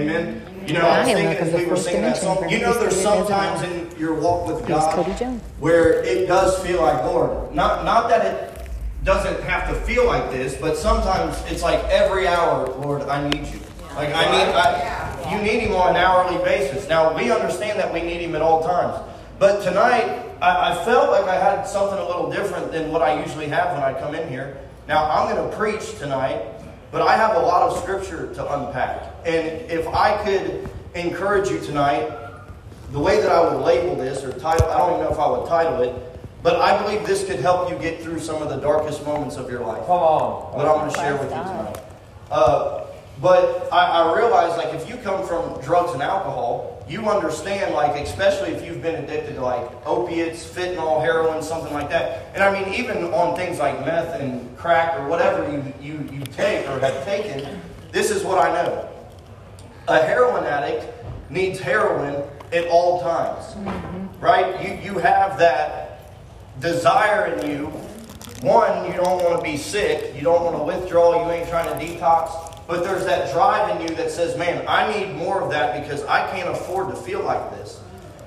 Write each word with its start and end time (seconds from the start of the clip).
Amen. 0.00 0.42
You 0.66 0.74
know, 0.74 0.80
I 0.80 0.98
was 0.98 1.08
thinking 1.08 1.36
as 1.36 1.54
we 1.54 1.64
were 1.64 1.76
singing 1.76 2.02
that 2.02 2.16
song. 2.18 2.48
You 2.48 2.60
know, 2.60 2.78
there's 2.78 3.00
sometimes 3.00 3.62
in 3.62 3.98
your 3.98 4.14
walk 4.14 4.46
with 4.46 4.66
God 4.66 5.06
where 5.58 6.02
it 6.04 6.26
does 6.26 6.58
feel 6.64 6.82
like 6.82 7.02
Lord. 7.04 7.54
Not 7.54 7.84
not 7.84 8.08
that 8.10 8.26
it 8.26 8.68
doesn't 9.02 9.42
have 9.44 9.68
to 9.68 9.74
feel 9.86 10.06
like 10.06 10.30
this, 10.30 10.56
but 10.56 10.76
sometimes 10.76 11.42
it's 11.50 11.62
like 11.62 11.82
every 11.84 12.28
hour, 12.28 12.68
Lord, 12.68 13.02
I 13.02 13.28
need 13.28 13.46
you. 13.46 13.60
Like 13.94 14.14
I 14.14 14.24
need, 14.30 14.52
I, 14.54 15.34
you 15.34 15.42
need 15.42 15.60
Him 15.60 15.74
on 15.74 15.90
an 15.90 15.96
hourly 15.96 16.36
basis. 16.44 16.88
Now 16.88 17.16
we 17.16 17.30
understand 17.30 17.78
that 17.80 17.92
we 17.92 18.02
need 18.02 18.20
Him 18.20 18.34
at 18.36 18.42
all 18.42 18.62
times, 18.62 19.02
but 19.38 19.62
tonight 19.62 20.22
I, 20.42 20.72
I 20.72 20.84
felt 20.84 21.10
like 21.10 21.24
I 21.24 21.36
had 21.36 21.64
something 21.64 21.98
a 21.98 22.06
little 22.06 22.30
different 22.30 22.70
than 22.72 22.92
what 22.92 23.00
I 23.00 23.22
usually 23.22 23.48
have 23.48 23.72
when 23.72 23.82
I 23.82 23.98
come 23.98 24.14
in 24.14 24.28
here. 24.28 24.58
Now 24.86 25.10
I'm 25.10 25.34
going 25.34 25.50
to 25.50 25.56
preach 25.56 25.98
tonight, 25.98 26.42
but 26.92 27.02
I 27.02 27.16
have 27.16 27.36
a 27.36 27.40
lot 27.40 27.70
of 27.70 27.82
scripture 27.82 28.32
to 28.34 28.58
unpack. 28.58 29.07
And 29.24 29.70
if 29.70 29.86
I 29.88 30.22
could 30.24 30.68
encourage 30.94 31.50
you 31.50 31.60
tonight, 31.60 32.10
the 32.92 32.98
way 32.98 33.20
that 33.20 33.30
I 33.30 33.40
would 33.42 33.64
label 33.64 33.94
this 33.96 34.24
or 34.24 34.32
title, 34.32 34.68
I 34.68 34.78
don't 34.78 34.94
even 34.94 35.04
know 35.04 35.12
if 35.12 35.18
I 35.18 35.28
would 35.28 35.46
title 35.48 35.82
it, 35.82 35.94
but 36.42 36.56
I 36.56 36.80
believe 36.82 37.06
this 37.06 37.26
could 37.26 37.40
help 37.40 37.70
you 37.70 37.78
get 37.78 38.00
through 38.00 38.20
some 38.20 38.40
of 38.40 38.48
the 38.48 38.56
darkest 38.56 39.04
moments 39.04 39.36
of 39.36 39.50
your 39.50 39.60
life. 39.60 39.84
Come 39.86 39.98
on. 39.98 40.56
What 40.56 40.66
I'm 40.66 40.78
going 40.78 40.90
to 40.90 40.96
share 40.96 41.12
with 41.14 41.24
you 41.24 41.42
tonight. 41.42 41.76
Uh, 42.30 42.86
but 43.20 43.72
I, 43.72 43.86
I 43.86 44.16
realize, 44.16 44.56
like, 44.56 44.72
if 44.74 44.88
you 44.88 44.96
come 44.96 45.26
from 45.26 45.60
drugs 45.60 45.92
and 45.92 46.02
alcohol, 46.02 46.86
you 46.88 47.06
understand, 47.08 47.74
like, 47.74 48.00
especially 48.02 48.50
if 48.50 48.64
you've 48.64 48.80
been 48.80 49.04
addicted 49.04 49.34
to, 49.34 49.42
like, 49.42 49.68
opiates, 49.84 50.44
fentanyl, 50.46 51.02
heroin, 51.02 51.42
something 51.42 51.74
like 51.74 51.90
that. 51.90 52.28
And 52.34 52.42
I 52.42 52.52
mean, 52.52 52.72
even 52.72 53.12
on 53.12 53.36
things 53.36 53.58
like 53.58 53.80
meth 53.84 54.18
and 54.20 54.56
crack 54.56 54.98
or 54.98 55.08
whatever 55.08 55.50
you, 55.50 55.74
you, 55.82 56.08
you 56.10 56.24
take 56.24 56.66
or 56.68 56.78
have 56.78 57.04
taken, 57.04 57.60
this 57.90 58.10
is 58.10 58.22
what 58.22 58.38
I 58.38 58.52
know. 58.52 58.88
A 59.88 60.02
heroin 60.02 60.44
addict 60.44 60.86
needs 61.30 61.58
heroin 61.58 62.22
at 62.52 62.66
all 62.68 63.00
times, 63.00 63.54
mm-hmm. 63.54 64.20
right? 64.22 64.62
You, 64.62 64.92
you 64.92 64.98
have 64.98 65.38
that 65.38 66.12
desire 66.60 67.32
in 67.34 67.50
you. 67.50 67.66
One, 68.42 68.86
you 68.86 68.92
don't 68.92 69.24
want 69.24 69.42
to 69.42 69.42
be 69.42 69.56
sick. 69.56 70.14
You 70.14 70.22
don't 70.22 70.44
want 70.44 70.56
to 70.58 70.62
withdraw. 70.62 71.24
You 71.24 71.32
ain't 71.32 71.48
trying 71.48 71.66
to 71.66 71.84
detox. 71.84 72.54
But 72.66 72.84
there's 72.84 73.06
that 73.06 73.32
drive 73.32 73.74
in 73.74 73.88
you 73.88 73.94
that 73.96 74.10
says, 74.10 74.36
man, 74.36 74.62
I 74.68 74.92
need 74.92 75.16
more 75.16 75.40
of 75.40 75.50
that 75.50 75.82
because 75.82 76.04
I 76.04 76.30
can't 76.32 76.50
afford 76.50 76.94
to 76.94 76.96
feel 76.96 77.22
like 77.22 77.50
this. 77.52 77.80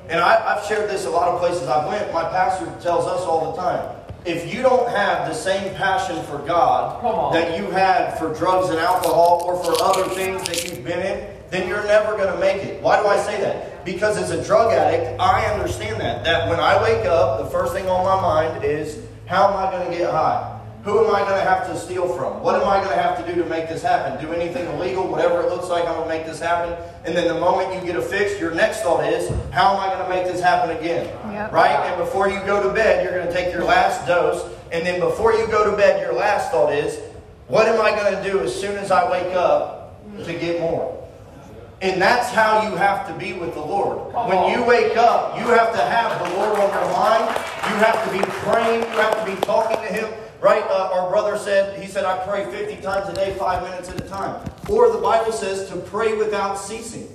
And 0.09 0.19
I, 0.19 0.55
have 0.55 0.65
shared 0.65 0.89
this 0.89 1.05
a 1.05 1.11
lot 1.11 1.29
of 1.29 1.39
places 1.39 1.67
I've 1.67 1.87
went. 1.87 2.11
My 2.11 2.23
pastor 2.23 2.65
tells 2.81 3.05
us 3.05 3.21
all 3.21 3.51
the 3.51 3.61
time. 3.61 3.97
If 4.25 4.53
you 4.53 4.61
don't 4.61 4.89
have 4.89 5.27
the 5.27 5.33
same 5.33 5.73
passion 5.75 6.21
for 6.23 6.39
God 6.39 7.33
that 7.33 7.57
you 7.57 7.69
had 7.69 8.17
for 8.17 8.33
drugs 8.33 8.69
and 8.69 8.79
alcohol 8.79 9.43
or 9.45 9.63
for 9.63 9.75
other 9.81 10.09
things 10.15 10.43
that 10.43 10.67
you've 10.67 10.83
been 10.83 10.99
in, 10.99 11.40
then 11.51 11.67
you're 11.67 11.83
never 11.83 12.17
going 12.17 12.33
to 12.33 12.39
make 12.39 12.63
it. 12.63 12.81
Why 12.81 12.99
do 12.99 13.07
I 13.07 13.17
say 13.17 13.39
that? 13.41 13.83
Because 13.85 14.17
as 14.17 14.31
a 14.31 14.43
drug 14.43 14.71
addict, 14.71 15.19
I 15.19 15.45
understand 15.45 15.99
that. 15.99 16.23
That 16.23 16.49
when 16.49 16.59
I 16.59 16.81
wake 16.81 17.05
up, 17.05 17.43
the 17.43 17.49
first 17.49 17.73
thing 17.73 17.87
on 17.87 18.05
my 18.05 18.21
mind 18.21 18.63
is, 18.63 18.97
how 19.25 19.49
am 19.49 19.57
I 19.57 19.69
going 19.69 19.91
to 19.91 19.97
get 19.97 20.09
high? 20.09 20.59
Who 20.83 21.05
am 21.05 21.13
I 21.13 21.19
going 21.19 21.39
to 21.39 21.47
have 21.47 21.67
to 21.67 21.77
steal 21.77 22.07
from? 22.07 22.41
What 22.41 22.55
am 22.55 22.67
I 22.67 22.77
going 22.77 22.95
to 22.95 23.01
have 23.01 23.23
to 23.23 23.35
do 23.35 23.43
to 23.43 23.47
make 23.47 23.69
this 23.69 23.83
happen? 23.83 24.19
Do 24.25 24.33
anything 24.33 24.65
illegal, 24.73 25.07
whatever 25.07 25.41
it 25.41 25.49
looks 25.49 25.67
like, 25.67 25.85
I'm 25.85 25.93
going 25.93 26.09
to 26.09 26.09
make 26.09 26.25
this 26.25 26.39
happen. 26.39 26.73
And 27.05 27.15
then 27.15 27.27
the 27.27 27.39
moment 27.39 27.75
you 27.75 27.81
get 27.85 27.97
a 27.97 28.01
fix, 28.01 28.39
your 28.39 28.55
next 28.55 28.81
thought 28.81 29.03
is, 29.03 29.29
how 29.51 29.75
am 29.75 29.79
I 29.79 29.93
going 29.93 30.03
to 30.03 30.09
make 30.09 30.31
this 30.31 30.41
happen 30.41 30.75
again? 30.75 31.05
Yep. 31.31 31.51
Right? 31.51 31.71
And 31.71 31.97
before 31.99 32.29
you 32.29 32.39
go 32.45 32.67
to 32.67 32.73
bed, 32.73 33.03
you're 33.03 33.13
going 33.13 33.27
to 33.27 33.33
take 33.33 33.53
your 33.53 33.63
last 33.63 34.07
dose. 34.07 34.43
And 34.71 34.85
then 34.85 35.01
before 35.01 35.33
you 35.33 35.45
go 35.47 35.69
to 35.69 35.75
bed, 35.75 36.01
your 36.01 36.13
last 36.13 36.49
thought 36.49 36.73
is, 36.73 36.97
what 37.47 37.67
am 37.67 37.81
I 37.81 37.91
going 37.91 38.15
to 38.15 38.31
do 38.31 38.39
as 38.39 38.55
soon 38.55 38.77
as 38.77 38.89
I 38.89 39.11
wake 39.11 39.35
up 39.35 40.01
to 40.23 40.33
get 40.33 40.61
more? 40.61 41.00
And 41.81 41.99
that's 41.99 42.29
how 42.29 42.69
you 42.69 42.75
have 42.75 43.07
to 43.07 43.13
be 43.15 43.33
with 43.33 43.55
the 43.55 43.59
Lord. 43.59 44.13
When 44.13 44.51
you 44.51 44.63
wake 44.63 44.95
up, 44.97 45.39
you 45.39 45.47
have 45.47 45.73
to 45.73 45.81
have 45.81 46.19
the 46.23 46.37
Lord 46.37 46.59
on 46.59 46.69
your 46.69 46.93
mind. 46.93 47.25
You 47.69 47.75
have 47.77 48.05
to 48.05 48.11
be 48.11 48.23
praying. 48.43 48.81
You 48.81 48.99
have 48.99 49.25
to 49.25 49.35
be 49.35 49.41
talking 49.41 49.77
to 49.77 49.87
Him. 49.87 50.13
Right? 50.39 50.63
Uh, 50.63 50.91
our 50.93 51.09
brother 51.09 51.37
said, 51.39 51.79
he 51.81 51.87
said, 51.87 52.05
I 52.05 52.23
pray 52.25 52.45
50 52.51 52.81
times 52.83 53.09
a 53.09 53.13
day, 53.13 53.35
five 53.37 53.63
minutes 53.63 53.89
at 53.89 53.99
a 53.99 54.07
time. 54.07 54.47
Or 54.69 54.91
the 54.91 54.99
Bible 54.99 55.31
says 55.31 55.69
to 55.69 55.77
pray 55.77 56.15
without 56.15 56.55
ceasing. 56.55 57.07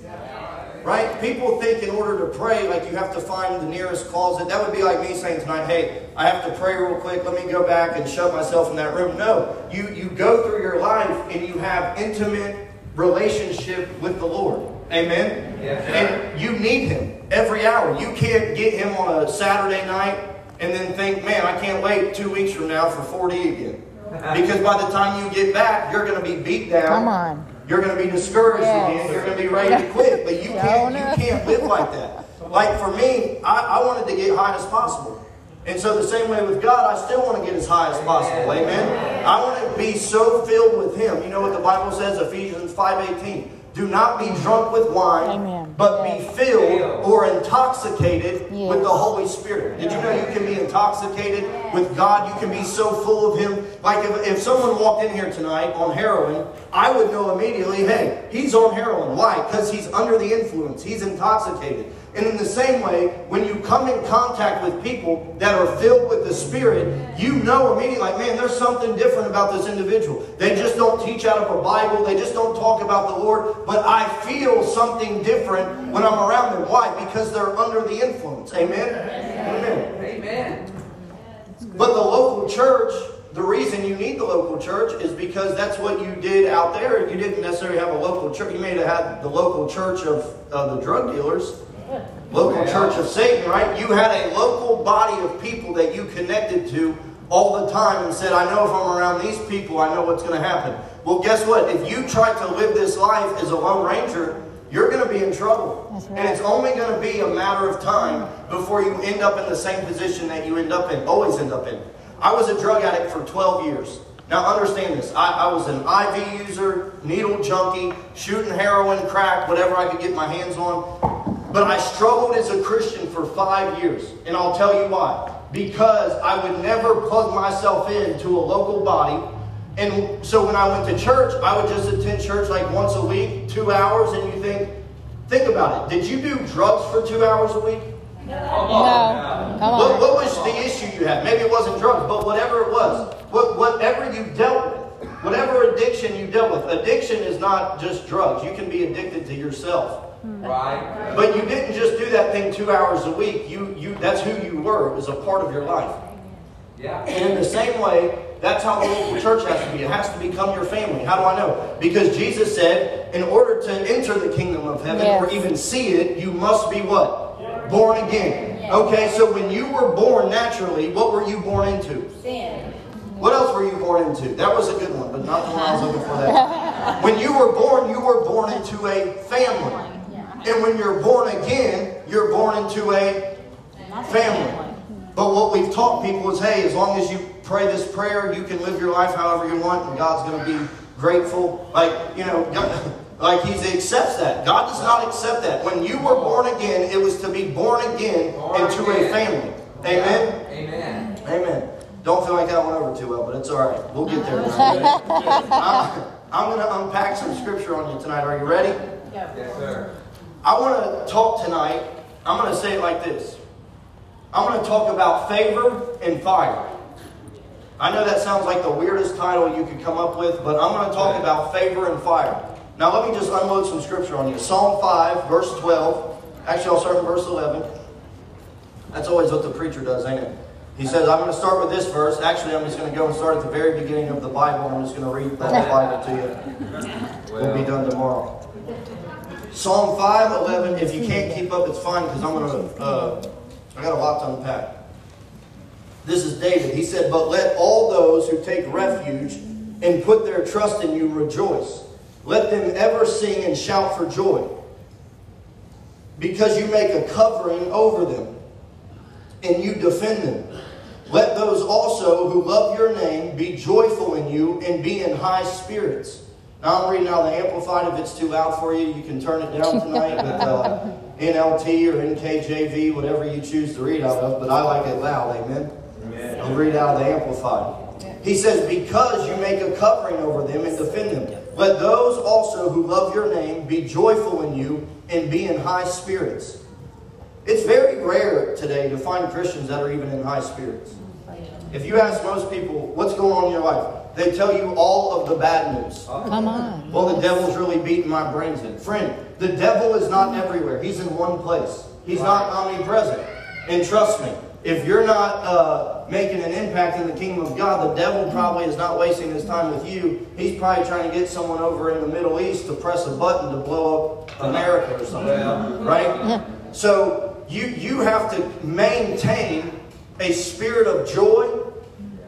Right? 0.83 1.19
People 1.21 1.61
think 1.61 1.83
in 1.83 1.89
order 1.89 2.19
to 2.19 2.37
pray, 2.37 2.67
like 2.67 2.89
you 2.89 2.95
have 2.97 3.13
to 3.13 3.21
find 3.21 3.61
the 3.61 3.67
nearest 3.67 4.07
closet. 4.07 4.47
That 4.49 4.65
would 4.65 4.75
be 4.75 4.83
like 4.83 5.01
me 5.01 5.15
saying 5.15 5.41
tonight, 5.41 5.65
hey, 5.65 6.07
I 6.15 6.27
have 6.29 6.45
to 6.45 6.57
pray 6.57 6.75
real 6.75 6.99
quick. 6.99 7.23
Let 7.25 7.45
me 7.45 7.49
go 7.51 7.65
back 7.65 7.97
and 7.97 8.09
shut 8.09 8.33
myself 8.33 8.69
in 8.69 8.75
that 8.77 8.93
room. 8.93 9.17
No. 9.17 9.55
You, 9.71 9.89
you 9.89 10.09
go 10.09 10.43
through 10.43 10.61
your 10.61 10.79
life 10.79 11.09
and 11.29 11.47
you 11.47 11.57
have 11.57 11.97
intimate 11.97 12.67
relationship 12.97 13.87
with 14.01 14.19
the 14.19 14.25
Lord. 14.25 14.73
Amen? 14.91 15.59
Yes, 15.61 15.83
and 15.87 16.41
you 16.41 16.53
need 16.53 16.87
Him 16.87 17.21
every 17.31 17.65
hour. 17.65 17.97
You 17.99 18.11
can't 18.13 18.57
get 18.57 18.73
Him 18.73 18.93
on 18.95 19.23
a 19.23 19.29
Saturday 19.29 19.85
night 19.85 20.17
and 20.59 20.73
then 20.73 20.93
think, 20.93 21.23
man, 21.23 21.45
I 21.45 21.59
can't 21.59 21.83
wait 21.83 22.15
two 22.15 22.31
weeks 22.31 22.51
from 22.53 22.67
now 22.67 22.89
for 22.89 23.03
40 23.03 23.49
again. 23.49 23.83
Because 24.33 24.61
by 24.61 24.81
the 24.81 24.89
time 24.89 25.23
you 25.23 25.29
get 25.31 25.53
back, 25.53 25.91
you're 25.91 26.05
going 26.05 26.19
to 26.19 26.25
be 26.25 26.41
beat 26.41 26.69
down. 26.69 26.87
Come 26.87 27.07
on. 27.09 27.45
You're 27.67 27.81
going 27.81 27.95
to 27.95 28.01
be 28.01 28.09
discouraged 28.09 28.63
yes. 28.63 28.89
again. 28.89 29.13
You're 29.13 29.25
going 29.25 29.37
to 29.37 29.43
be 29.43 29.49
ready 29.49 29.85
to 29.85 29.91
quit. 29.91 30.23
But 30.23 30.41
you 30.41 30.49
can't, 30.61 30.93
you 30.93 31.25
can't 31.25 31.45
live 31.45 31.63
like 31.63 31.91
that. 31.91 32.25
Like 32.47 32.79
for 32.79 32.95
me, 32.95 33.39
I, 33.43 33.77
I 33.77 33.85
wanted 33.85 34.07
to 34.09 34.15
get 34.15 34.33
high 34.33 34.55
as 34.55 34.65
possible. 34.67 35.27
And 35.65 35.77
so 35.77 36.01
the 36.01 36.07
same 36.07 36.29
way 36.29 36.45
with 36.45 36.61
God, 36.61 36.95
I 36.95 37.05
still 37.05 37.25
want 37.25 37.39
to 37.39 37.43
get 37.43 37.53
as 37.53 37.67
high 37.67 37.91
as 37.91 37.99
possible. 38.05 38.53
Amen. 38.53 39.25
I 39.25 39.43
want 39.43 39.69
to 39.69 39.77
be 39.77 39.97
so 39.97 40.45
filled 40.45 40.77
with 40.77 40.95
Him. 40.95 41.21
You 41.21 41.29
know 41.29 41.41
what 41.41 41.51
the 41.51 41.59
Bible 41.59 41.91
says, 41.91 42.17
Ephesians 42.19 42.66
5.18. 42.77 43.49
Do 43.73 43.87
not 43.87 44.19
be 44.19 44.25
drunk 44.41 44.71
with 44.71 44.89
wine, 44.91 45.41
Amen. 45.41 45.75
but 45.77 46.03
yes. 46.03 46.35
be 46.35 46.43
filled 46.43 47.05
or 47.05 47.27
intoxicated 47.27 48.47
yes. 48.51 48.69
with 48.69 48.81
the 48.81 48.89
Holy 48.89 49.27
Spirit. 49.27 49.79
Did 49.79 49.91
you 49.91 49.97
know 50.01 50.15
you 50.15 50.25
can 50.33 50.45
be 50.45 50.59
intoxicated 50.59 51.43
with 51.73 51.95
God? 51.95 52.27
You 52.27 52.39
can 52.39 52.49
be 52.49 52.63
so 52.63 52.91
full 53.03 53.33
of 53.33 53.39
Him. 53.39 53.65
Like 53.83 54.03
if, 54.03 54.27
if 54.27 54.39
someone 54.39 54.81
walked 54.81 55.05
in 55.05 55.13
here 55.13 55.31
tonight 55.31 55.73
on 55.73 55.95
heroin, 55.95 56.47
I 56.73 56.95
would 56.95 57.11
know 57.11 57.37
immediately, 57.37 57.77
hey, 57.77 58.27
he's 58.31 58.55
on 58.55 58.73
heroin. 58.73 59.15
Why? 59.15 59.43
Because 59.43 59.71
he's 59.71 59.87
under 59.93 60.17
the 60.17 60.31
influence. 60.31 60.81
He's 60.81 61.03
intoxicated. 61.03 61.93
And 62.17 62.25
in 62.25 62.35
the 62.35 62.45
same 62.45 62.81
way, 62.81 63.09
when 63.29 63.45
you 63.45 63.55
come 63.59 63.87
in 63.87 64.03
contact 64.07 64.63
with 64.63 64.83
people 64.83 65.35
that 65.37 65.53
are 65.53 65.67
filled 65.77 66.09
with 66.09 66.27
the 66.27 66.33
Spirit, 66.33 67.19
you 67.19 67.33
know 67.43 67.73
immediately, 67.73 67.99
like, 67.99 68.17
man, 68.17 68.35
there's 68.35 68.57
something 68.57 68.95
different 68.95 69.27
about 69.27 69.53
this 69.53 69.67
individual. 69.67 70.27
They 70.39 70.55
just 70.55 70.75
don't 70.75 71.05
teach 71.05 71.25
out 71.25 71.37
of 71.37 71.59
a 71.59 71.61
Bible. 71.61 72.03
They 72.03 72.15
just 72.15 72.33
don't 72.33 72.55
talk 72.55 72.81
about 72.81 73.09
the 73.09 73.23
Lord. 73.23 73.67
But 73.67 73.85
I 73.85 74.09
feel 74.25 74.63
something 74.63 75.21
different 75.21 75.91
when 75.91 76.03
I'm 76.03 76.27
around 76.27 76.53
them. 76.53 76.67
Why? 76.67 76.89
Because 77.05 77.31
they're 77.31 77.55
under 77.55 77.81
the 77.81 78.03
influence. 78.03 78.51
Amen? 78.55 78.89
Amen. 78.89 80.03
Amen. 80.03 80.73
But 81.75 81.93
the 81.93 82.01
local 82.01 82.49
church 82.49 82.93
the 83.37 83.43
reason 83.43 83.85
you 83.85 83.95
need 83.95 84.17
the 84.17 84.23
local 84.23 84.57
church 84.57 84.99
is 84.99 85.11
because 85.11 85.55
that's 85.55 85.77
what 85.77 86.01
you 86.01 86.15
did 86.15 86.51
out 86.51 86.73
there. 86.73 87.07
You 87.07 87.17
didn't 87.17 87.39
necessarily 87.39 87.77
have 87.77 87.89
a 87.89 87.97
local 87.99 88.33
church. 88.33 88.51
You 88.51 88.57
may 88.57 88.75
have 88.75 88.87
had 88.87 89.21
the 89.21 89.29
local 89.29 89.69
church 89.69 90.01
of 90.07 90.35
uh, 90.51 90.73
the 90.73 90.81
drug 90.81 91.13
dealers, 91.13 91.61
local 92.31 92.65
church 92.65 92.97
of 92.97 93.07
Satan, 93.07 93.49
right? 93.49 93.79
You 93.79 93.87
had 93.87 94.11
a 94.11 94.33
local 94.35 94.83
body 94.83 95.21
of 95.23 95.41
people 95.41 95.73
that 95.75 95.95
you 95.95 96.05
connected 96.05 96.67
to 96.69 96.97
all 97.29 97.65
the 97.65 97.71
time 97.71 98.05
and 98.05 98.13
said, 98.13 98.31
I 98.33 98.45
know 98.45 98.65
if 98.65 98.71
I'm 98.71 98.97
around 98.97 99.21
these 99.21 99.39
people, 99.47 99.79
I 99.79 99.93
know 99.93 100.05
what's 100.05 100.23
going 100.23 100.39
to 100.39 100.47
happen. 100.47 100.77
Well, 101.03 101.19
guess 101.19 101.45
what? 101.45 101.69
If 101.69 101.89
you 101.89 102.07
try 102.07 102.33
to 102.33 102.47
live 102.55 102.73
this 102.73 102.97
life 102.97 103.41
as 103.41 103.51
a 103.51 103.55
lone 103.55 103.85
ranger, 103.85 104.43
you're 104.71 104.89
going 104.89 105.05
to 105.05 105.09
be 105.09 105.23
in 105.23 105.33
trouble. 105.33 105.87
Right. 106.09 106.19
And 106.19 106.29
it's 106.29 106.41
only 106.41 106.71
going 106.71 106.93
to 106.93 106.99
be 106.99 107.21
a 107.21 107.27
matter 107.27 107.69
of 107.69 107.81
time 107.81 108.29
before 108.49 108.81
you 108.81 108.93
end 109.01 109.21
up 109.21 109.37
in 109.37 109.49
the 109.49 109.55
same 109.55 109.85
position 109.85 110.27
that 110.27 110.45
you 110.45 110.57
end 110.57 110.73
up 110.73 110.91
in, 110.91 111.07
always 111.07 111.37
end 111.39 111.53
up 111.53 111.67
in. 111.67 111.79
I 112.19 112.33
was 112.33 112.49
a 112.49 112.59
drug 112.59 112.83
addict 112.83 113.11
for 113.11 113.23
12 113.23 113.65
years. 113.65 113.99
Now 114.29 114.45
understand 114.53 114.99
this. 114.99 115.13
I, 115.15 115.31
I, 115.31 115.53
was 115.53 115.67
an 115.69 115.79
IV 115.87 116.47
user, 116.47 116.93
needle 117.03 117.41
junkie, 117.41 117.93
shooting 118.13 118.51
heroin, 118.51 119.07
crack, 119.07 119.47
whatever 119.47 119.77
I 119.77 119.87
could 119.87 120.01
get 120.01 120.13
my 120.13 120.27
hands 120.27 120.57
on. 120.57 121.36
But 121.57 121.71
I 121.71 121.79
struggled 121.79 122.35
as 122.35 122.51
a 122.51 122.61
Christian 122.61 123.07
for 123.07 123.25
five 123.25 123.81
years. 123.81 124.11
And 124.27 124.37
I'll 124.37 124.55
tell 124.55 124.79
you 124.79 124.87
why. 124.91 125.35
Because 125.51 126.11
I 126.21 126.37
would 126.43 126.61
never 126.61 127.01
plug 127.07 127.33
myself 127.33 127.89
into 127.89 128.27
a 128.27 128.39
local 128.39 128.85
body. 128.85 129.25
And 129.75 130.23
so 130.23 130.45
when 130.45 130.55
I 130.55 130.67
went 130.67 130.85
to 130.87 131.03
church, 131.03 131.33
I 131.41 131.57
would 131.57 131.67
just 131.67 131.91
attend 131.91 132.21
church 132.21 132.47
like 132.49 132.71
once 132.71 132.93
a 132.93 133.03
week, 133.03 133.49
two 133.49 133.71
hours, 133.71 134.13
and 134.13 134.31
you 134.31 134.39
think, 134.39 134.69
think 135.29 135.49
about 135.49 135.91
it. 135.91 135.95
Did 135.95 136.05
you 136.05 136.21
do 136.21 136.35
drugs 136.45 136.91
for 136.91 137.03
two 137.07 137.25
hours 137.25 137.49
a 137.53 137.59
week? 137.59 137.81
No. 138.27 138.35
Come 138.37 138.69
on. 138.69 139.59
What, 139.59 139.99
what, 139.99 140.13
was 140.13 140.37
the 140.43 140.55
issue 140.63 140.95
you 140.95 141.07
had? 141.07 141.23
Maybe 141.23 141.41
it 141.41 141.49
wasn't 141.49 141.79
drugs, 141.79 142.05
but 142.07 142.23
whatever 142.23 142.61
it 142.61 142.71
was, 142.71 143.15
what, 143.31 143.57
whatever 143.57 144.13
you 144.13 144.25
dealt 144.35 145.01
with, 145.01 145.09
whatever 145.23 145.71
addiction 145.71 146.19
you 146.19 146.27
dealt 146.27 146.51
with, 146.51 146.79
addiction 146.79 147.17
is 147.17 147.39
not 147.39 147.81
just 147.81 148.07
drugs. 148.07 148.45
You 148.45 148.53
can 148.53 148.69
be 148.69 148.83
addicted 148.83 149.25
to 149.25 149.33
yourself. 149.33 150.06
Right. 150.27 151.13
But 151.15 151.35
you 151.35 151.41
didn't 151.43 151.75
just 151.75 151.97
do 151.97 152.09
that 152.11 152.31
thing 152.31 152.53
two 152.53 152.71
hours 152.71 153.05
a 153.05 153.11
week. 153.11 153.49
You, 153.49 153.75
you, 153.77 153.95
that's 153.95 154.21
who 154.21 154.31
you 154.45 154.61
were. 154.61 154.91
It 154.91 154.95
was 154.95 155.07
a 155.07 155.15
part 155.15 155.41
of 155.45 155.53
your 155.53 155.65
life. 155.65 155.95
Yeah. 156.77 157.03
And 157.05 157.31
in 157.31 157.35
the 157.35 157.43
same 157.43 157.79
way, 157.81 158.23
That's 158.41 158.63
how 158.63 158.79
the 158.79 158.87
local 158.87 159.19
church 159.19 159.47
has 159.47 159.63
to 159.65 159.71
be. 159.75 159.83
It 159.83 159.89
has 159.89 160.13
to 160.13 160.19
become 160.19 160.53
your 160.53 160.65
family. 160.65 161.03
How 161.03 161.17
do 161.17 161.23
I 161.23 161.37
know? 161.37 161.77
Because 161.79 162.15
Jesus 162.15 162.53
said, 162.53 163.13
in 163.15 163.23
order 163.23 163.61
to 163.63 163.71
enter 163.91 164.13
the 164.13 164.35
kingdom 164.35 164.67
of 164.67 164.85
heaven 164.85 165.05
yes. 165.05 165.21
or 165.21 165.31
even 165.31 165.57
see 165.57 165.89
it, 165.89 166.19
you 166.19 166.31
must 166.31 166.69
be 166.69 166.81
what? 166.81 167.39
Born 167.69 167.97
again. 168.07 168.59
Yes. 168.61 168.73
Okay, 168.73 169.11
so 169.17 169.31
when 169.33 169.49
you 169.49 169.67
were 169.71 169.95
born 169.95 170.29
naturally, 170.29 170.91
what 170.91 171.13
were 171.13 171.27
you 171.27 171.39
born 171.39 171.67
into? 171.67 172.09
Sin. 172.21 172.73
What 173.17 173.33
else 173.33 173.55
were 173.55 173.65
you 173.65 173.77
born 173.77 174.07
into? 174.07 174.35
That 174.35 174.53
was 174.53 174.69
a 174.69 174.77
good 174.77 174.93
one, 174.93 175.11
but 175.11 175.25
not 175.25 175.47
the 175.47 175.51
one 175.53 175.63
I 175.63 175.73
was 175.73 175.81
looking 175.81 176.01
for. 176.01 176.17
That. 176.17 177.03
when 177.03 177.17
you 177.19 177.35
were 177.37 177.51
born, 177.53 177.89
you 177.89 177.99
were 177.99 178.23
born 178.23 178.53
into 178.53 178.85
a 178.85 179.13
family. 179.23 179.86
And 180.47 180.63
when 180.63 180.77
you're 180.77 181.01
born 181.01 181.27
again, 181.29 182.01
you're 182.07 182.31
born 182.31 182.57
into 182.57 182.91
a 182.91 183.35
family. 184.05 184.75
But 185.13 185.33
what 185.33 185.51
we've 185.51 185.73
taught 185.73 186.05
people 186.05 186.31
is, 186.31 186.39
hey, 186.39 186.63
as 186.63 186.73
long 186.73 186.97
as 186.97 187.11
you 187.11 187.19
pray 187.43 187.65
this 187.65 187.91
prayer, 187.91 188.31
you 188.31 188.43
can 188.43 188.61
live 188.61 188.79
your 188.79 188.93
life 188.93 189.13
however 189.13 189.53
you 189.53 189.59
want, 189.59 189.89
and 189.89 189.97
God's 189.97 190.29
going 190.29 190.45
to 190.45 190.65
be 190.65 190.73
grateful. 190.97 191.69
Like, 191.73 191.91
you 192.15 192.23
know, 192.23 192.49
God, 192.53 192.93
like 193.19 193.41
He 193.43 193.53
accepts 193.53 194.17
that. 194.17 194.45
God 194.45 194.67
does 194.67 194.81
not 194.81 195.05
accept 195.07 195.41
that. 195.41 195.65
When 195.65 195.83
you 195.83 195.97
were 195.97 196.15
born 196.15 196.47
again, 196.55 196.89
it 196.91 196.97
was 196.97 197.19
to 197.21 197.29
be 197.29 197.49
born 197.49 197.81
again 197.95 198.33
born 198.33 198.61
into 198.61 198.83
again. 198.83 199.05
a 199.05 199.09
family. 199.09 199.53
Amen? 199.85 200.45
Amen. 200.51 201.21
Amen. 201.27 201.69
Don't 202.03 202.25
feel 202.25 202.35
like 202.35 202.47
that 202.47 202.63
went 202.63 202.77
over 202.77 202.97
too 202.97 203.07
well, 203.09 203.23
but 203.25 203.35
it's 203.35 203.49
all 203.49 203.69
right. 203.69 203.93
We'll 203.93 204.05
get 204.05 204.23
there. 204.23 204.39
I'm, 205.51 206.03
I'm 206.31 206.49
going 206.51 206.59
to 206.59 206.85
unpack 206.85 207.17
some 207.17 207.35
scripture 207.35 207.75
on 207.75 207.93
you 207.93 208.01
tonight. 208.01 208.21
Are 208.21 208.37
you 208.37 208.45
ready? 208.45 208.69
Yes, 209.13 209.35
sir. 209.57 209.96
I 210.47 210.57
want 210.61 211.05
to 211.05 211.11
talk 211.11 211.43
tonight. 211.43 211.83
I'm 212.25 212.41
going 212.41 212.49
to 212.49 212.57
say 212.57 212.75
it 212.75 212.79
like 212.79 213.03
this. 213.03 213.37
I'm 214.33 214.47
going 214.47 214.61
to 214.63 214.65
talk 214.65 214.93
about 214.93 215.27
favor 215.27 215.99
and 216.01 216.21
fire. 216.21 216.65
I 217.81 217.91
know 217.91 218.05
that 218.05 218.21
sounds 218.21 218.45
like 218.45 218.61
the 218.63 218.71
weirdest 218.71 219.17
title 219.17 219.57
you 219.57 219.65
could 219.65 219.83
come 219.83 219.97
up 219.97 220.17
with, 220.17 220.41
but 220.45 220.55
I'm 220.55 220.71
going 220.71 220.87
to 220.87 220.95
talk 220.95 221.21
about 221.21 221.51
favor 221.51 221.91
and 221.91 222.01
fire. 222.01 222.41
Now, 222.79 222.97
let 222.97 223.09
me 223.09 223.13
just 223.13 223.29
unload 223.29 223.65
some 223.65 223.81
scripture 223.81 224.15
on 224.15 224.29
you. 224.31 224.39
Psalm 224.39 224.79
5, 224.79 225.27
verse 225.27 225.51
12. 225.59 226.23
Actually, 226.47 226.69
I'll 226.69 226.79
start 226.79 226.95
in 226.95 227.05
verse 227.05 227.25
11. 227.25 227.69
That's 228.93 229.09
always 229.09 229.33
what 229.33 229.43
the 229.43 229.51
preacher 229.51 229.81
does, 229.81 230.05
ain't 230.05 230.23
it? 230.23 230.37
He 230.77 230.87
says, 230.87 231.09
I'm 231.09 231.19
going 231.19 231.29
to 231.29 231.37
start 231.37 231.59
with 231.59 231.77
this 231.77 231.91
verse. 231.91 232.21
Actually, 232.21 232.55
I'm 232.55 232.63
just 232.63 232.77
going 232.77 232.89
to 232.89 232.97
go 232.97 233.07
and 233.07 233.13
start 233.13 233.35
at 233.35 233.43
the 233.43 233.51
very 233.51 233.81
beginning 233.81 234.07
of 234.07 234.21
the 234.21 234.29
Bible. 234.29 234.69
I'm 234.69 234.81
just 234.85 234.95
going 234.95 235.09
to 235.09 235.13
read 235.13 235.37
the 235.37 235.43
Bible 235.43 236.05
to 236.05 236.11
you. 236.15 237.33
We'll 237.33 237.53
be 237.53 237.65
done 237.65 237.89
tomorrow. 237.89 238.35
Psalm 239.57 239.97
511. 239.97 240.77
If 240.77 240.93
you 240.93 241.03
can't 241.07 241.33
keep 241.33 241.51
up, 241.51 241.67
it's 241.67 241.79
fine 241.79 242.03
because 242.03 242.23
I'm 242.23 242.33
going 242.33 242.69
to 242.69 242.75
uh, 242.79 243.33
I 243.75 243.81
got 243.81 243.93
a 243.93 243.95
lot 243.95 244.19
to 244.19 244.37
unpack. 244.37 244.75
This 246.05 246.25
is 246.25 246.39
David. 246.39 246.75
He 246.75 246.83
said, 246.83 247.09
But 247.09 247.27
let 247.27 247.55
all 247.57 247.89
those 247.89 248.29
who 248.29 248.43
take 248.45 248.71
refuge 248.71 249.33
and 249.81 250.03
put 250.03 250.25
their 250.25 250.45
trust 250.45 250.83
in 250.83 250.95
you 250.95 251.07
rejoice. 251.07 251.83
Let 252.23 252.51
them 252.51 252.71
ever 252.75 253.03
sing 253.03 253.45
and 253.45 253.57
shout 253.57 253.97
for 253.97 254.07
joy. 254.07 254.47
Because 256.19 256.59
you 256.59 256.67
make 256.67 256.91
a 256.91 257.11
covering 257.11 257.71
over 257.71 258.05
them 258.05 258.35
and 259.41 259.63
you 259.63 259.73
defend 259.73 260.21
them. 260.21 260.61
Let 261.09 261.35
those 261.35 261.63
also 261.63 262.29
who 262.29 262.43
love 262.43 262.77
your 262.77 262.93
name 262.93 263.35
be 263.35 263.55
joyful 263.55 264.13
in 264.13 264.29
you 264.31 264.61
and 264.61 264.83
be 264.83 265.03
in 265.03 265.17
high 265.17 265.45
spirits. 265.45 266.26
Now 266.61 266.85
I'm 266.85 266.91
reading 266.91 267.07
out 267.07 267.23
the 267.23 267.35
Amplified. 267.35 267.93
If 267.93 267.99
it's 267.99 268.17
too 268.17 268.29
loud 268.29 268.59
for 268.59 268.73
you, 268.73 268.87
you 268.87 269.03
can 269.03 269.21
turn 269.21 269.41
it 269.41 269.55
down 269.57 269.79
tonight. 269.79 270.15
But 270.15 270.41
uh, 270.41 270.97
NLT 271.19 271.93
or 271.93 272.15
NKJV, 272.15 272.95
whatever 272.95 273.31
you 273.31 273.41
choose 273.41 273.75
to 273.75 273.83
read 273.83 274.01
out 274.01 274.17
of, 274.17 274.39
but 274.39 274.49
I 274.49 274.61
like 274.63 274.87
it 274.87 274.95
loud, 274.95 275.35
amen? 275.37 275.71
amen. 276.05 276.39
I'll 276.41 276.55
read 276.55 276.75
out 276.75 276.95
of 276.95 276.99
the 276.99 277.05
Amplified. 277.05 277.83
He 278.23 278.35
says, 278.35 278.67
Because 278.67 279.27
you 279.27 279.35
make 279.37 279.61
a 279.61 279.75
covering 279.77 280.17
over 280.17 280.47
them 280.47 280.65
and 280.65 280.77
defend 280.77 281.11
them, 281.11 281.43
let 281.55 281.79
those 281.79 282.17
also 282.17 282.69
who 282.69 282.85
love 282.87 283.13
your 283.13 283.33
name 283.33 283.67
be 283.67 283.87
joyful 283.87 284.41
in 284.41 284.57
you 284.57 284.87
and 285.09 285.29
be 285.29 285.45
in 285.45 285.59
high 285.59 285.85
spirits. 285.85 286.63
It's 287.45 287.65
very 287.65 288.03
rare 288.03 288.55
today 288.55 288.89
to 288.89 288.97
find 288.97 289.31
Christians 289.31 289.69
that 289.69 289.81
are 289.81 289.91
even 289.91 290.09
in 290.09 290.23
high 290.23 290.41
spirits. 290.41 290.95
If 291.71 291.85
you 291.85 291.99
ask 291.99 292.23
most 292.23 292.51
people, 292.51 292.87
what's 292.93 293.13
going 293.13 293.31
on 293.31 293.45
in 293.45 293.51
your 293.51 293.61
life? 293.61 294.06
They 294.17 294.31
tell 294.35 294.51
you 294.51 294.73
all 294.75 295.21
of 295.21 295.29
the 295.29 295.35
bad 295.35 295.79
news. 295.79 296.05
Come 296.07 296.47
on. 296.47 296.91
Well, 296.91 297.15
the 297.15 297.21
devil's 297.21 297.55
really 297.55 297.77
beating 297.77 298.09
my 298.09 298.31
brains 298.31 298.63
in. 298.63 298.75
Friend, 298.79 299.13
the 299.37 299.49
devil 299.49 299.93
is 299.93 300.09
not 300.09 300.35
everywhere. 300.35 300.81
He's 300.81 300.99
in 300.99 301.15
one 301.15 301.37
place. 301.37 301.85
He's 302.03 302.19
not 302.19 302.51
omnipresent. 302.51 303.21
And 303.69 303.85
trust 303.85 304.19
me, 304.23 304.33
if 304.63 304.87
you're 304.87 305.05
not 305.05 305.35
uh, 305.45 306.07
making 306.09 306.41
an 306.41 306.51
impact 306.51 306.99
in 306.99 307.05
the 307.05 307.13
kingdom 307.13 307.45
of 307.45 307.55
God, 307.55 307.91
the 307.91 307.93
devil 307.93 308.31
probably 308.31 308.63
is 308.63 308.75
not 308.75 308.97
wasting 308.97 309.31
his 309.31 309.45
time 309.45 309.71
with 309.71 309.87
you. 309.87 310.27
He's 310.35 310.57
probably 310.57 310.85
trying 310.85 311.11
to 311.11 311.15
get 311.15 311.29
someone 311.29 311.59
over 311.59 311.91
in 311.91 312.01
the 312.01 312.07
Middle 312.07 312.41
East 312.41 312.65
to 312.65 312.73
press 312.73 313.05
a 313.05 313.11
button 313.11 313.51
to 313.51 313.57
blow 313.57 314.23
up 314.23 314.39
America 314.41 314.95
or 314.95 315.05
something. 315.05 315.85
Right? 315.85 316.43
So 316.71 317.45
you, 317.47 317.67
you 317.67 317.99
have 317.99 318.31
to 318.31 318.65
maintain 318.65 319.79
a 320.19 320.31
spirit 320.31 320.87
of 320.87 321.07
joy, 321.07 321.71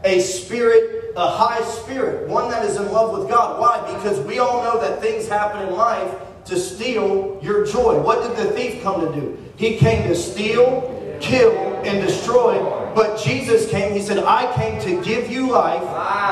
a 0.03 0.19
spirit 0.19 0.98
a 1.15 1.29
high 1.29 1.61
spirit, 1.61 2.27
one 2.27 2.49
that 2.49 2.65
is 2.65 2.77
in 2.77 2.91
love 2.91 3.17
with 3.17 3.29
God. 3.29 3.59
Why? 3.59 3.79
Because 3.93 4.19
we 4.21 4.39
all 4.39 4.63
know 4.63 4.79
that 4.81 5.01
things 5.01 5.27
happen 5.27 5.67
in 5.67 5.73
life 5.73 6.13
to 6.45 6.57
steal 6.57 7.39
your 7.41 7.65
joy. 7.65 7.99
What 8.01 8.21
did 8.23 8.45
the 8.45 8.51
thief 8.51 8.81
come 8.81 9.01
to 9.01 9.19
do? 9.19 9.37
He 9.57 9.77
came 9.77 10.07
to 10.07 10.15
steal, 10.15 11.17
kill, 11.19 11.53
and 11.83 12.05
destroy. 12.05 12.57
But 12.95 13.19
Jesus 13.19 13.69
came, 13.69 13.93
he 13.93 14.01
said, 14.01 14.19
I 14.19 14.51
came 14.55 14.81
to 14.81 15.03
give 15.03 15.29
you 15.29 15.51
life 15.51 15.83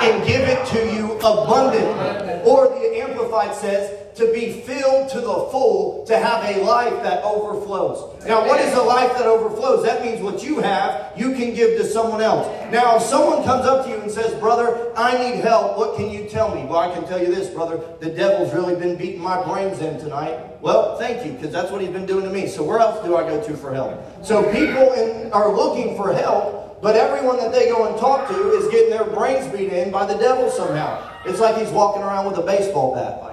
and 0.02 0.26
give 0.26 0.42
it 0.42 0.66
to 0.68 0.96
you 0.96 1.14
abundantly. 1.20 2.42
Or 2.50 2.68
the 2.68 3.02
Amplified 3.02 3.54
says, 3.56 4.07
to 4.18 4.32
be 4.34 4.62
filled 4.62 5.10
to 5.10 5.22
the 5.22 5.48
full, 5.52 6.06
to 6.06 6.18
have 6.18 6.44
a 6.44 6.64
life 6.64 7.04
that 7.04 7.24
overflows. 7.24 8.26
Now, 8.26 8.46
what 8.48 8.60
is 8.60 8.74
a 8.74 8.82
life 8.82 9.14
that 9.14 9.26
overflows? 9.26 9.84
That 9.84 10.04
means 10.04 10.22
what 10.22 10.44
you 10.44 10.60
have, 10.60 11.14
you 11.16 11.34
can 11.34 11.54
give 11.54 11.78
to 11.78 11.86
someone 11.86 12.22
else. 12.22 12.48
Now, 12.72 12.98
if 12.98 13.04
someone 13.04 13.44
comes 13.44 13.66
up 13.66 13.86
to 13.86 13.92
you 13.92 13.98
and 13.98 14.12
says, 14.12 14.34
Brother, 14.40 14.92
I 14.98 15.18
need 15.18 15.42
help, 15.42 15.78
what 15.78 15.96
can 15.96 16.10
you 16.10 16.28
tell 16.28 16.54
me? 16.54 16.66
Well, 16.66 16.78
I 16.80 16.94
can 16.94 17.08
tell 17.08 17.20
you 17.20 17.34
this, 17.34 17.50
brother, 17.50 17.80
the 18.00 18.10
devil's 18.10 18.54
really 18.54 18.76
been 18.76 18.98
beating 18.98 19.22
my 19.22 19.44
brains 19.44 19.80
in 19.80 20.00
tonight. 20.00 20.62
Well, 20.62 20.98
thank 20.98 21.26
you, 21.26 21.34
because 21.34 21.52
that's 21.52 21.72
what 21.72 21.82
he's 21.82 21.92
been 21.92 22.06
doing 22.06 22.26
to 22.26 22.32
me. 22.32 22.48
So, 22.48 22.64
where 22.64 22.80
else 22.80 23.06
do 23.06 23.16
I 23.16 23.22
go 23.22 23.42
to 23.42 23.56
for 23.56 23.74
help? 23.74 24.26
So, 24.26 24.44
people 24.52 24.94
in, 24.94 25.32
are 25.32 25.56
looking 25.56 25.96
for 25.96 26.14
help, 26.14 26.82
but 26.82 26.96
everyone 26.96 27.38
that 27.38 27.52
they 27.52 27.70
go 27.70 27.88
and 27.88 27.98
talk 28.00 28.28
to 28.30 28.52
is 28.52 28.68
getting 28.70 28.90
their 28.90 29.06
brains 29.06 29.48
beat 29.52 29.72
in 29.72 29.92
by 29.92 30.06
the 30.06 30.18
devil 30.18 30.50
somehow. 30.50 31.04
It's 31.26 31.40
like 31.40 31.58
he's 31.58 31.70
walking 31.70 32.02
around 32.02 32.26
with 32.26 32.38
a 32.38 32.44
baseball 32.44 32.94
bat. 32.94 33.27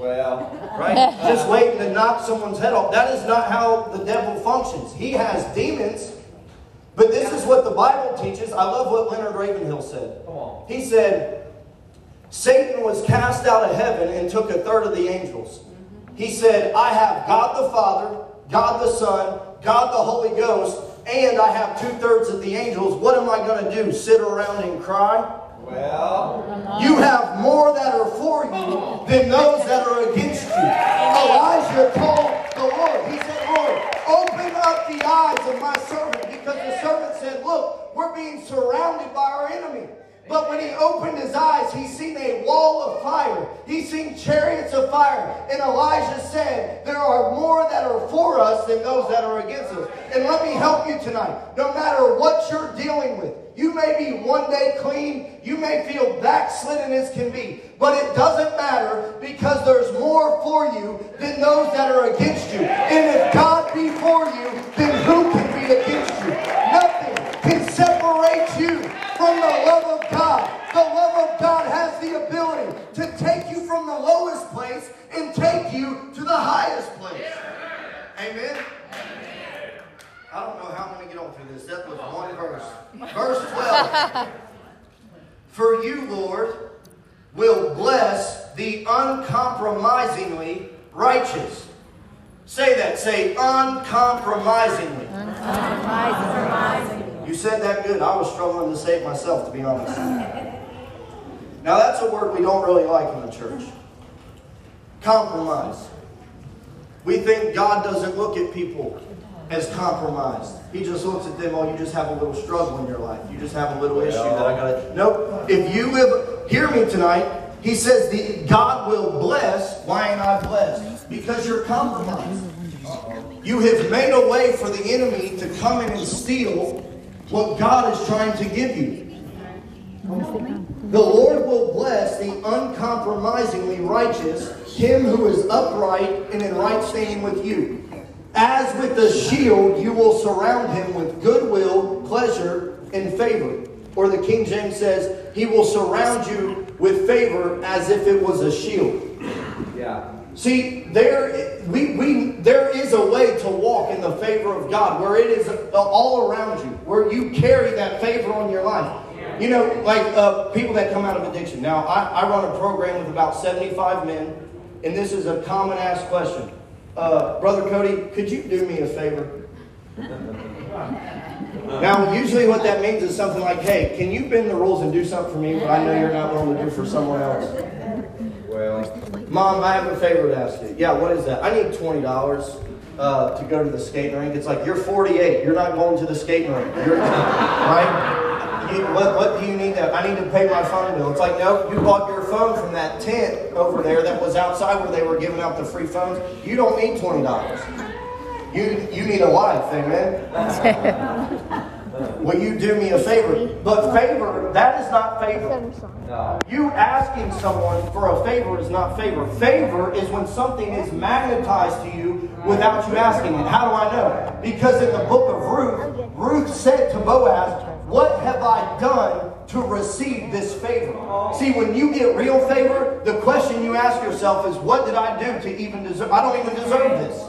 Well, 0.00 0.50
right? 0.78 0.96
Uh, 1.20 1.28
Just 1.28 1.48
waiting 1.48 1.78
to 1.78 1.92
knock 1.92 2.24
someone's 2.24 2.58
head 2.58 2.72
off. 2.72 2.90
That 2.92 3.14
is 3.14 3.26
not 3.26 3.50
how 3.50 3.82
the 3.94 4.02
devil 4.04 4.40
functions. 4.40 4.94
He 4.94 5.12
has 5.12 5.44
demons, 5.54 6.12
but 6.96 7.10
this 7.10 7.32
is 7.32 7.44
what 7.44 7.64
the 7.64 7.70
Bible 7.70 8.16
teaches. 8.16 8.52
I 8.52 8.64
love 8.64 8.90
what 8.90 9.10
Leonard 9.10 9.34
Ravenhill 9.34 9.82
said. 9.82 10.22
He 10.66 10.82
said, 10.84 11.46
Satan 12.30 12.82
was 12.82 13.04
cast 13.04 13.46
out 13.46 13.68
of 13.68 13.76
heaven 13.76 14.08
and 14.08 14.30
took 14.30 14.50
a 14.50 14.60
third 14.60 14.84
of 14.84 14.96
the 14.96 15.08
angels. 15.08 15.58
Mm-hmm. 15.58 16.16
He 16.16 16.30
said, 16.30 16.72
I 16.74 16.94
have 16.94 17.26
God 17.26 17.62
the 17.62 17.70
Father, 17.70 18.24
God 18.50 18.82
the 18.82 18.92
Son, 18.92 19.40
God 19.62 19.92
the 19.92 19.98
Holy 19.98 20.30
Ghost, 20.30 20.80
and 21.06 21.38
I 21.38 21.50
have 21.50 21.80
two 21.80 21.88
thirds 21.98 22.28
of 22.28 22.40
the 22.40 22.54
angels. 22.54 22.94
What 22.94 23.18
am 23.18 23.28
I 23.28 23.38
going 23.46 23.64
to 23.64 23.84
do? 23.84 23.92
Sit 23.92 24.20
around 24.20 24.62
and 24.62 24.82
cry? 24.82 25.40
Well, 25.70 26.80
you 26.82 26.96
have 26.96 27.38
more 27.40 27.72
that 27.74 27.94
are 27.94 28.10
for 28.10 28.44
you 28.44 29.06
than 29.06 29.28
those 29.28 29.64
that 29.66 29.86
are 29.86 30.10
against 30.10 30.48
you. 30.48 30.54
Elijah 30.54 31.92
called 31.94 32.34
the 32.56 32.66
Lord, 32.76 33.12
he 33.12 33.18
said, 33.18 33.46
Lord, 33.54 33.78
open 34.08 34.52
up 34.56 34.88
the 34.88 35.00
eyes 35.06 35.38
of 35.46 35.60
my 35.60 35.76
servant 35.86 36.28
because 36.28 36.56
the 36.56 36.82
servant 36.82 37.14
said, 37.20 37.44
look, 37.44 37.94
we're 37.94 38.14
being 38.14 38.44
surrounded 38.44 39.14
by 39.14 39.22
our 39.22 39.48
enemy. 39.48 39.86
But 40.30 40.48
when 40.48 40.60
he 40.60 40.70
opened 40.70 41.18
his 41.18 41.34
eyes, 41.34 41.72
he 41.72 41.88
seen 41.88 42.16
a 42.16 42.44
wall 42.44 42.82
of 42.82 43.02
fire. 43.02 43.48
He 43.66 43.82
seen 43.82 44.16
chariots 44.16 44.72
of 44.72 44.88
fire. 44.88 45.46
And 45.50 45.60
Elijah 45.60 46.20
said, 46.20 46.86
There 46.86 46.98
are 46.98 47.32
more 47.32 47.64
that 47.68 47.82
are 47.82 48.06
for 48.06 48.38
us 48.38 48.64
than 48.66 48.80
those 48.84 49.10
that 49.10 49.24
are 49.24 49.40
against 49.40 49.72
us. 49.72 49.90
And 50.14 50.24
let 50.24 50.44
me 50.44 50.52
help 50.52 50.86
you 50.86 51.00
tonight. 51.00 51.56
No 51.56 51.74
matter 51.74 52.14
what 52.16 52.48
you're 52.48 52.72
dealing 52.76 53.18
with, 53.18 53.34
you 53.60 53.74
may 53.74 53.94
be 53.98 54.16
one 54.16 54.50
day 54.50 54.76
clean. 54.78 55.38
You 55.44 55.58
may 55.58 55.86
feel 55.86 56.18
backslidden 56.22 56.92
as 56.92 57.12
can 57.12 57.30
be. 57.30 57.60
But 57.78 57.92
it 58.02 58.16
doesn't 58.16 58.56
matter 58.56 59.14
because 59.20 59.62
there's 59.66 59.92
more 60.00 60.42
for 60.42 60.64
you 60.72 60.98
than 61.18 61.42
those 61.42 61.70
that 61.74 61.90
are 61.90 62.14
against 62.14 62.54
you. 62.54 62.60
And 62.60 63.20
if 63.20 63.34
God 63.34 63.70
be 63.74 63.90
for 64.00 64.24
you, 64.24 64.48
then 64.78 65.04
who 65.04 65.30
can 65.30 65.46
be 65.52 65.74
against 65.74 66.10
you? 66.24 66.30
Nothing 66.72 67.16
can 67.42 67.70
separate 67.70 68.48
you 68.58 68.80
from 69.18 69.36
the 69.36 69.52
love 69.68 69.84
of 69.84 70.10
God. 70.10 70.50
The 70.72 70.80
love 70.80 71.28
of 71.28 71.40
God 71.40 71.66
has 71.70 72.00
the 72.00 72.26
ability 72.26 72.78
to 72.94 73.14
take 73.18 73.50
you 73.50 73.66
from 73.66 73.86
the 73.86 73.92
lowest 73.92 74.46
place 74.52 74.90
and 75.14 75.34
take 75.34 75.70
you 75.74 76.10
to 76.14 76.24
the 76.24 76.36
highest 76.36 76.88
place. 76.94 77.30
Amen. 78.18 78.56
I 80.32 80.46
don't 80.46 80.58
know 80.58 80.66
how 80.66 80.84
I'm 80.84 80.94
going 80.94 81.08
to 81.08 81.14
get 81.14 81.20
on 81.22 81.32
through 81.32 81.52
this. 81.52 81.64
That 81.64 81.88
was 81.88 81.98
one 81.98 82.30
oh, 82.30 82.36
verse. 82.36 82.62
Verse 83.12 83.50
12. 83.50 84.28
For 85.48 85.82
you, 85.82 86.02
Lord, 86.02 86.70
will 87.34 87.74
bless 87.74 88.52
the 88.54 88.86
uncompromisingly 88.88 90.68
righteous. 90.92 91.66
Say 92.46 92.76
that. 92.76 93.00
Say 93.00 93.34
uncompromisingly. 93.36 95.06
Uncompromising. 95.06 97.26
You 97.26 97.34
said 97.34 97.60
that 97.62 97.84
good. 97.84 98.00
I 98.00 98.14
was 98.16 98.32
struggling 98.32 98.70
to 98.70 98.76
say 98.76 99.00
it 99.00 99.04
myself, 99.04 99.46
to 99.46 99.52
be 99.52 99.64
honest. 99.64 99.98
Now, 101.62 101.78
that's 101.78 102.00
a 102.02 102.10
word 102.10 102.34
we 102.36 102.42
don't 102.42 102.64
really 102.64 102.84
like 102.84 103.12
in 103.14 103.22
the 103.26 103.32
church. 103.32 103.64
Compromise. 105.02 105.88
We 107.04 107.18
think 107.18 107.54
God 107.54 107.82
doesn't 107.82 108.16
look 108.16 108.36
at 108.36 108.54
people 108.54 109.02
as 109.50 109.68
compromised. 109.74 110.54
He 110.72 110.84
just 110.84 111.04
looks 111.04 111.26
at 111.26 111.36
them, 111.38 111.54
oh, 111.56 111.70
you 111.70 111.76
just 111.76 111.92
have 111.92 112.08
a 112.08 112.14
little 112.14 112.34
struggle 112.34 112.78
in 112.78 112.86
your 112.86 112.98
life. 112.98 113.20
You 113.30 113.38
just 113.38 113.54
have 113.54 113.76
a 113.76 113.80
little 113.80 114.00
issue 114.00 114.16
that 114.16 114.46
I 114.46 114.56
got 114.56 114.70
to. 114.70 114.94
Nope. 114.94 115.50
If 115.50 115.74
you 115.74 115.90
live, 115.90 116.48
hear 116.48 116.70
me 116.70 116.88
tonight. 116.88 117.26
He 117.60 117.74
says 117.74 118.10
the 118.10 118.46
God 118.46 118.88
will 118.88 119.10
bless. 119.18 119.84
Why 119.84 120.12
ain't 120.12 120.20
I 120.20 120.40
blessed? 120.40 121.10
Because 121.10 121.46
you're 121.46 121.64
compromised. 121.64 122.44
You 123.44 123.58
have 123.58 123.90
made 123.90 124.12
a 124.12 124.28
way 124.28 124.52
for 124.56 124.70
the 124.70 124.82
enemy 124.84 125.36
to 125.38 125.48
come 125.58 125.82
in 125.82 125.90
and 125.90 126.06
steal 126.06 126.80
what 127.30 127.58
God 127.58 127.92
is 127.92 128.06
trying 128.06 128.36
to 128.38 128.44
give 128.54 128.76
you. 128.76 129.06
The 130.04 130.98
Lord 130.98 131.46
will 131.46 131.72
bless 131.72 132.18
the 132.18 132.30
uncompromisingly 132.44 133.80
righteous, 133.80 134.76
him 134.76 135.02
who 135.02 135.26
is 135.26 135.46
upright 135.48 136.30
and 136.32 136.42
in 136.42 136.54
right 136.54 136.82
standing 136.84 137.22
with 137.22 137.44
you. 137.44 137.89
As 138.34 138.74
with 138.80 138.96
a 138.98 139.12
shield, 139.12 139.82
you 139.82 139.92
will 139.92 140.18
surround 140.18 140.72
him 140.72 140.94
with 140.94 141.22
goodwill, 141.22 142.02
pleasure, 142.06 142.78
and 142.92 143.12
favor. 143.16 143.66
Or 143.96 144.08
the 144.08 144.18
King 144.18 144.44
James 144.44 144.76
says, 144.76 145.34
He 145.34 145.46
will 145.46 145.64
surround 145.64 146.26
you 146.30 146.66
with 146.78 147.06
favor 147.06 147.62
as 147.64 147.90
if 147.90 148.06
it 148.06 148.22
was 148.22 148.40
a 148.40 148.52
shield. 148.52 149.18
Yeah. 149.76 150.16
See, 150.34 150.84
there 150.92 151.60
we, 151.66 151.96
we 151.96 152.30
there 152.32 152.74
is 152.74 152.92
a 152.92 153.06
way 153.06 153.36
to 153.40 153.48
walk 153.48 153.90
in 153.90 154.00
the 154.00 154.16
favor 154.16 154.54
of 154.54 154.70
God 154.70 155.00
where 155.00 155.16
it 155.16 155.26
is 155.26 155.48
all 155.74 156.30
around 156.30 156.58
you, 156.60 156.70
where 156.86 157.12
you 157.12 157.30
carry 157.30 157.72
that 157.72 158.00
favor 158.00 158.32
on 158.32 158.50
your 158.50 158.62
life. 158.62 159.06
You 159.40 159.48
know, 159.48 159.82
like 159.84 160.06
uh, 160.16 160.50
people 160.50 160.74
that 160.74 160.92
come 160.92 161.04
out 161.04 161.16
of 161.16 161.28
addiction. 161.28 161.62
Now, 161.62 161.84
I, 161.86 162.22
I 162.22 162.28
run 162.28 162.44
a 162.44 162.58
program 162.58 162.98
with 162.98 163.08
about 163.08 163.34
75 163.34 164.06
men, 164.06 164.36
and 164.84 164.94
this 164.94 165.12
is 165.12 165.26
a 165.26 165.42
common 165.42 165.78
asked 165.78 166.06
question. 166.06 166.50
Uh, 166.96 167.40
Brother 167.40 167.68
Cody, 167.70 168.08
could 168.14 168.30
you 168.30 168.42
do 168.42 168.66
me 168.66 168.80
a 168.80 168.86
favor? 168.86 169.46
Now, 171.80 172.12
usually 172.12 172.46
what 172.48 172.62
that 172.62 172.82
means 172.82 173.02
is 173.02 173.16
something 173.16 173.40
like, 173.42 173.60
hey, 173.60 173.94
can 173.96 174.10
you 174.10 174.28
bend 174.28 174.50
the 174.50 174.54
rules 174.54 174.82
and 174.82 174.92
do 174.92 175.04
something 175.04 175.32
for 175.32 175.38
me 175.38 175.54
what 175.56 175.70
I 175.70 175.84
know 175.84 175.98
you're 175.98 176.12
not 176.12 176.32
willing 176.32 176.56
to 176.56 176.64
do 176.64 176.70
for 176.70 176.84
someone 176.84 177.22
else? 177.22 177.44
Well, 178.48 179.26
Mom, 179.28 179.62
I 179.62 179.74
have 179.74 179.86
a 179.86 179.96
favor 179.96 180.28
to 180.28 180.36
ask 180.36 180.60
you. 180.62 180.74
Yeah, 180.76 180.92
what 180.92 181.12
is 181.12 181.24
that? 181.26 181.44
I 181.44 181.54
need 181.62 181.72
twenty 181.74 182.00
dollars 182.00 182.56
uh, 182.98 183.38
to 183.38 183.44
go 183.44 183.62
to 183.62 183.70
the 183.70 183.78
skating 183.78 184.18
rink. 184.18 184.34
It's 184.34 184.46
like 184.46 184.66
you're 184.66 184.76
48. 184.76 185.44
You're 185.44 185.54
not 185.54 185.74
going 185.74 185.98
to 185.98 186.06
the 186.06 186.14
skating 186.14 186.52
rink. 186.52 186.74
You're 186.84 186.96
right. 186.98 188.49
You, 188.74 188.84
what, 188.94 189.16
what 189.16 189.40
do 189.40 189.46
you 189.46 189.56
need? 189.56 189.74
That 189.74 189.94
I 189.94 190.06
need 190.08 190.16
to 190.22 190.30
pay 190.30 190.46
my 190.48 190.62
phone 190.64 190.96
bill. 190.96 191.10
It's 191.10 191.20
like 191.20 191.38
no, 191.38 191.68
you 191.70 191.80
bought 191.80 192.08
your 192.08 192.22
phone 192.24 192.56
from 192.58 192.72
that 192.72 193.00
tent 193.00 193.52
over 193.54 193.82
there 193.82 194.02
that 194.02 194.20
was 194.20 194.36
outside 194.36 194.80
where 194.80 194.90
they 194.90 195.02
were 195.06 195.18
giving 195.18 195.40
out 195.40 195.56
the 195.58 195.64
free 195.64 195.86
phones. 195.86 196.18
You 196.46 196.56
don't 196.56 196.78
need 196.82 197.00
twenty 197.00 197.22
dollars. 197.22 197.60
You 198.54 198.86
you 198.92 199.04
need 199.06 199.20
a 199.22 199.28
life, 199.28 199.64
amen. 199.72 200.26
Will 202.20 202.40
you 202.40 202.58
do 202.58 202.76
me 202.76 202.90
a 202.90 202.98
favor? 202.98 203.54
But 203.62 203.92
favor, 203.92 204.50
that 204.54 204.80
is 204.80 204.90
not 204.90 205.20
favor. 205.20 205.72
You 206.50 206.70
asking 206.70 207.30
someone 207.40 207.82
for 207.92 208.08
a 208.10 208.24
favor 208.24 208.58
is 208.58 208.70
not 208.70 208.96
favor. 208.96 209.26
Favor 209.36 209.92
is 209.92 210.08
when 210.08 210.26
something 210.26 210.68
is 210.72 210.90
magnetized 210.92 211.82
to 211.82 211.96
you 211.96 212.30
without 212.46 212.88
you 212.88 212.96
asking 212.96 213.34
it. 213.34 213.46
How 213.46 213.68
do 213.68 213.74
I 213.74 213.92
know? 213.92 214.38
Because 214.42 214.82
in 214.82 214.92
the 214.92 215.04
book 215.06 215.28
of 215.30 215.42
Ruth, 215.42 216.10
Ruth 216.16 216.54
said 216.54 216.90
to 216.92 216.98
Boaz, 217.00 217.69
What 217.90 218.20
have 218.20 218.40
I 218.40 218.78
done 218.78 219.32
to 219.48 219.60
receive 219.60 220.30
this 220.30 220.54
favor? 220.54 220.92
See, 221.36 221.50
when 221.50 221.74
you 221.74 221.92
get 221.92 222.14
real 222.14 222.46
favor, 222.46 223.02
the 223.04 223.14
question 223.14 223.64
you 223.64 223.74
ask 223.74 224.00
yourself 224.04 224.46
is, 224.46 224.54
What 224.56 224.86
did 224.86 224.94
I 224.94 225.18
do 225.18 225.42
to 225.42 225.60
even 225.60 225.82
deserve? 225.82 226.12
I 226.12 226.22
don't 226.22 226.38
even 226.38 226.54
deserve 226.54 227.00
this. 227.00 227.20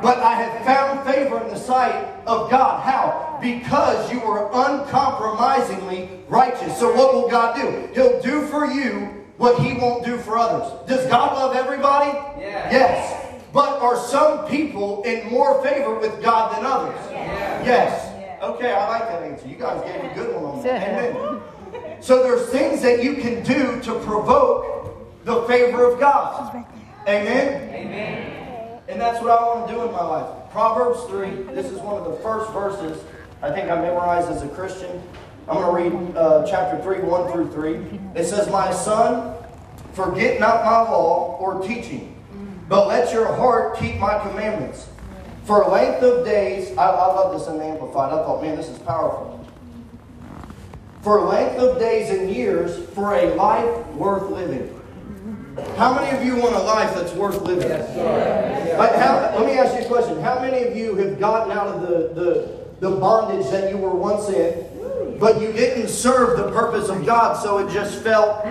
But 0.00 0.18
I 0.18 0.34
have 0.34 0.64
found 0.64 1.06
favor 1.06 1.42
in 1.42 1.48
the 1.48 1.58
sight 1.58 1.94
of 2.26 2.50
God. 2.50 2.82
How? 2.82 3.38
Because 3.42 4.10
you 4.10 4.20
were 4.20 4.48
uncompromisingly 4.54 6.08
righteous. 6.28 6.78
So 6.78 6.94
what 6.94 7.12
will 7.12 7.28
God 7.28 7.54
do? 7.56 7.88
He'll 7.94 8.20
do 8.22 8.46
for 8.46 8.64
you 8.64 9.24
what 9.36 9.60
he 9.60 9.74
won't 9.74 10.02
do 10.02 10.16
for 10.16 10.38
others. 10.38 10.72
Does 10.88 11.06
God 11.10 11.34
love 11.34 11.54
everybody? 11.54 12.10
Yes. 12.40 12.72
Yes. 12.72 13.22
But 13.52 13.80
are 13.80 13.96
some 13.98 14.46
people 14.46 15.02
in 15.02 15.30
more 15.30 15.62
favor 15.62 15.98
with 15.98 16.22
God 16.22 16.56
than 16.56 16.64
others? 16.64 16.98
Yes. 17.10 18.05
Okay, 18.42 18.72
I 18.72 18.88
like 18.88 19.08
that 19.08 19.22
answer. 19.22 19.48
You 19.48 19.56
guys 19.56 19.82
gave 19.84 20.10
a 20.10 20.14
good 20.14 20.34
one 20.34 20.44
on 20.44 20.62
that. 20.62 20.88
Amen. 20.88 21.42
So 22.00 22.22
there's 22.22 22.48
things 22.50 22.82
that 22.82 23.02
you 23.02 23.14
can 23.14 23.42
do 23.42 23.80
to 23.82 23.98
provoke 24.00 25.24
the 25.24 25.42
favor 25.42 25.90
of 25.90 25.98
God. 25.98 26.64
Amen. 27.08 27.74
Amen. 27.74 28.80
And 28.88 29.00
that's 29.00 29.22
what 29.22 29.30
I 29.30 29.42
want 29.42 29.68
to 29.68 29.74
do 29.74 29.82
in 29.82 29.92
my 29.92 30.04
life. 30.04 30.50
Proverbs 30.50 31.02
3, 31.04 31.54
this 31.54 31.66
is 31.66 31.78
one 31.80 31.96
of 31.96 32.04
the 32.04 32.16
first 32.22 32.52
verses 32.52 33.02
I 33.42 33.50
think 33.50 33.70
I 33.70 33.80
memorized 33.80 34.30
as 34.30 34.42
a 34.42 34.48
Christian. 34.48 35.02
I'm 35.48 35.56
going 35.56 35.90
to 35.90 35.98
read 35.98 36.16
uh, 36.16 36.46
chapter 36.46 36.82
3, 36.82 37.00
1 37.00 37.32
through 37.32 37.50
3. 37.52 37.74
It 38.14 38.24
says, 38.24 38.50
My 38.50 38.72
son, 38.72 39.36
forget 39.92 40.40
not 40.40 40.64
my 40.64 40.80
law 40.80 41.36
or 41.38 41.60
teaching, 41.66 42.16
but 42.68 42.88
let 42.88 43.12
your 43.12 43.26
heart 43.34 43.78
keep 43.78 43.96
my 43.98 44.18
commandments. 44.18 44.88
For 45.46 45.62
a 45.62 45.70
length 45.70 46.02
of 46.02 46.24
days, 46.24 46.76
I, 46.76 46.86
I 46.86 47.06
love 47.06 47.38
this 47.38 47.46
in 47.46 47.58
the 47.58 47.64
Amplified. 47.64 48.12
I 48.12 48.16
thought, 48.16 48.42
man, 48.42 48.56
this 48.56 48.68
is 48.68 48.80
powerful. 48.80 49.46
For 51.02 51.18
a 51.18 51.24
length 51.24 51.56
of 51.60 51.78
days 51.78 52.10
and 52.10 52.28
years, 52.28 52.84
for 52.90 53.14
a 53.14 53.32
life 53.36 53.86
worth 53.92 54.28
living. 54.28 54.72
How 55.76 55.94
many 55.94 56.16
of 56.16 56.24
you 56.24 56.34
want 56.42 56.56
a 56.56 56.58
life 56.58 56.92
that's 56.96 57.12
worth 57.12 57.40
living? 57.42 57.68
Like 57.68 58.94
how, 58.96 59.32
let 59.38 59.46
me 59.46 59.52
ask 59.52 59.78
you 59.78 59.86
a 59.86 59.88
question. 59.88 60.20
How 60.20 60.40
many 60.40 60.64
of 60.66 60.76
you 60.76 60.96
have 60.96 61.20
gotten 61.20 61.56
out 61.56 61.68
of 61.68 61.80
the, 61.82 62.20
the, 62.80 62.88
the 62.90 62.96
bondage 62.96 63.48
that 63.52 63.70
you 63.70 63.78
were 63.78 63.94
once 63.94 64.28
in, 64.28 64.66
but 65.20 65.40
you 65.40 65.52
didn't 65.52 65.88
serve 65.88 66.38
the 66.38 66.50
purpose 66.50 66.88
of 66.88 67.06
God, 67.06 67.40
so 67.40 67.58
it 67.58 67.72
just 67.72 68.02
felt, 68.02 68.44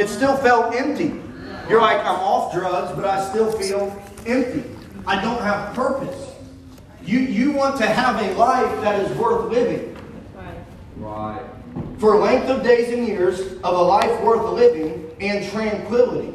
it 0.00 0.08
still 0.08 0.36
felt 0.36 0.74
empty? 0.74 1.22
You're 1.68 1.80
like, 1.80 2.00
I'm 2.00 2.18
off 2.18 2.52
drugs, 2.52 2.90
but 2.96 3.04
I 3.04 3.26
still 3.30 3.52
feel 3.52 4.02
empty. 4.26 4.64
I 5.06 5.22
don't 5.22 5.40
have 5.40 5.76
purpose. 5.76 6.29
You, 7.04 7.20
you 7.20 7.52
want 7.52 7.78
to 7.78 7.86
have 7.86 8.20
a 8.22 8.36
life 8.38 8.80
that 8.82 9.00
is 9.00 9.16
worth 9.16 9.50
living. 9.50 9.96
Right. 10.96 11.42
For 11.98 12.16
length 12.18 12.48
of 12.48 12.62
days 12.62 12.92
and 12.92 13.06
years 13.06 13.40
of 13.40 13.74
a 13.74 13.82
life 13.82 14.22
worth 14.22 14.52
living 14.52 15.10
and 15.20 15.48
tranquility, 15.50 16.32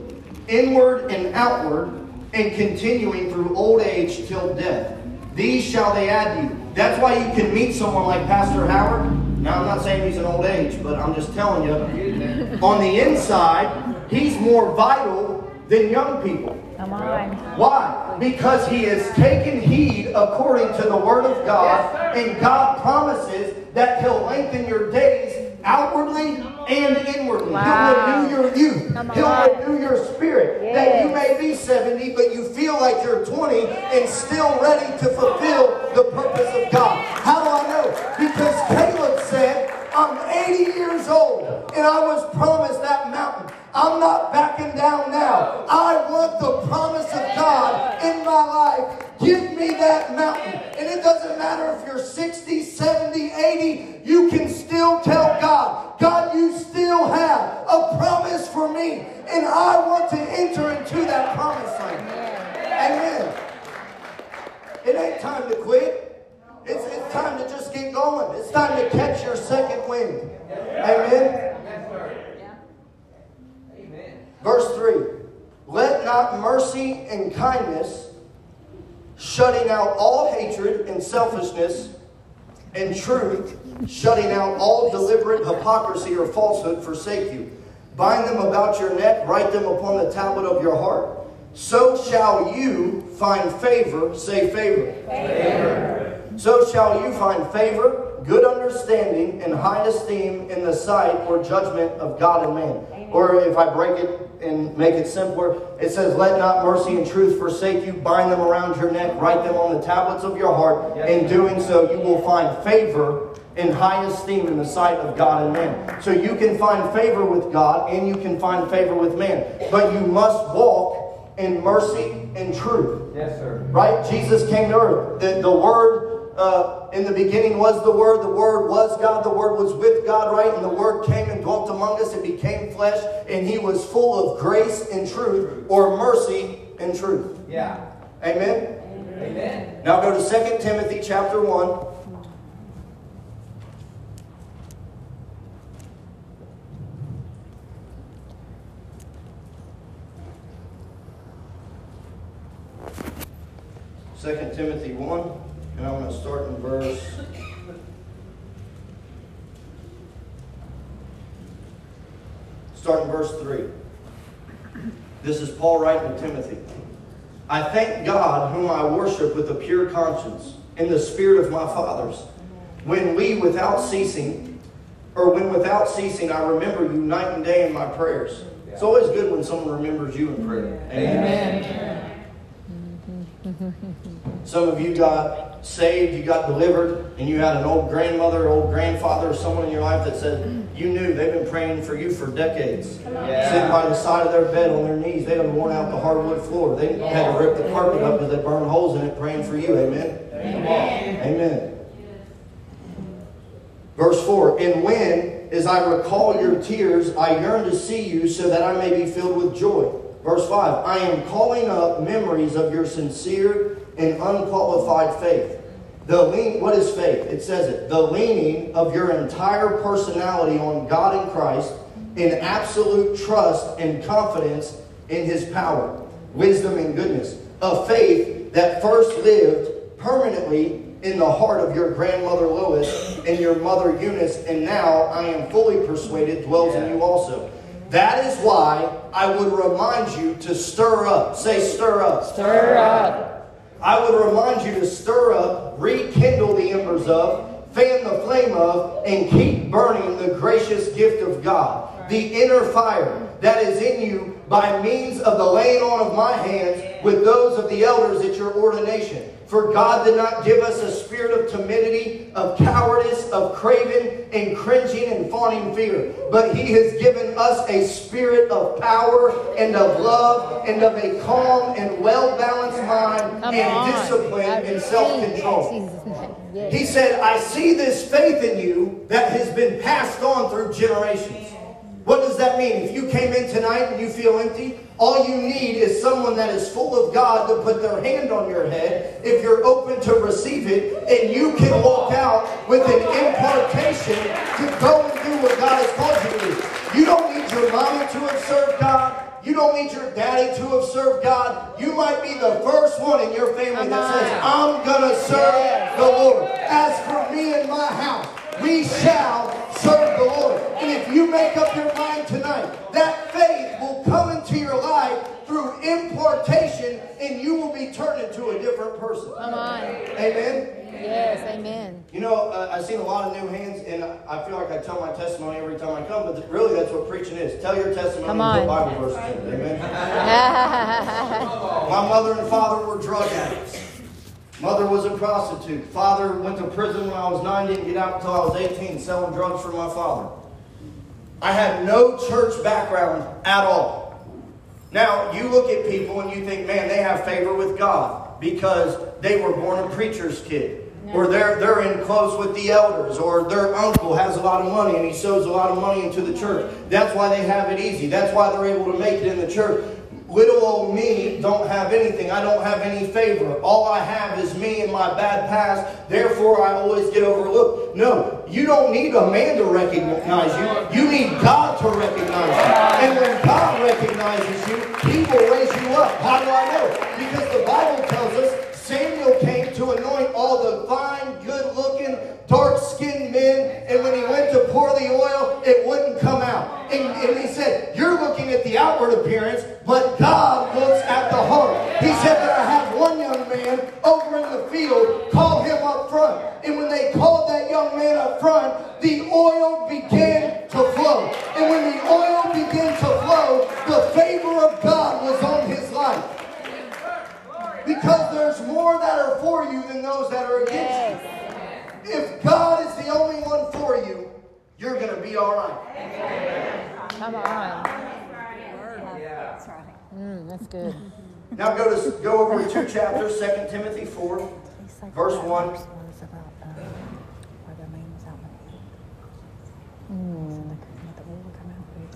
inward 0.48 1.12
and 1.12 1.34
outward, 1.36 1.89
and 2.34 2.55
continuing 2.55 3.31
through 3.31 3.55
old 3.55 3.81
age 3.81 4.27
till 4.27 4.53
death. 4.55 5.00
These 5.36 5.63
shall 5.63 5.93
they 5.93 6.10
add 6.10 6.36
to 6.36 6.43
you. 6.43 6.72
That's 6.74 7.01
why 7.01 7.15
you 7.15 7.34
can 7.34 7.53
meet 7.53 7.74
someone 7.74 8.05
like 8.05 8.25
Pastor 8.27 8.65
Howard. 8.67 9.12
Now, 9.39 9.60
I'm 9.60 9.65
not 9.65 9.84
saying 9.84 10.07
he's 10.07 10.17
an 10.17 10.25
old 10.25 10.45
age, 10.45 10.81
but 10.81 10.98
I'm 10.98 11.13
just 11.13 11.34
telling 11.34 11.67
you. 11.67 12.60
On 12.62 12.81
the 12.81 13.00
inside, 13.00 14.10
he's 14.10 14.38
more 14.38 14.75
vital 14.75 15.50
than 15.69 15.89
young 15.89 16.22
people. 16.24 16.62
Come 16.77 16.94
on. 16.94 17.36
Why? 17.58 18.17
Because 18.20 18.67
he 18.67 18.84
has 18.84 19.13
taken 19.15 19.62
heed 19.62 20.08
according 20.15 20.67
to 20.82 20.89
the 20.89 20.98
word 20.98 21.25
of 21.25 21.46
God, 21.46 22.15
and 22.17 22.39
God 22.39 22.82
promises 22.82 23.55
that 23.74 24.01
he'll 24.01 24.24
lengthen 24.25 24.67
your 24.67 24.91
days 24.91 25.53
outwardly 25.63 26.38
and 26.67 26.98
inwardly. 27.08 27.51
Wow. 27.51 28.27
He'll 28.29 28.29
renew 28.29 28.36
your 28.36 28.55
youth. 28.55 29.13
He'll 29.13 29.25
on. 29.25 29.50
renew 29.60 29.82
your 29.82 30.05
spirit. 30.13 30.74
That 30.74 31.03
you 31.03 31.13
may 31.13 31.38
be 31.39 31.55
70, 31.55 32.13
but 32.13 32.34
you 32.34 32.50
feel 32.53 32.74
like 32.74 33.03
you're 33.03 33.25
20 33.25 33.67
and 33.67 34.10
still 34.10 34.60
ready 34.62 34.86
to 35.00 35.10
fulfill 35.10 35.91
the 35.96 36.12
purpose 36.12 36.65
of 36.65 36.72
God. 36.72 37.03
How 37.05 37.44
do 37.44 37.50
I 37.50 37.67
know? 37.67 37.89
Because 38.17 38.55
Caleb 38.67 39.20
said, 39.25 39.72
I'm 39.96 40.17
80 40.29 40.77
years 40.77 41.08
old 41.08 41.72
and 41.75 41.86
I 41.86 42.00
was 42.00 42.36
promised 42.36 42.82
that 42.82 43.12
mountain. 43.12 43.53
I'm 43.75 44.00
not 44.00 44.32
backing 44.32 44.74
down 44.77 45.12
now. 45.12 45.65
I 45.67 46.10
want 46.10 46.39
the 46.39 46.65
promise 46.65 47.08
of 47.08 47.36
God 47.36 48.01
in 48.01 48.24
my 48.24 48.46
life. 48.46 49.03
Give 49.20 49.51
me 49.51 49.67
that 49.72 50.15
mountain. 50.15 50.62
And 50.77 50.88
it 50.88 51.03
doesn't 51.03 51.38
matter 51.38 51.77
if 51.77 51.86
you're 51.86 52.00
60, 52.00 52.63
70, 52.63 53.34
80, 53.34 54.01
you 54.05 54.29
can 54.29 54.48
still 54.48 55.01
tell 55.01 55.39
God, 55.41 56.00
God, 56.00 56.34
you 56.36 56.58
still 56.58 57.12
have 57.12 57.65
a 57.67 57.98
promise 57.98 58.48
for 58.48 58.74
me. 58.74 59.08
And 59.27 59.46
I 59.46 59.86
want 59.86 60.10
to 60.12 60.22
enter 60.22 60.72
into 60.72 61.01
that 61.08 61.36
promise 61.36 61.72
land. 61.77 62.08
Amen. 62.65 63.41
It 64.86 64.96
ain't 64.96 65.20
time 65.20 65.50
to 65.50 65.55
quit. 65.58 66.29
It's, 66.65 66.84
it's 66.86 67.13
time 67.13 67.38
to 67.39 67.50
just 67.50 67.74
get 67.74 67.94
going. 67.94 68.39
It's 68.39 68.51
time 68.51 68.82
to 68.82 68.89
catch 68.91 69.22
your 69.25 69.36
second 69.36 69.89
wind. 69.89 70.32
Amen. 70.50 71.55
Verse 74.46 74.75
3 74.75 75.15
Not 76.15 76.39
mercy 76.39 76.93
and 77.10 77.36
kindness, 77.36 78.12
shutting 79.17 79.69
out 79.69 79.98
all 79.98 80.31
hatred 80.31 80.88
and 80.88 81.03
selfishness, 81.03 81.89
and 82.74 82.95
truth, 82.95 83.60
shutting 83.86 84.31
out 84.31 84.55
all 84.57 84.89
deliberate 84.89 85.45
hypocrisy 85.45 86.15
or 86.15 86.25
falsehood, 86.25 86.81
forsake 86.86 87.34
you. 87.34 87.51
Bind 87.98 88.29
them 88.29 88.38
about 88.38 88.79
your 88.79 88.95
neck, 88.95 89.27
write 89.27 89.51
them 89.51 89.65
upon 89.65 89.98
the 89.98 90.10
tablet 90.10 90.45
of 90.45 90.63
your 90.63 90.77
heart. 90.77 91.27
So 91.53 92.01
shall 92.01 92.55
you 92.55 93.01
find 93.19 93.51
favor, 93.55 94.17
say 94.17 94.50
favor. 94.51 94.93
Favor. 95.10 96.24
So 96.38 96.65
shall 96.72 97.01
you 97.01 97.12
find 97.17 97.45
favor, 97.51 98.24
good 98.25 98.45
understanding, 98.65 99.41
and 99.43 99.53
high 99.53 99.86
esteem 99.86 100.50
in 100.50 100.63
the 100.63 100.74
sight 100.74 101.15
or 101.27 101.43
judgment 101.43 101.91
of 101.93 102.19
God 102.19 102.45
and 102.45 102.55
man. 102.55 103.10
Or 103.12 103.39
if 103.39 103.57
I 103.57 103.72
break 103.74 103.98
it 103.98 104.29
and 104.41 104.75
make 104.77 104.95
it 104.95 105.07
simpler, 105.07 105.62
it 105.79 105.91
says, 105.91 106.15
Let 106.15 106.39
not 106.39 106.65
mercy 106.65 106.98
and 106.98 107.07
truth 107.07 107.38
forsake 107.38 107.86
you, 107.86 107.93
bind 107.93 108.31
them 108.31 108.41
around 108.41 108.79
your 108.79 108.91
neck, 108.91 109.19
write 109.22 109.43
them 109.43 109.55
on 109.55 109.75
the 109.75 109.81
tablets 109.81 110.24
of 110.24 110.38
your 110.38 110.53
heart. 110.53 110.98
In 111.07 111.27
doing 111.27 111.62
so, 111.62 111.91
you 111.91 112.00
will 112.00 112.22
find 112.24 112.63
favor 112.63 113.36
and 113.55 113.74
high 113.74 114.03
esteem 114.05 114.48
in 114.48 114.57
the 114.57 114.65
sight 114.65 114.98
of 114.98 115.17
God 115.17 115.43
and 115.43 115.53
man. 115.53 116.01
So 116.01 116.12
you 116.12 116.36
can 116.36 116.57
find 116.57 116.93
favor 116.93 117.24
with 117.24 117.53
God 117.53 117.93
and 117.93 118.07
you 118.07 118.15
can 118.15 118.38
find 118.39 118.69
favor 118.69 118.95
with 118.95 119.17
man. 119.17 119.45
But 119.72 119.93
you 119.93 120.01
must 120.01 120.53
walk 120.53 121.31
in 121.38 121.62
mercy 121.62 122.29
and 122.36 122.53
truth. 122.53 123.13
Yes, 123.15 123.39
sir. 123.39 123.65
Right? 123.72 124.05
Jesus 124.10 124.50
came 124.50 124.69
to 124.69 124.77
earth. 124.77 125.22
The, 125.22 125.41
the 125.41 125.51
Word 125.51 126.04
uh, 126.38 126.89
in 126.92 127.06
the 127.06 127.12
beginning 127.12 127.58
was 127.58 127.84
the 127.84 127.92
Word. 127.92 128.22
The 128.22 128.30
Word 128.30 128.70
was 128.70 129.00
God. 129.00 129.24
The 129.24 129.30
Word 129.30 129.56
was 129.62 129.74
with 129.74 130.06
God, 130.06 130.36
right? 130.36 130.54
And 130.54 130.63
the 130.63 130.70
Word 130.70 131.06
came 131.06 131.30
and 131.30 131.42
dwelt 131.42 131.70
among 131.70 132.01
us 132.01 132.13
and 132.13 132.24
became 132.24 132.74
flesh. 132.74 133.01
And 133.30 133.48
He 133.48 133.58
was 133.58 133.86
full 133.86 134.34
of 134.34 134.39
grace 134.39 134.89
and 134.92 135.10
truth, 135.10 135.65
or 135.70 135.98
mercy 135.98 136.60
and 136.80 136.96
truth. 136.96 137.39
Yeah. 137.48 137.86
Amen? 138.24 138.82
Amen. 139.18 139.82
Now 139.84 140.01
go 140.01 140.12
to 140.12 140.30
2 140.30 140.62
Timothy 140.62 141.00
chapter 141.01 141.42
1. 141.42 141.96
Second 154.18 154.56
Timothy 154.56 154.94
1, 154.94 155.44
and 155.77 155.86
I'm 155.86 156.00
going 156.00 156.12
to 156.12 156.20
start 156.20 156.48
in 156.48 156.55
verse. 156.58 157.01
Start 162.75 163.03
in 163.03 163.12
verse 163.12 163.32
3. 163.41 163.65
This 165.24 165.41
is 165.41 165.50
Paul 165.50 165.79
writing 165.79 166.15
to 166.15 166.20
Timothy. 166.20 166.58
I 167.50 167.63
thank 167.63 168.05
God, 168.05 168.53
whom 168.53 168.70
I 168.70 168.86
worship 168.86 169.36
with 169.36 169.50
a 169.50 169.55
pure 169.55 169.89
conscience, 169.89 170.55
in 170.77 170.89
the 170.89 171.00
spirit 171.00 171.46
of 171.46 171.51
my 171.51 171.65
fathers, 171.65 172.17
when 172.84 173.15
we 173.15 173.36
without 173.36 173.79
ceasing, 173.79 174.60
or 175.15 175.34
when 175.34 175.51
without 175.51 175.88
ceasing 175.88 176.32
I 176.32 176.46
remember 176.46 176.84
you 176.84 177.01
night 177.01 177.34
and 177.34 177.44
day 177.44 177.65
in 177.65 177.74
my 177.74 177.86
prayers. 177.86 178.44
It's 178.67 178.84
always 178.84 179.08
good 179.08 179.32
when 179.32 179.44
someone 179.44 179.82
remembers 179.82 180.15
you 180.17 180.36
in 180.36 180.46
prayer. 180.46 180.79
Amen. 180.91 182.25
Some 184.44 184.70
of 184.70 184.82
you 184.82 184.96
got 184.96 185.44
saved, 185.65 186.13
you 186.15 186.24
got 186.24 186.48
delivered, 186.48 187.12
and 187.17 187.27
you 187.27 187.39
had 187.39 187.57
an 187.57 187.63
old 187.63 187.89
grandmother, 187.89 188.48
old 188.48 188.72
grandfather, 188.72 189.29
or 189.29 189.34
someone 189.34 189.65
in 189.65 189.72
your 189.72 189.81
life 189.81 190.05
that 190.05 190.15
said 190.15 190.67
you 190.75 190.89
knew 190.89 191.13
they've 191.13 191.34
been 191.34 191.50
praying 191.50 191.84
for 191.84 191.95
you 191.95 192.12
for 192.12 192.27
decades. 192.27 193.00
Yeah. 193.01 193.51
Sitting 193.51 193.69
by 193.69 193.89
the 193.89 193.95
side 193.95 194.27
of 194.27 194.31
their 194.31 194.45
bed 194.51 194.69
on 194.72 194.84
their 194.84 194.98
knees, 194.98 195.25
they 195.25 195.36
done 195.36 195.55
worn 195.55 195.72
out 195.74 195.89
the 195.89 196.00
hardwood 196.00 196.45
floor. 196.48 196.75
They 196.75 196.98
had 197.00 197.34
to 197.34 197.39
rip 197.39 197.57
the 197.57 197.69
carpet 197.69 198.01
up 198.03 198.19
because 198.19 198.36
they 198.36 198.43
burned 198.43 198.69
holes 198.69 199.00
in 199.00 199.05
it 199.05 199.17
praying 199.17 199.43
for 199.43 199.57
you. 199.57 199.75
Amen. 199.75 200.19
Amen. 200.34 201.22
Amen. 201.22 201.72
Verse 203.97 204.23
4 204.25 204.60
And 204.60 204.84
when, 204.84 205.49
as 205.51 205.65
I 205.65 205.86
recall 205.86 206.39
your 206.39 206.62
tears, 206.62 207.15
I 207.15 207.39
yearn 207.39 207.63
to 207.65 207.75
see 207.75 208.08
you 208.08 208.28
so 208.28 208.49
that 208.49 208.62
I 208.62 208.73
may 208.73 209.04
be 209.04 209.10
filled 209.10 209.38
with 209.38 209.56
joy. 209.56 210.01
Verse 210.23 210.47
5 210.49 210.86
I 210.86 210.97
am 210.97 211.25
calling 211.28 211.69
up 211.69 212.01
memories 212.01 212.56
of 212.56 212.73
your 212.73 212.86
sincere 212.86 213.78
and 213.97 214.13
unqualified 214.13 215.19
faith. 215.21 215.62
The 216.08 216.21
lean, 216.21 216.62
what 216.62 216.75
is 216.75 216.91
faith? 216.91 217.25
It 217.25 217.41
says 217.41 217.67
it. 217.67 217.89
The 217.89 217.99
leaning 217.99 218.75
of 218.75 218.93
your 218.93 219.12
entire 219.12 219.81
personality 219.81 220.60
on 220.60 220.88
God 220.88 221.23
and 221.23 221.31
Christ 221.31 221.73
in 222.15 222.34
absolute 222.39 223.17
trust 223.17 223.79
and 223.79 224.03
confidence 224.05 224.77
in 225.10 225.25
His 225.25 225.45
power, 225.45 226.01
wisdom, 226.34 226.77
and 226.77 226.95
goodness. 226.95 227.38
A 227.62 227.86
faith 227.88 228.53
that 228.53 228.81
first 228.81 229.17
lived 229.23 229.97
permanently 229.97 230.84
in 231.01 231.19
the 231.19 231.31
heart 231.31 231.60
of 231.60 231.75
your 231.75 231.91
grandmother 231.91 232.47
Lois 232.47 233.19
and 233.25 233.39
your 233.39 233.55
mother 233.55 233.99
Eunice, 234.01 234.43
and 234.45 234.63
now 234.63 235.03
I 235.03 235.23
am 235.23 235.49
fully 235.51 235.86
persuaded 235.86 236.45
dwells 236.45 236.75
in 236.75 236.91
you 236.91 237.01
also. 237.01 237.51
That 237.89 238.25
is 238.25 238.38
why 238.43 238.89
I 239.13 239.36
would 239.36 239.53
remind 239.53 240.15
you 240.19 240.36
to 240.41 240.55
stir 240.55 241.08
up. 241.08 241.36
Say, 241.36 241.60
stir 241.60 242.03
up. 242.03 242.25
Stir 242.25 242.77
up. 242.77 243.35
I 243.86 244.00
would 244.00 244.19
remind 244.19 244.65
you 244.65 244.74
to 244.80 244.88
stir 244.88 245.34
up, 245.34 245.76
rekindle 245.78 246.56
the 246.56 246.71
embers 246.71 247.06
of, 247.06 247.71
fan 247.76 248.04
the 248.04 248.17
flame 248.21 248.54
of, 248.54 249.04
and 249.06 249.30
keep 249.30 249.69
burning 249.69 250.17
the 250.17 250.34
gracious 250.39 250.89
gift 250.95 251.21
of 251.21 251.43
God. 251.43 252.10
The 252.10 252.41
inner 252.41 252.63
fire 252.71 253.30
that 253.41 253.62
is 253.62 253.80
in 253.84 254.02
you 254.02 254.41
by 254.50 254.82
means 254.82 255.21
of 255.21 255.38
the 255.38 255.45
laying 255.45 255.84
on 255.84 256.00
of 256.00 256.15
my 256.15 256.32
hands 256.32 256.82
with 257.06 257.24
those 257.24 257.60
of 257.60 257.70
the 257.70 257.84
elders 257.84 258.26
at 258.26 258.36
your 258.36 258.54
ordination. 258.56 259.32
For 259.46 259.72
God 259.72 260.06
did 260.06 260.18
not 260.18 260.44
give 260.44 260.63
us 260.63 260.82
a 260.82 260.91
spirit 260.91 261.39
of 261.39 261.52
timidity, 261.52 262.32
of 262.34 262.58
cowardice, 262.58 263.30
of 263.30 263.54
craving 263.56 264.28
and 264.34 264.58
cringing 264.58 265.13
and 265.13 265.30
fawning 265.30 265.76
fear, 265.76 266.15
but 266.32 266.56
He 266.56 266.72
has 266.72 267.00
given 267.00 267.38
us 267.38 267.70
a 267.70 267.88
spirit 267.88 268.50
of 268.50 268.82
power 268.82 269.56
and 269.56 269.76
of 269.76 270.02
love 270.02 270.68
and 270.68 270.82
of 270.82 270.96
a 270.96 271.22
calm 271.24 271.76
and 271.78 272.02
well 272.04 272.36
balanced 272.39 272.80
mind 272.80 273.44
Come 273.44 273.54
and 273.54 273.72
on. 273.72 273.91
discipline 273.91 274.50
I 274.50 274.60
and 274.62 274.82
self 274.82 275.24
control. 275.24 275.72
Jesus' 275.72 276.06
name. 276.08 276.36
Yes. 276.56 276.74
He 276.74 276.86
said, 276.86 277.20
I 277.20 277.38
see 277.38 277.76
this 277.76 278.10
faith 278.10 278.44
in 278.44 278.60
you 278.60 279.06
that 279.10 279.32
has 279.32 279.54
been 279.54 279.80
passed 279.84 280.24
on 280.24 280.50
through 280.50 280.74
generations. 280.74 281.55
What 282.06 282.22
does 282.22 282.38
that 282.38 282.60
mean? 282.60 282.84
If 282.84 282.94
you 282.94 283.08
came 283.08 283.34
in 283.34 283.50
tonight 283.50 283.91
and 283.91 284.00
you 284.00 284.10
feel 284.10 284.38
empty, 284.38 284.80
all 285.00 285.28
you 285.28 285.36
need 285.36 285.78
is 285.78 286.00
someone 286.02 286.36
that 286.38 286.54
is 286.54 286.70
full 286.70 286.96
of 286.96 287.13
God 287.13 287.48
to 287.50 287.62
put 287.63 287.82
their 287.82 288.02
hand 288.02 288.32
on 288.32 288.48
your 288.48 288.70
head 288.70 289.22
if 289.26 289.41
you're 289.41 289.65
open 289.65 290.00
to 290.02 290.13
receive 290.13 290.68
it, 290.68 291.04
and 291.10 291.36
you 291.36 291.56
can 291.58 291.84
walk 291.84 292.13
out 292.13 292.48
with 292.70 292.84
an 292.88 293.02
impartation 293.26 294.15
to 294.15 294.78
go 294.80 295.02
and 295.02 295.26
do 295.26 295.41
what 295.41 295.58
God 295.58 295.84
has 295.84 295.91
called 295.98 296.15
you 296.24 296.39
to 296.39 296.46
do. 296.46 297.00
You 297.00 297.06
don't 297.06 297.36
need 297.36 297.52
your 297.52 297.72
mama 297.72 298.08
to 298.12 298.20
have 298.20 298.39
served 298.41 298.80
God. 298.80 299.22
You 299.44 299.54
don't 299.54 299.76
need 299.76 299.91
your 299.91 300.12
daddy 300.13 300.56
to 300.58 300.68
have 300.70 300.86
served 300.86 301.24
God. 301.24 301.80
You 301.80 301.96
might 301.96 302.22
be 302.22 302.36
the 302.36 302.62
first 302.63 303.02
one 303.02 303.20
in 303.22 303.34
your 303.34 303.54
family 303.56 303.89
that 303.89 304.13
says. 304.13 304.39
I'm 304.44 304.86
going 304.86 305.10
to 305.10 305.15
serve 305.22 305.98
the 305.98 306.06
Lord. 306.06 306.50
As 306.52 307.00
for 307.06 307.36
me 307.36 307.54
and 307.54 307.70
my 307.70 307.86
house, 307.86 308.28
we 308.62 308.84
shall 308.84 309.52
serve 309.76 310.18
the 310.20 310.26
Lord. 310.26 310.62
And 310.78 310.91
if 310.91 311.08
you 311.13 311.30
make 311.30 311.58
up 311.58 311.76
your 311.76 311.94
mind 311.96 312.28
tonight, 312.28 312.91
that 312.94 313.32
faith 313.32 313.80
will 313.80 314.04
come 314.06 314.36
into 314.38 314.58
your 314.58 314.80
life 314.82 315.28
through 315.46 315.80
impartation 315.82 317.00
and 317.20 317.41
you 317.41 317.56
will 317.56 317.74
be 317.74 317.91
turned 317.91 318.22
into 318.22 318.50
a 318.50 318.60
different 318.60 319.00
person. 319.00 319.34
Come 319.38 319.54
on. 319.54 319.84
Amen. 319.84 320.72
Yes, 320.94 321.56
amen. 321.56 322.04
You 322.13 322.22
know, 322.22 322.50
uh, 322.50 322.70
I've 322.72 322.86
seen 322.86 323.00
a 323.00 323.04
lot 323.04 323.36
of 323.36 323.44
new 323.44 323.50
hands, 323.50 323.84
and 323.84 324.02
I 324.04 324.44
feel 324.46 324.56
like 324.56 324.72
I 324.72 324.78
tell 324.78 325.00
my 325.02 325.12
testimony 325.12 325.58
every 325.58 325.78
time 325.78 326.02
I 326.02 326.08
come, 326.08 326.24
but 326.24 326.50
really 326.50 326.74
that's 326.74 326.89
what 326.91 327.10
preaching 327.10 327.36
is. 327.36 327.62
Tell 327.62 327.76
your 327.76 327.94
testimony 327.94 328.28
Come 328.28 328.39
and 328.41 328.62
put 328.62 328.70
on. 328.70 328.89
Bible 328.89 329.10
verses 329.10 329.44
in 329.44 329.60
it. 329.60 329.60
Amen. 329.60 329.80
My 331.89 332.08
mother 332.08 332.39
and 332.39 332.48
father 332.50 332.86
were 332.88 332.98
drug 333.02 333.30
addicts. 333.30 333.94
Mother 334.62 334.86
was 334.86 335.06
a 335.06 335.18
prostitute. 335.18 335.86
Father 335.88 336.39
went 336.39 336.58
to 336.58 336.63
prison 336.68 337.08
when 337.08 337.18
I 337.18 337.30
was 337.30 337.44
nine, 337.44 337.68
didn't 337.68 337.86
get 337.86 337.98
out 337.98 338.15
until 338.15 338.32
I 338.32 338.46
was 338.46 338.56
18, 338.56 339.00
selling 339.00 339.34
drugs 339.34 339.62
for 339.62 339.72
my 339.72 339.89
father. 339.89 340.30
I 341.41 341.52
had 341.52 341.86
no 341.86 342.18
church 342.30 342.63
background 342.63 343.24
at 343.46 343.65
all. 343.65 344.06
Now, 344.91 345.34
you 345.34 345.50
look 345.50 345.70
at 345.70 345.89
people 345.89 346.22
and 346.22 346.32
you 346.32 346.46
think, 346.46 346.68
man, 346.68 346.88
they 346.88 346.98
have 346.98 347.26
favor 347.26 347.54
with 347.54 347.78
God 347.78 348.39
because 348.39 348.98
they 349.20 349.41
were 349.41 349.52
born 349.52 349.80
a 349.80 349.94
preacher's 349.94 350.41
kid. 350.41 350.84
Or 351.13 351.28
they're, 351.28 351.60
they're 351.60 351.82
in 351.82 352.04
close 352.04 352.38
with 352.39 352.56
the 352.56 352.72
elders, 352.72 353.20
or 353.20 353.48
their 353.48 353.76
uncle 353.76 354.15
has 354.15 354.38
a 354.38 354.41
lot 354.41 354.65
of 354.65 354.72
money 354.72 354.98
and 354.98 355.06
he 355.06 355.13
sows 355.13 355.46
a 355.46 355.52
lot 355.52 355.70
of 355.70 355.78
money 355.78 356.04
into 356.04 356.22
the 356.22 356.36
church. 356.36 356.74
That's 356.89 357.15
why 357.15 357.30
they 357.30 357.46
have 357.46 357.72
it 357.72 357.80
easy. 357.80 358.08
That's 358.08 358.34
why 358.34 358.52
they're 358.52 358.65
able 358.65 358.91
to 358.91 358.98
make 358.98 359.22
it 359.22 359.28
in 359.28 359.38
the 359.38 359.48
church. 359.48 359.86
Little 360.36 360.65
old 360.65 360.93
me 360.93 361.39
don't 361.41 361.67
have 361.67 361.93
anything. 361.93 362.30
I 362.30 362.41
don't 362.41 362.63
have 362.63 362.82
any 362.82 363.08
favor. 363.08 363.56
All 363.62 363.86
I 363.88 364.00
have 364.00 364.38
is 364.38 364.54
me 364.56 364.82
and 364.82 364.91
my 364.91 365.13
bad 365.15 365.50
past. 365.50 366.10
Therefore, 366.10 366.67
I 366.67 366.74
always 366.74 367.10
get 367.12 367.24
overlooked. 367.24 367.95
No, 367.95 368.43
you 368.50 368.65
don't 368.65 368.91
need 368.91 369.15
a 369.15 369.32
man 369.32 369.58
to 369.58 369.63
recognize 369.63 370.52
you. 370.93 371.02
You 371.02 371.10
need 371.10 371.30
God 371.41 371.80
to 371.80 371.88
recognize 371.88 372.50
you. 372.50 373.08
And 373.08 373.19
when 373.19 373.44
verse 425.67 425.80
1. 425.80 425.95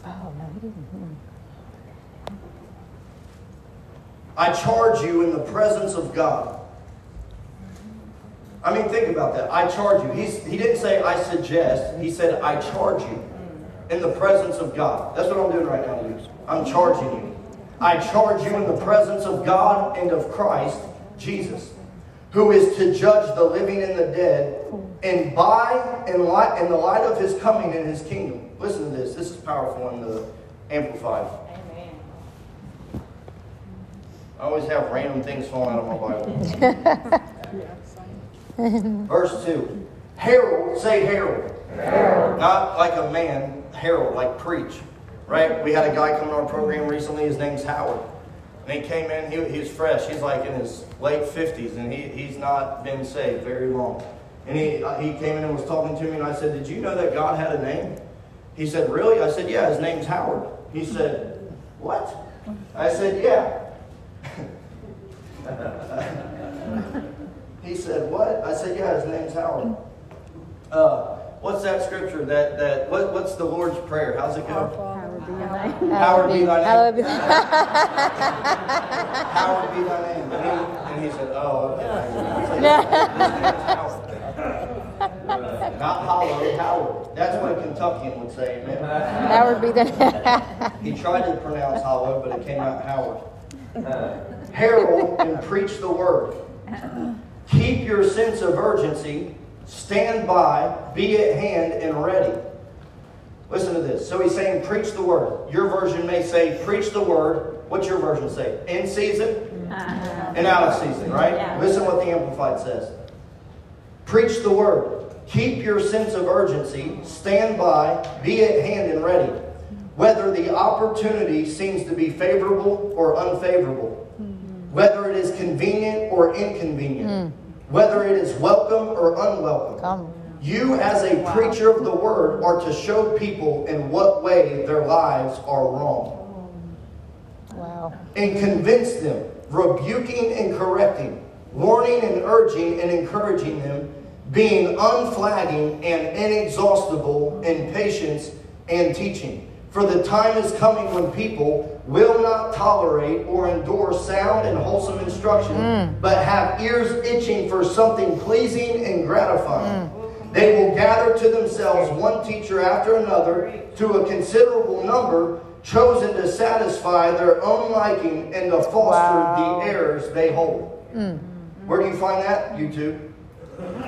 Oh, 0.06 0.34
no, 0.38 0.46
he 0.54 0.60
didn't. 0.60 0.96
Mm. 0.96 1.16
I 4.38 4.54
charge 4.54 5.02
you 5.02 5.24
in 5.24 5.34
the 5.34 5.40
presence 5.40 5.94
of 5.94 6.14
God. 6.14 6.62
I 8.64 8.74
mean, 8.74 8.90
think 8.90 9.08
about 9.08 9.34
that. 9.36 9.52
I 9.52 9.68
charge 9.68 10.04
you. 10.04 10.12
He's, 10.12 10.44
he 10.46 10.58
didn't 10.58 10.78
say 10.78 11.02
I 11.02 11.22
suggest. 11.24 12.00
He 12.00 12.12
said 12.12 12.42
I 12.42 12.60
charge 12.62 13.02
you 13.04 13.24
in 13.90 14.02
the 14.02 14.12
presence 14.14 14.58
of 14.58 14.76
God. 14.76 15.16
That's 15.18 15.30
what 15.30 15.38
I'm 15.38 15.52
doing 15.52 15.66
right 15.66 15.86
now, 15.86 16.02
you. 16.02 16.20
I'm 16.48 16.66
charging 16.66 17.12
you. 17.12 17.38
I 17.82 17.98
charge 17.98 18.44
you 18.44 18.56
in 18.56 18.68
the 18.68 18.78
presence 18.78 19.26
of 19.26 19.46
God 19.46 19.98
and 19.98 20.12
of 20.12 20.32
Christ 20.32 20.80
Jesus, 21.18 21.72
who 22.32 22.52
is 22.52 22.78
to 22.78 22.94
judge 22.94 23.34
the 23.36 23.44
living 23.44 23.82
and 23.84 23.98
the 23.98 24.08
dead, 24.08 24.64
hmm. 24.66 24.82
and 25.04 25.36
by 25.36 26.04
and 26.08 26.26
light 26.26 26.62
in 26.62 26.70
the 26.70 26.78
light 26.78 27.02
of 27.02 27.20
his 27.20 27.40
coming 27.42 27.74
in 27.74 27.86
his 27.86 28.02
kingdom. 28.04 28.50
Listen 28.60 28.92
to 28.92 28.98
this. 28.98 29.16
This 29.16 29.32
is 29.32 29.38
powerful 29.38 29.90
in 29.90 30.02
the 30.02 30.26
Amplified. 30.72 31.26
I 34.40 34.44
always 34.44 34.66
have 34.70 34.90
random 34.92 35.24
things 35.24 35.48
falling 35.48 35.76
out 35.76 35.84
of 35.84 35.88
my 35.88 35.98
Bible. 35.98 37.20
Verse 39.08 39.46
2. 39.46 39.88
Herald, 40.16 40.80
say 40.80 41.06
herald. 41.06 41.52
herald. 41.76 42.40
Not 42.40 42.78
like 42.78 42.94
a 42.96 43.12
man, 43.12 43.64
herald, 43.74 44.16
like 44.16 44.38
preach. 44.38 44.74
Right? 45.28 45.64
We 45.64 45.72
had 45.72 45.90
a 45.90 45.96
guy 45.96 46.18
come 46.20 46.30
to 46.30 46.36
our 46.36 46.46
program 46.46 46.88
recently, 46.88 47.24
his 47.24 47.38
name's 47.38 47.64
Howard. 47.64 48.00
And 48.70 48.84
he 48.84 48.88
came 48.88 49.10
in, 49.10 49.52
he, 49.52 49.66
fresh. 49.66 50.08
He's 50.08 50.22
like 50.22 50.46
in 50.46 50.54
his 50.60 50.86
late 51.02 51.24
50s, 51.24 51.76
and 51.76 51.92
he, 51.92 52.04
he's 52.04 52.38
not 52.38 52.84
been 52.84 53.04
saved 53.04 53.44
very 53.44 53.66
long. 53.66 54.04
And 54.46 54.56
he, 54.56 54.84
uh, 54.84 55.00
he 55.00 55.14
came 55.14 55.38
in 55.38 55.44
and 55.44 55.56
was 55.56 55.66
talking 55.66 55.98
to 55.98 56.04
me, 56.04 56.12
and 56.12 56.22
I 56.22 56.36
said, 56.36 56.54
Did 56.54 56.68
you 56.68 56.80
know 56.80 56.94
that 56.94 57.16
God 57.16 57.40
had 57.40 57.56
a 57.56 57.64
name? 57.64 58.00
He 58.56 58.68
said, 58.68 58.92
Really? 58.92 59.22
I 59.22 59.32
said, 59.32 59.50
Yeah, 59.50 59.72
his 59.72 59.80
name's 59.80 60.06
Howard. 60.06 60.48
He 60.72 60.86
said, 60.86 61.52
What? 61.80 62.16
I 62.76 62.94
said, 62.94 63.24
Yeah. 63.24 63.72
he 67.64 67.74
said, 67.74 68.12
What? 68.12 68.44
I 68.44 68.54
said, 68.54 68.78
Yeah, 68.78 69.02
his 69.02 69.10
name's 69.10 69.34
Howard. 69.34 69.76
Uh, 70.72 71.18
what's 71.42 71.64
that 71.64 71.84
scripture? 71.84 72.26
That 72.26 72.58
that 72.58 72.90
what, 72.90 73.14
what's 73.14 73.36
the 73.36 73.46
Lord's 73.46 73.78
Prayer? 73.88 74.16
How's 74.18 74.38
it 74.38 74.48
go? 74.48 74.70
Howard 75.92 76.32
be 76.34 76.46
thy 76.46 76.58
name. 76.58 76.64
Hallowed 76.64 76.96
be 76.96 77.02
thy 77.02 77.18
name. 77.18 77.30
Howard 79.34 79.76
be 79.76 79.84
thy 79.84 80.14
name. 80.14 80.32
And 80.32 80.44
he, 80.44 80.50
and 80.94 81.06
he 81.06 81.12
said, 81.12 81.32
Oh, 81.34 81.76
okay. 81.76 81.88
I 81.88 81.92
said, 82.08 82.24
"His 82.42 82.60
name's 83.42 83.64
Howard." 83.64 84.06
Not 85.80 86.06
hollow, 86.06 86.58
Howard. 86.58 87.16
That's 87.16 87.42
what 87.42 87.52
a 87.58 87.62
Kentuckian 87.62 88.20
would 88.20 88.36
say, 88.36 88.62
amen. 88.62 88.84
Hallowed 88.84 89.62
be 89.62 89.72
thy 89.72 89.84
name. 89.84 90.72
He 90.84 91.02
tried 91.02 91.24
to 91.32 91.38
pronounce 91.38 91.82
hollow, 91.84 92.22
but 92.22 92.40
it 92.40 92.46
came 92.46 92.60
out 92.60 92.84
Howard. 92.84 93.22
Herald 94.54 95.20
and 95.20 95.42
preach 95.44 95.80
the 95.80 95.90
word. 95.90 96.36
Keep 97.50 97.88
your 97.88 98.04
sense 98.04 98.42
of 98.42 98.58
urgency. 98.58 99.36
Stand 99.70 100.28
by. 100.28 100.76
Be 100.96 101.18
at 101.18 101.38
hand 101.38 101.74
and 101.74 102.04
ready. 102.04 102.36
Listen 103.52 103.76
to 103.76 103.82
this. 103.82 104.08
So 104.08 104.20
he's 104.20 104.34
saying, 104.34 104.66
preach 104.66 104.92
the 104.92 105.02
word. 105.02 105.52
Your 105.54 105.70
version 105.70 106.06
may 106.08 106.24
say, 106.24 106.60
preach 106.66 106.90
the 106.90 107.02
word. 107.02 107.64
What's 107.70 107.88
your 107.88 108.00
version 108.00 108.30
say? 108.30 108.64
In 108.68 108.88
season 108.88 109.72
uh-huh. 109.72 110.34
and 110.36 110.48
out 110.48 110.64
of 110.64 110.76
season, 110.76 111.12
right? 111.12 111.34
Yeah. 111.34 111.60
Listen 111.60 111.86
what 111.86 112.04
the 112.04 112.12
Amplified 112.12 112.60
says. 112.60 112.92
Preach 114.06 114.42
the 114.42 114.52
word. 114.52 115.16
Keep 115.28 115.64
your 115.64 115.80
sense 115.80 116.16
of 116.16 116.26
urgency. 116.26 117.00
Stand 117.04 117.60
by. 117.60 118.04
Be 118.24 118.44
at 118.44 118.66
hand 118.66 118.92
and 118.92 119.04
ready. 119.04 119.32
Whether 119.96 120.32
the 120.32 120.56
opportunity 120.56 121.46
seems 121.46 121.84
to 121.88 121.94
be 121.94 122.10
favorable 122.10 122.92
or 122.96 123.18
unfavorable. 123.18 124.08
Mm-hmm. 124.20 124.74
Whether 124.74 125.12
it 125.12 125.18
is 125.18 125.38
convenient 125.38 126.12
or 126.12 126.36
inconvenient. 126.36 127.10
Mm. 127.10 127.32
Whether 127.70 128.04
it 128.04 128.18
is 128.18 128.34
welcome 128.40 128.88
or 128.90 129.14
unwelcome. 129.14 129.80
Come. 129.80 130.14
You, 130.42 130.76
as 130.76 131.04
a 131.04 131.24
preacher 131.34 131.70
of 131.70 131.84
the 131.84 131.94
word, 131.94 132.44
are 132.44 132.62
to 132.62 132.74
show 132.74 133.18
people 133.18 133.66
in 133.66 133.90
what 133.90 134.24
way 134.24 134.64
their 134.66 134.86
lives 134.86 135.38
are 135.46 135.68
wrong 135.68 136.16
Wow. 137.54 137.94
and 138.16 138.40
convince 138.40 138.94
them, 138.96 139.26
rebuking 139.50 140.32
and 140.34 140.58
correcting, 140.58 141.22
warning 141.52 142.02
and 142.02 142.22
urging 142.24 142.80
and 142.80 142.90
encouraging 142.90 143.62
them, 143.62 143.94
being 144.32 144.78
unflagging 144.80 145.84
and 145.84 146.16
inexhaustible 146.18 147.42
in 147.42 147.74
patience 147.74 148.32
and 148.70 148.96
teaching. 148.96 149.49
For 149.72 149.86
the 149.86 150.04
time 150.04 150.38
is 150.38 150.52
coming 150.54 150.92
when 150.94 151.12
people 151.12 151.82
will 151.86 152.22
not 152.22 152.56
tolerate 152.56 153.28
or 153.28 153.48
endure 153.48 153.94
sound 153.94 154.48
and 154.48 154.58
wholesome 154.58 155.00
instruction, 155.00 155.56
mm. 155.56 156.02
but 156.02 156.24
have 156.26 156.60
ears 156.60 156.92
itching 157.06 157.48
for 157.48 157.64
something 157.64 158.20
pleasing 158.20 158.84
and 158.84 159.06
gratifying. 159.06 159.90
Mm. 159.90 160.34
They 160.34 160.56
will 160.56 160.76
gather 160.76 161.18
to 161.18 161.30
themselves 161.30 161.92
one 161.92 162.26
teacher 162.26 162.62
after 162.62 162.96
another 162.98 163.62
to 163.76 163.94
a 163.94 164.08
considerable 164.08 164.84
number, 164.84 165.40
chosen 165.62 166.16
to 166.16 166.28
satisfy 166.32 167.12
their 167.12 167.44
own 167.44 167.72
liking 167.72 168.34
and 168.34 168.52
to 168.52 168.64
foster 168.64 168.72
Wow. 168.82 169.60
the 169.60 169.66
errors 169.66 170.12
they 170.14 170.34
hold. 170.34 170.84
Mm. 170.96 171.20
Where 171.68 171.80
do 171.82 171.88
you 171.88 171.96
find 171.96 172.24
that? 172.24 172.58
YouTube. 172.58 173.09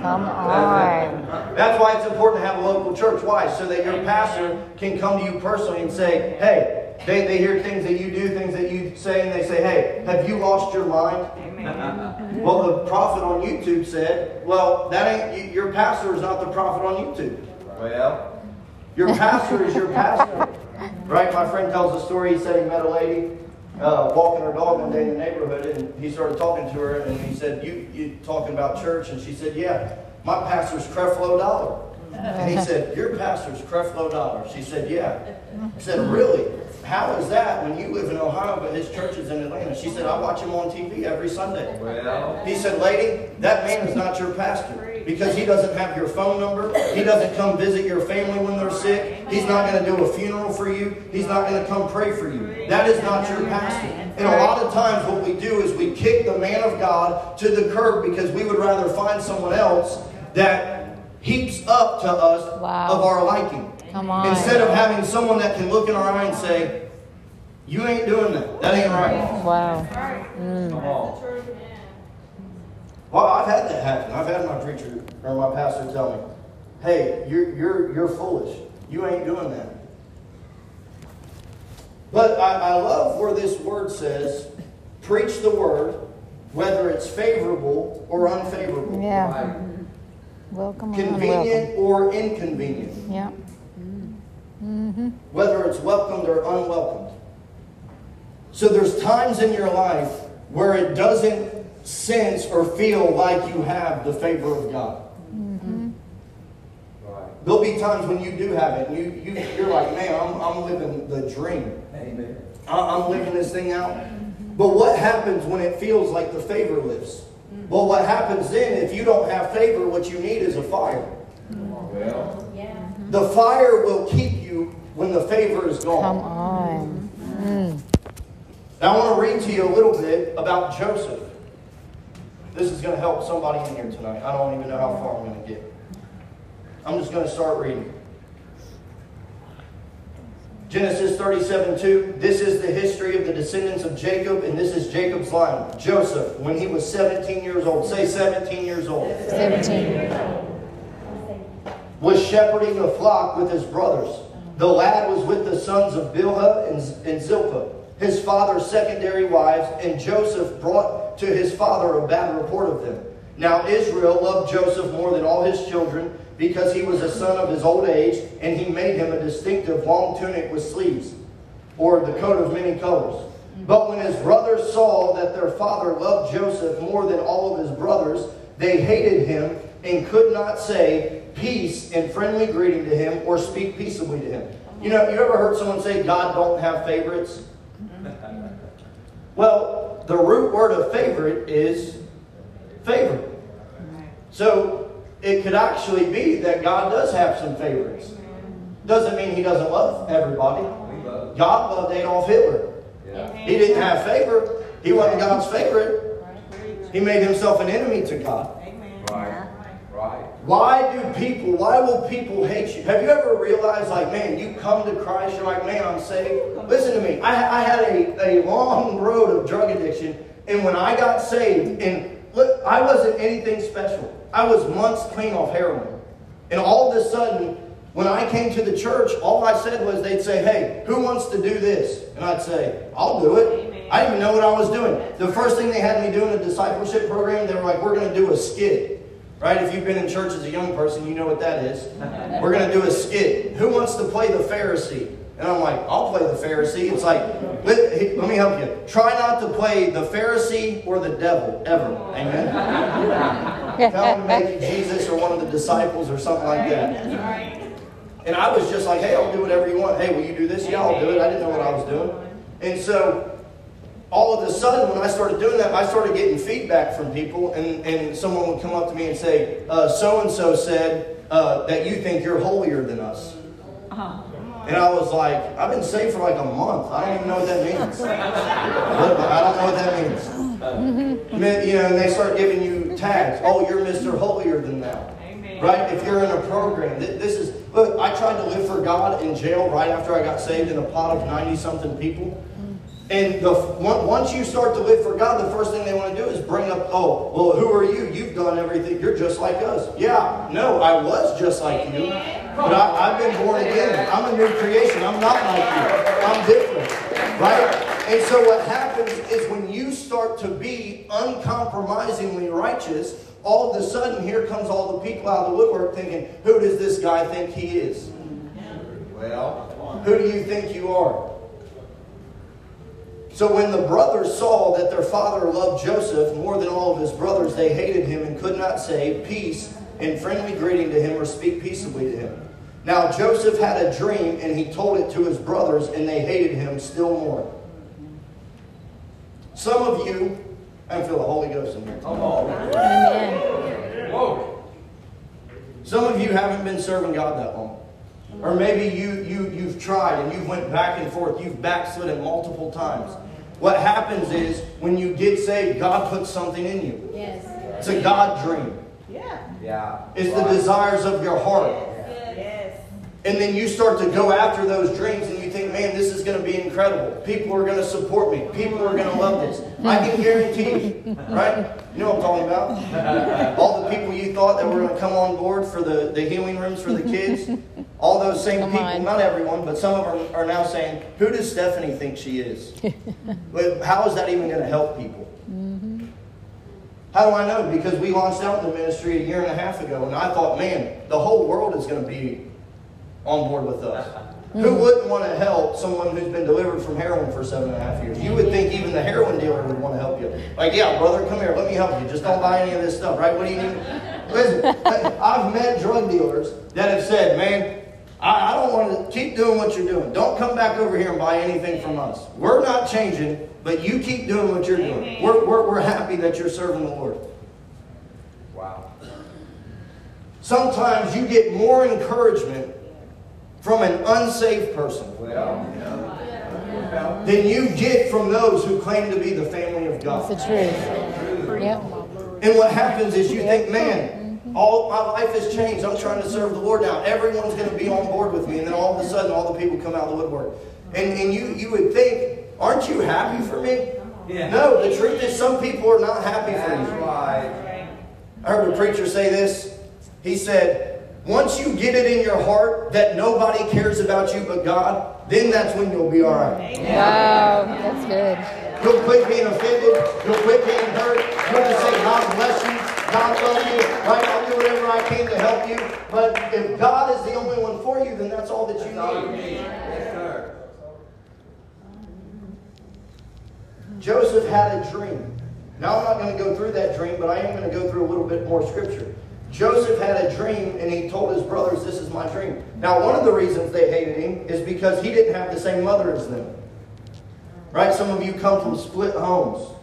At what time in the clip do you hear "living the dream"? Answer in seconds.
110.63-111.81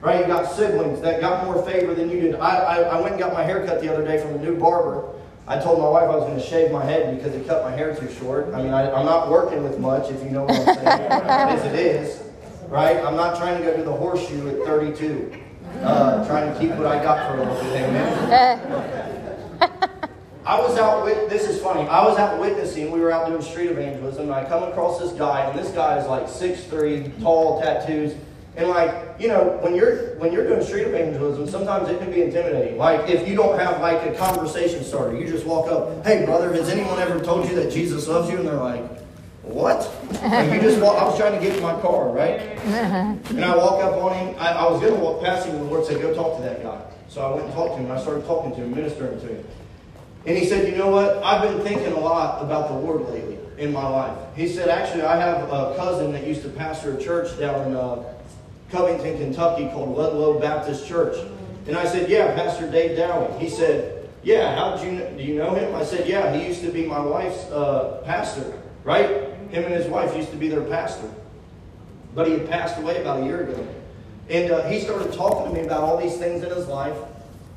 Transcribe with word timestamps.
Right? 0.00 0.20
You 0.20 0.26
got 0.26 0.50
siblings 0.52 1.00
that 1.00 1.20
got 1.20 1.44
more 1.44 1.64
favor 1.64 1.94
than 1.94 2.10
you 2.10 2.20
did. 2.20 2.34
I, 2.36 2.56
I, 2.56 2.76
I 2.82 3.00
went 3.00 3.14
and 3.14 3.20
got 3.20 3.32
my 3.32 3.42
hair 3.42 3.66
cut 3.66 3.80
the 3.80 3.92
other 3.92 4.04
day 4.04 4.20
from 4.20 4.34
a 4.34 4.38
new 4.38 4.56
barber. 4.56 5.08
I 5.46 5.58
told 5.58 5.80
my 5.80 5.88
wife 5.88 6.04
I 6.04 6.16
was 6.16 6.24
going 6.24 6.38
to 6.38 6.46
shave 6.46 6.70
my 6.70 6.84
head 6.84 7.16
because 7.16 7.34
it 7.34 7.46
cut 7.46 7.64
my 7.64 7.72
hair 7.72 7.94
too 7.94 8.10
short. 8.12 8.54
I 8.54 8.62
mean, 8.62 8.72
I, 8.72 8.90
I'm 8.92 9.04
not 9.04 9.28
working 9.28 9.64
with 9.64 9.78
much, 9.78 10.10
if 10.10 10.22
you 10.22 10.30
know 10.30 10.44
what 10.44 10.56
I'm 10.56 10.74
saying, 10.76 10.86
as 10.86 11.64
it 11.64 11.78
is. 11.78 12.22
Right? 12.68 12.96
I'm 12.98 13.16
not 13.16 13.36
trying 13.36 13.58
to 13.58 13.64
go 13.64 13.76
to 13.76 13.82
the 13.82 13.92
horseshoe 13.92 14.48
at 14.48 14.64
32. 14.64 15.41
Uh, 15.80 16.26
trying 16.26 16.52
to 16.52 16.58
keep 16.58 16.70
what 16.72 16.86
I 16.86 17.02
got 17.02 17.28
for 17.28 17.38
a 17.40 17.44
little 17.44 17.62
bit. 17.64 17.82
Amen. 17.82 19.00
I 20.44 20.60
was 20.60 20.76
out 20.76 21.04
with 21.04 21.30
this 21.30 21.48
is 21.48 21.60
funny. 21.62 21.88
I 21.88 22.04
was 22.04 22.18
out 22.18 22.40
witnessing. 22.40 22.90
We 22.90 23.00
were 23.00 23.12
out 23.12 23.28
doing 23.28 23.42
street 23.42 23.70
evangelism, 23.70 24.24
and 24.24 24.34
I 24.34 24.44
come 24.44 24.64
across 24.64 24.98
this 24.98 25.12
guy, 25.12 25.48
and 25.48 25.58
this 25.58 25.70
guy 25.70 25.98
is 25.98 26.06
like 26.06 26.24
6'3", 26.24 27.22
tall, 27.22 27.60
tattoos, 27.60 28.14
and 28.56 28.68
like 28.68 28.92
you 29.18 29.28
know, 29.28 29.58
when 29.62 29.74
you're 29.74 30.16
when 30.16 30.32
you're 30.32 30.46
doing 30.46 30.62
street 30.64 30.86
evangelism, 30.86 31.48
sometimes 31.48 31.88
it 31.88 31.98
can 32.00 32.10
be 32.10 32.22
intimidating. 32.22 32.76
Like 32.76 33.08
if 33.08 33.26
you 33.26 33.36
don't 33.36 33.58
have 33.58 33.80
like 33.80 34.02
a 34.02 34.16
conversation 34.16 34.84
starter, 34.84 35.16
you 35.16 35.26
just 35.26 35.46
walk 35.46 35.70
up, 35.70 36.04
"Hey, 36.04 36.24
brother, 36.24 36.52
has 36.52 36.68
anyone 36.68 36.98
ever 36.98 37.20
told 37.20 37.48
you 37.48 37.54
that 37.56 37.72
Jesus 37.72 38.08
loves 38.08 38.30
you?" 38.30 38.38
And 38.38 38.46
they're 38.46 38.54
like, 38.56 38.82
"What?" 39.42 39.90
And 40.22 40.52
you 40.52 40.60
just 40.60 40.80
walk. 40.80 41.00
I 41.00 41.04
was 41.04 41.18
trying 41.18 41.38
to 41.38 41.44
get 41.44 41.56
in 41.56 41.62
my 41.62 41.80
car, 41.80 42.08
right? 42.10 42.40
And 43.30 43.44
I 43.44 43.56
walk 43.56 43.82
up 43.82 43.96
on 43.96 44.14
him. 44.14 44.34
I, 44.38 44.52
I 44.52 44.70
was 44.70 44.80
going 44.80 44.94
to 44.94 45.00
walk 45.00 45.22
past 45.22 45.46
him, 45.46 45.56
and 45.56 45.66
the 45.66 45.70
Lord 45.70 45.86
said, 45.86 46.00
"Go 46.00 46.14
talk 46.14 46.36
to 46.36 46.42
that 46.42 46.62
guy." 46.62 46.80
So 47.12 47.20
I 47.20 47.34
went 47.34 47.44
and 47.44 47.52
talked 47.52 47.74
to 47.74 47.78
him. 47.78 47.90
And 47.90 47.92
I 47.92 48.00
started 48.00 48.24
talking 48.24 48.54
to 48.54 48.62
him, 48.62 48.74
ministering 48.74 49.20
to 49.20 49.26
him. 49.26 49.44
And 50.24 50.38
he 50.38 50.46
said, 50.46 50.66
You 50.66 50.76
know 50.76 50.88
what? 50.88 51.22
I've 51.22 51.42
been 51.42 51.60
thinking 51.60 51.92
a 51.92 52.00
lot 52.00 52.42
about 52.42 52.68
the 52.68 52.74
Lord 52.74 53.02
lately 53.10 53.38
in 53.58 53.70
my 53.70 53.86
life. 53.86 54.16
He 54.34 54.48
said, 54.48 54.68
Actually, 54.68 55.02
I 55.02 55.16
have 55.16 55.42
a 55.52 55.74
cousin 55.76 56.12
that 56.12 56.26
used 56.26 56.42
to 56.42 56.48
pastor 56.48 56.96
a 56.96 57.02
church 57.02 57.38
down 57.38 57.68
in 57.68 57.76
uh, 57.76 58.02
Covington, 58.70 59.18
Kentucky 59.18 59.68
called 59.68 59.96
Ludlow 59.96 60.40
Baptist 60.40 60.86
Church. 60.88 61.16
And 61.66 61.76
I 61.76 61.84
said, 61.84 62.08
Yeah, 62.08 62.34
Pastor 62.34 62.70
Dave 62.70 62.96
Dowie. 62.96 63.38
He 63.38 63.50
said, 63.50 64.08
Yeah, 64.22 64.54
how 64.56 64.76
did 64.76 64.86
you 64.86 64.92
know? 64.92 65.10
Do 65.10 65.22
you 65.22 65.34
know 65.34 65.54
him? 65.54 65.74
I 65.74 65.84
said, 65.84 66.08
Yeah, 66.08 66.34
he 66.34 66.46
used 66.46 66.62
to 66.62 66.70
be 66.72 66.86
my 66.86 67.00
wife's 67.00 67.44
uh, 67.50 68.00
pastor, 68.06 68.58
right? 68.84 69.28
Him 69.52 69.64
and 69.64 69.74
his 69.74 69.86
wife 69.86 70.16
used 70.16 70.30
to 70.30 70.36
be 70.36 70.48
their 70.48 70.62
pastor. 70.62 71.08
But 72.14 72.26
he 72.26 72.32
had 72.32 72.48
passed 72.48 72.78
away 72.78 73.00
about 73.02 73.22
a 73.22 73.24
year 73.26 73.42
ago. 73.42 73.68
And 74.30 74.50
uh, 74.50 74.66
he 74.68 74.80
started 74.80 75.12
talking 75.12 75.52
to 75.52 75.60
me 75.60 75.66
about 75.66 75.82
all 75.82 75.98
these 75.98 76.16
things 76.16 76.42
in 76.42 76.50
his 76.50 76.66
life 76.68 76.96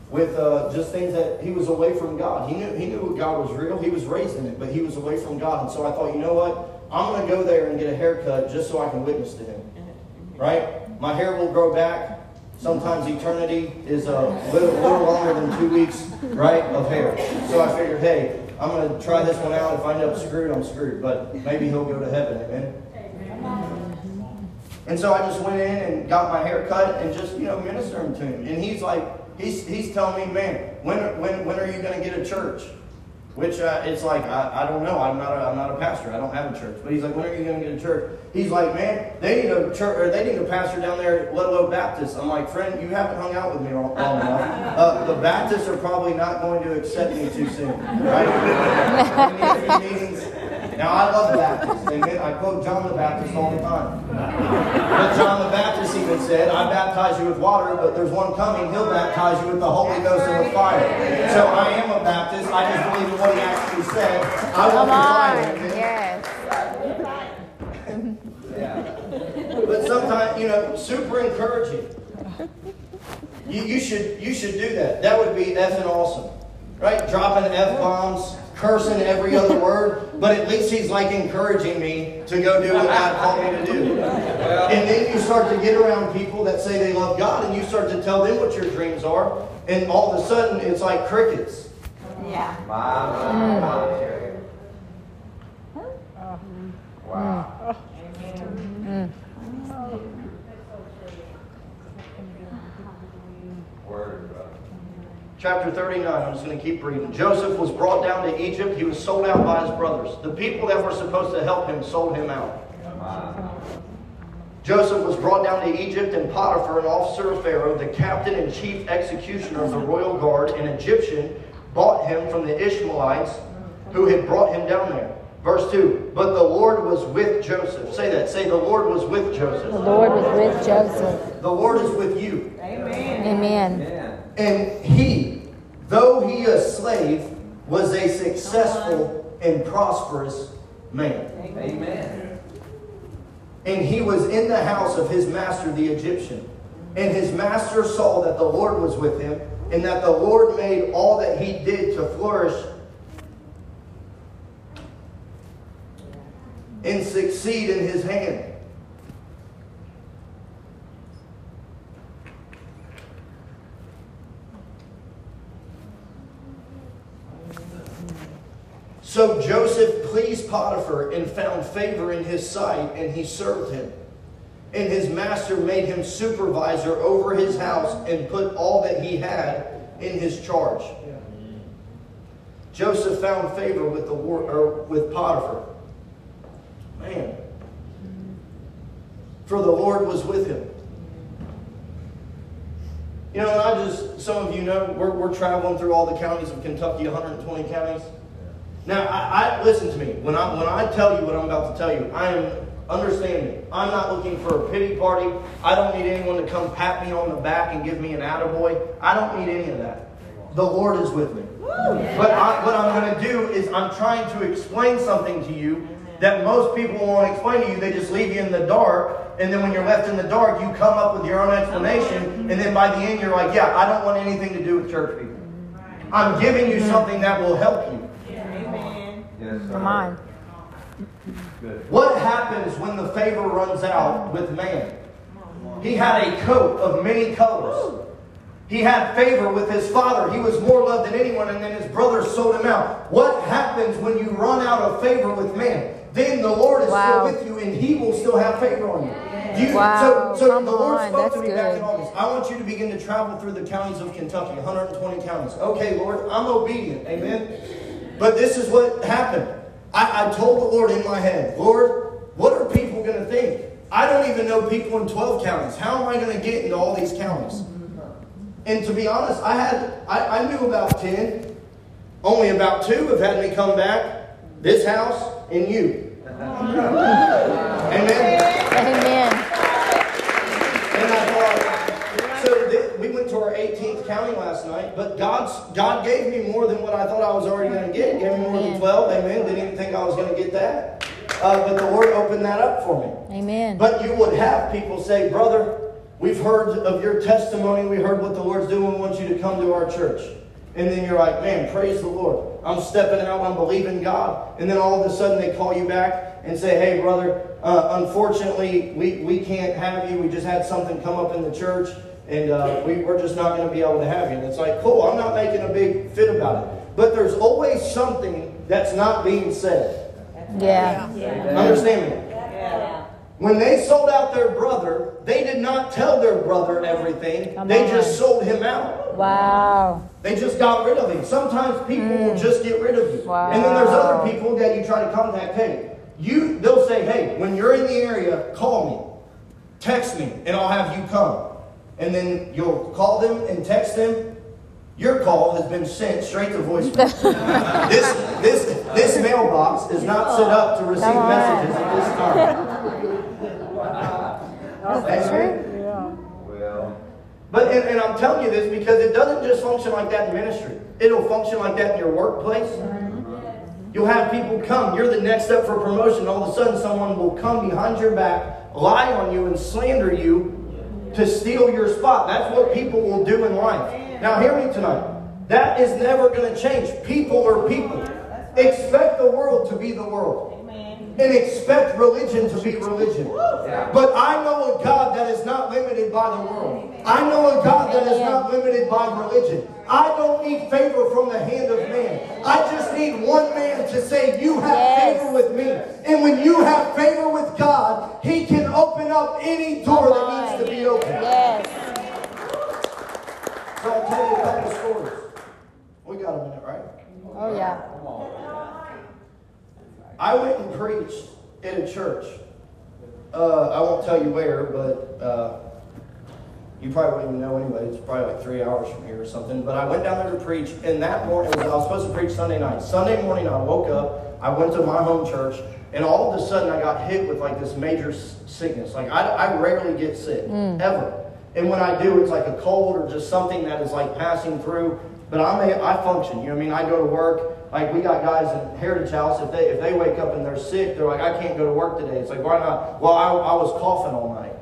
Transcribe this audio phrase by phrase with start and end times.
[0.09, 2.49] with uh, just things that he was away from God.
[2.49, 3.81] He knew he knew God was real.
[3.81, 5.63] He was raised in it, but he was away from God.
[5.63, 6.81] And so I thought, you know what?
[6.91, 9.43] I'm going to go there and get a haircut just so I can witness to
[9.43, 9.61] him.
[10.35, 10.99] Right?
[10.99, 12.19] My hair will grow back.
[12.57, 17.17] Sometimes eternity is a little, little longer than two weeks, right, of hair.
[17.49, 19.79] So I figured, hey, I'm going to try this one out.
[19.79, 21.01] If I end up screwed, I'm screwed.
[21.01, 22.41] But maybe he'll go to heaven.
[22.43, 22.81] Amen.
[24.87, 27.59] And so I just went in and got my hair cut and just, you know,
[27.59, 28.47] ministering to him.
[28.47, 29.03] And he's like,
[29.37, 32.61] he's, he's telling me, man, when, when, when are you going to get a church?
[33.35, 34.97] Which uh, it's like, I, I don't know.
[34.97, 36.09] I'm not, a, I'm not a pastor.
[36.09, 36.77] I don't have a church.
[36.81, 38.17] But he's like, when are you going to get a church?
[38.31, 41.35] He's like, man, they need a church, or they need a pastor down there at
[41.35, 42.15] Ludlow Baptist.
[42.15, 44.51] I'm like, friend, you haven't hung out with me long, long enough.
[44.75, 47.79] Uh, the Baptists are probably not going to accept me too soon.
[48.03, 48.27] Right?
[50.75, 50.83] We need a few meetings.
[50.83, 51.87] Now, I love Baptists.
[51.87, 52.17] Amen.
[52.19, 54.07] I quote John the Baptist all the time.
[54.07, 58.71] But John the Baptist even said, I baptize you with water, but there's one coming,
[58.71, 61.29] he'll baptize you with the Holy Ghost and with fire.
[61.33, 62.51] So I am a Baptist.
[62.51, 64.21] I just believe in what he actually said.
[64.23, 65.37] I Come love the on.
[65.55, 65.77] Amen?
[65.77, 66.25] Yes.
[68.57, 69.65] Yeah.
[69.65, 71.87] But sometimes, you know, super encouraging.
[73.49, 75.01] You, you should you should do that.
[75.01, 76.31] That would be effing awesome.
[76.79, 77.07] Right?
[77.09, 82.41] Dropping F bombs, cursing every other word, but at least he's like encouraging me to
[82.41, 83.99] go do what God called me to do.
[84.01, 87.63] And then you start to get around people that say they love God and you
[87.63, 89.47] start to tell them what your dreams are.
[89.67, 91.69] And all of a sudden, it's like crickets.
[92.27, 92.55] Yeah.
[92.67, 94.05] My, my, my.
[95.73, 96.69] Hmm.
[97.07, 97.41] Wow.
[97.43, 97.94] Hmm.
[105.45, 107.13] Chapter 39, I'm just going to keep reading.
[107.13, 108.79] Joseph was brought down to Egypt.
[108.79, 110.09] He was sold out by his brothers.
[110.23, 112.63] The people that were supposed to help him sold him out.
[114.63, 118.51] Joseph was brought down to Egypt, and Potiphar, an officer of Pharaoh, the captain and
[118.51, 121.39] chief executioner of the royal guard, an Egyptian,
[121.75, 123.33] bought him from the Ishmaelites
[123.93, 125.15] who had brought him down there.
[125.43, 127.93] Verse 2 But the Lord was with Joseph.
[127.93, 128.29] Say that.
[128.29, 129.71] Say, the Lord was with Joseph.
[129.71, 131.41] The Lord was with Joseph.
[131.43, 132.51] The Lord is with you.
[132.63, 133.27] Amen.
[133.27, 133.81] Amen.
[133.83, 134.05] Amen.
[134.37, 135.34] And he,
[135.89, 137.23] though he a slave,
[137.67, 140.51] was a successful and prosperous
[140.91, 141.31] man.
[141.57, 142.39] Amen.
[143.65, 146.47] And he was in the house of his master, the Egyptian.
[146.95, 150.91] And his master saw that the Lord was with him, and that the Lord made
[150.93, 152.53] all that he did to flourish
[156.83, 158.54] and succeed in his hand.
[169.15, 173.93] So Joseph pleased Potiphar and found favor in his sight, and he served him.
[174.73, 179.87] And his master made him supervisor over his house and put all that he had
[180.01, 180.83] in his charge.
[182.73, 185.65] Joseph found favor with the war, or with Potiphar.
[186.99, 187.37] Man.
[189.45, 190.69] For the Lord was with him.
[193.33, 196.19] You know, and I just, some of you know, we're, we're traveling through all the
[196.19, 198.01] counties of Kentucky, 120 counties.
[198.85, 200.13] Now, I, I listen to me.
[200.21, 203.47] When I when I tell you what I'm about to tell you, I am understand
[203.47, 203.57] me.
[203.71, 205.31] I'm not looking for a pity party.
[205.63, 208.21] I don't need anyone to come pat me on the back and give me an
[208.21, 208.79] attaboy.
[209.01, 210.09] I don't need any of that.
[210.55, 211.43] The Lord is with me.
[211.61, 215.87] But I, what I'm going to do is I'm trying to explain something to you
[216.19, 217.79] that most people won't explain to you.
[217.79, 219.19] They just leave you in the dark.
[219.39, 222.49] And then when you're left in the dark, you come up with your own explanation.
[222.49, 224.91] And then by the end, you're like, yeah, I don't want anything to do with
[224.91, 225.35] church people.
[226.13, 228.04] I'm giving you something that will help you.
[229.45, 229.59] Amen.
[229.59, 229.73] Yes, sir.
[229.73, 230.17] Come on.
[231.61, 231.91] Good.
[231.91, 234.93] What happens when the favor runs out with man?
[235.81, 238.01] He had a coat of many colors.
[238.67, 240.33] He had favor with his father.
[240.33, 243.11] He was more loved than anyone, and then his brothers sold him out.
[243.11, 245.93] What happens when you run out of favor with man?
[246.13, 247.27] Then the Lord is Wow.
[247.27, 249.13] still with you, and He will still have favor on you.
[249.67, 251.83] You Wow, so, so come the Lord on, spoke to that's me back in good.
[251.83, 252.11] August.
[252.15, 255.53] I want you to begin to travel through the counties of Kentucky, 120 counties.
[255.57, 257.07] Okay, Lord, I'm obedient.
[257.07, 257.47] Amen.
[258.17, 259.47] But this is what happened.
[259.93, 263.61] I, I told the Lord in my head, Lord, what are people going to think?
[263.91, 265.77] I don't even know people in 12 counties.
[265.77, 267.63] How am I going to get into all these counties?
[268.65, 271.55] And to be honest, I had I, I knew about 10.
[272.23, 274.37] Only about two have had me come back.
[274.61, 276.17] This house and you.
[276.27, 276.81] Amen.
[278.73, 279.33] Amen.
[280.95, 283.37] And I thought, so th- we went to
[284.05, 287.33] 18th county last night, but God's, God gave me more than what I thought I
[287.33, 288.19] was already going to get.
[288.19, 289.45] Gave me more than 12, amen.
[289.45, 291.07] Didn't even think I was going to get that.
[291.41, 293.37] Uh, but the Lord opened that up for me.
[293.37, 293.77] Amen.
[293.77, 297.87] But you would have people say, Brother, we've heard of your testimony.
[297.87, 298.93] We heard what the Lord's doing.
[298.93, 300.21] We want you to come to our church.
[300.75, 302.59] And then you're like, man, praise the Lord.
[302.63, 303.41] I'm stepping out.
[303.41, 304.59] I'm believing God.
[304.59, 308.03] And then all of a sudden they call you back and say, hey, brother, uh,
[308.03, 310.17] unfortunately, we, we can't have you.
[310.17, 311.89] We just had something come up in the church.
[312.27, 314.37] And uh, we, we're just not going to be able to have you.
[314.37, 316.95] And it's like, cool, I'm not making a big fit about it.
[316.95, 320.13] But there's always something that's not being said.
[320.59, 321.05] Yeah.
[321.55, 322.29] Understand me?
[322.29, 323.05] Yeah.
[323.37, 327.53] When they sold out their brother, they did not tell their brother everything.
[327.55, 327.89] Come they on.
[327.89, 329.15] just sold him out.
[329.15, 330.09] Wow.
[330.21, 331.23] They just got rid of him.
[331.25, 333.19] Sometimes people will just get rid of you.
[333.19, 333.25] Mm.
[333.25, 333.51] Wow.
[333.51, 335.53] And then there's other people that you try to contact.
[335.55, 339.11] Hey, you they'll say, hey, when you're in the area, call me.
[339.79, 341.54] Text me, and I'll have you come.
[341.97, 344.35] And then you'll call them and text them.
[344.97, 346.95] Your call has been sent straight to voicemail.
[347.89, 351.29] this this this mailbox is not set up to receive Come on.
[351.29, 352.65] messages at this time.
[355.05, 355.61] That's true.
[356.47, 356.97] Well,
[357.51, 360.35] But and, and I'm telling you this because it doesn't just function like that in
[360.35, 360.79] ministry.
[360.99, 362.71] It'll function like that in your workplace.
[363.93, 364.95] You'll have people come.
[364.97, 366.27] You're the next up for promotion.
[366.27, 370.13] All of a sudden, someone will come behind your back, lie on you, and slander
[370.13, 370.64] you
[371.15, 372.27] to steal your spot.
[372.27, 374.21] That's what people will do in life.
[374.21, 375.11] Now, hear me tonight.
[375.47, 376.89] That is never going to change.
[377.05, 378.01] People are people.
[378.57, 380.54] Expect the world to be the world.
[381.17, 383.27] And expect religion to be religion.
[383.27, 386.91] But I know a God that is not limited by the world.
[387.05, 389.67] I know a God that is not limited by religion.
[389.87, 392.43] I don't need favor from the hand of man.
[392.43, 395.19] I just need one man to say, You have Yes.
[395.21, 395.71] favor with me.
[396.05, 400.63] And when you have favor with God, He can open up any door that needs
[400.65, 401.11] to be opened.
[401.21, 401.65] Yes.
[403.81, 405.13] So I'll tell you a couple stories.
[406.03, 406.81] We got a minute, right?
[407.37, 407.81] Oh, yeah.
[410.19, 411.25] I went and preached
[411.63, 412.25] in a church.
[413.33, 415.59] Uh, I won't tell you where, but uh,
[416.81, 417.85] you probably wouldn't even know anyway.
[417.85, 419.63] It's probably like three hours from here or something.
[419.63, 422.31] But I went down there to preach, and that morning, I was supposed to preach
[422.31, 422.81] Sunday night.
[422.81, 425.59] Sunday morning, I woke up, I went to my home church,
[425.91, 428.93] and all of a sudden, I got hit with like this major sickness.
[428.93, 430.45] Like, I, I rarely get sick,
[430.79, 431.23] ever.
[431.55, 434.59] And when I do, it's like a cold or just something that is like passing
[434.59, 434.99] through.
[435.29, 436.39] But I'm a, I function.
[436.41, 436.73] You know what I mean?
[436.73, 437.54] I go to work.
[437.75, 439.41] Like we got guys in Heritage House.
[439.41, 441.73] If they if they wake up and they're sick, they're like, I can't go to
[441.73, 442.19] work today.
[442.19, 443.01] It's like, why not?
[443.01, 444.53] Well, I, I was coughing all night.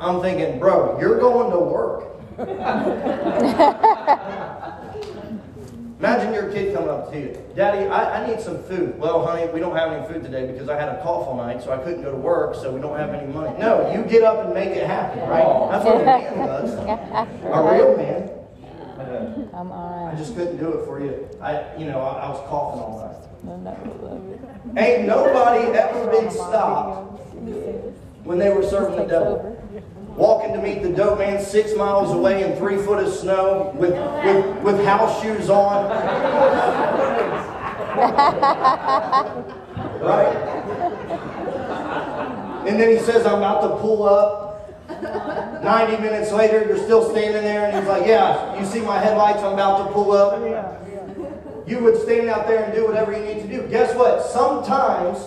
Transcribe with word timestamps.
I'm 0.00 0.20
thinking, 0.20 0.58
bro, 0.58 0.98
you're 0.98 1.20
going 1.20 1.52
to 1.52 1.60
work. 1.60 2.08
Imagine 6.00 6.34
your 6.34 6.50
kid 6.50 6.74
coming 6.74 6.90
up 6.90 7.12
to 7.12 7.20
you, 7.20 7.40
Daddy, 7.54 7.86
I, 7.86 8.24
I 8.24 8.26
need 8.26 8.40
some 8.40 8.60
food. 8.64 8.98
Well, 8.98 9.24
honey, 9.24 9.46
we 9.52 9.60
don't 9.60 9.76
have 9.76 9.92
any 9.92 10.04
food 10.12 10.24
today 10.24 10.50
because 10.50 10.68
I 10.68 10.76
had 10.76 10.88
a 10.88 11.00
cough 11.04 11.28
all 11.28 11.36
night, 11.36 11.62
so 11.62 11.70
I 11.70 11.78
couldn't 11.78 12.02
go 12.02 12.10
to 12.10 12.16
work, 12.16 12.56
so 12.56 12.72
we 12.72 12.80
don't 12.80 12.98
have 12.98 13.10
any 13.10 13.32
money. 13.32 13.56
No, 13.60 13.92
you 13.94 14.02
get 14.10 14.24
up 14.24 14.44
and 14.44 14.52
make 14.54 14.70
it 14.70 14.88
happen, 14.88 15.20
right? 15.28 15.68
That's 15.70 15.84
what 15.84 16.00
a 16.00 16.04
man 16.04 16.46
does. 16.48 16.72
A 16.74 17.72
real 17.72 17.96
man. 17.96 18.39
Come 19.50 19.72
I 19.72 19.74
on. 20.10 20.16
just 20.16 20.34
couldn't 20.36 20.58
do 20.58 20.72
it 20.72 20.84
for 20.84 21.00
you. 21.00 21.28
I, 21.40 21.64
you 21.76 21.86
know, 21.86 22.00
I, 22.00 22.26
I 22.26 22.28
was 22.30 22.40
coughing 22.48 22.80
all 22.80 22.98
night. 23.00 23.16
No, 23.42 23.56
no, 23.56 24.80
Ain't 24.80 25.06
nobody 25.06 25.76
ever 25.78 26.10
been 26.10 26.30
stopped 26.30 27.20
when 28.24 28.38
they 28.38 28.50
were 28.50 28.62
serving 28.62 28.96
the 28.98 29.04
devil. 29.06 29.56
Walking 30.16 30.52
to 30.54 30.60
meet 30.62 30.82
the 30.82 30.90
dope 30.90 31.18
man 31.18 31.42
six 31.42 31.74
miles 31.74 32.12
away 32.12 32.42
in 32.44 32.56
three 32.58 32.76
foot 32.76 33.02
of 33.02 33.12
snow 33.12 33.72
with, 33.76 33.92
with, 34.24 34.62
with 34.62 34.84
house 34.84 35.22
shoes 35.22 35.48
on. 35.48 35.88
right? 40.02 40.36
And 42.66 42.78
then 42.78 42.90
he 42.90 42.98
says, 42.98 43.24
I'm 43.26 43.38
about 43.38 43.62
to 43.62 43.76
pull 43.80 44.02
up. 44.06 44.49
90 45.62 46.02
minutes 46.02 46.32
later, 46.32 46.64
you're 46.66 46.76
still 46.76 47.08
standing 47.10 47.42
there, 47.42 47.66
and 47.66 47.76
he's 47.76 47.86
like, 47.86 48.06
Yeah, 48.06 48.58
you 48.58 48.66
see 48.66 48.80
my 48.80 48.98
headlights, 48.98 49.40
I'm 49.40 49.54
about 49.54 49.86
to 49.86 49.92
pull 49.92 50.12
up. 50.12 50.40
You 51.66 51.78
would 51.80 52.00
stand 52.02 52.28
out 52.28 52.48
there 52.48 52.64
and 52.64 52.74
do 52.74 52.86
whatever 52.86 53.12
you 53.12 53.22
need 53.22 53.42
to 53.42 53.48
do. 53.48 53.66
Guess 53.68 53.94
what? 53.94 54.26
Sometimes 54.26 55.18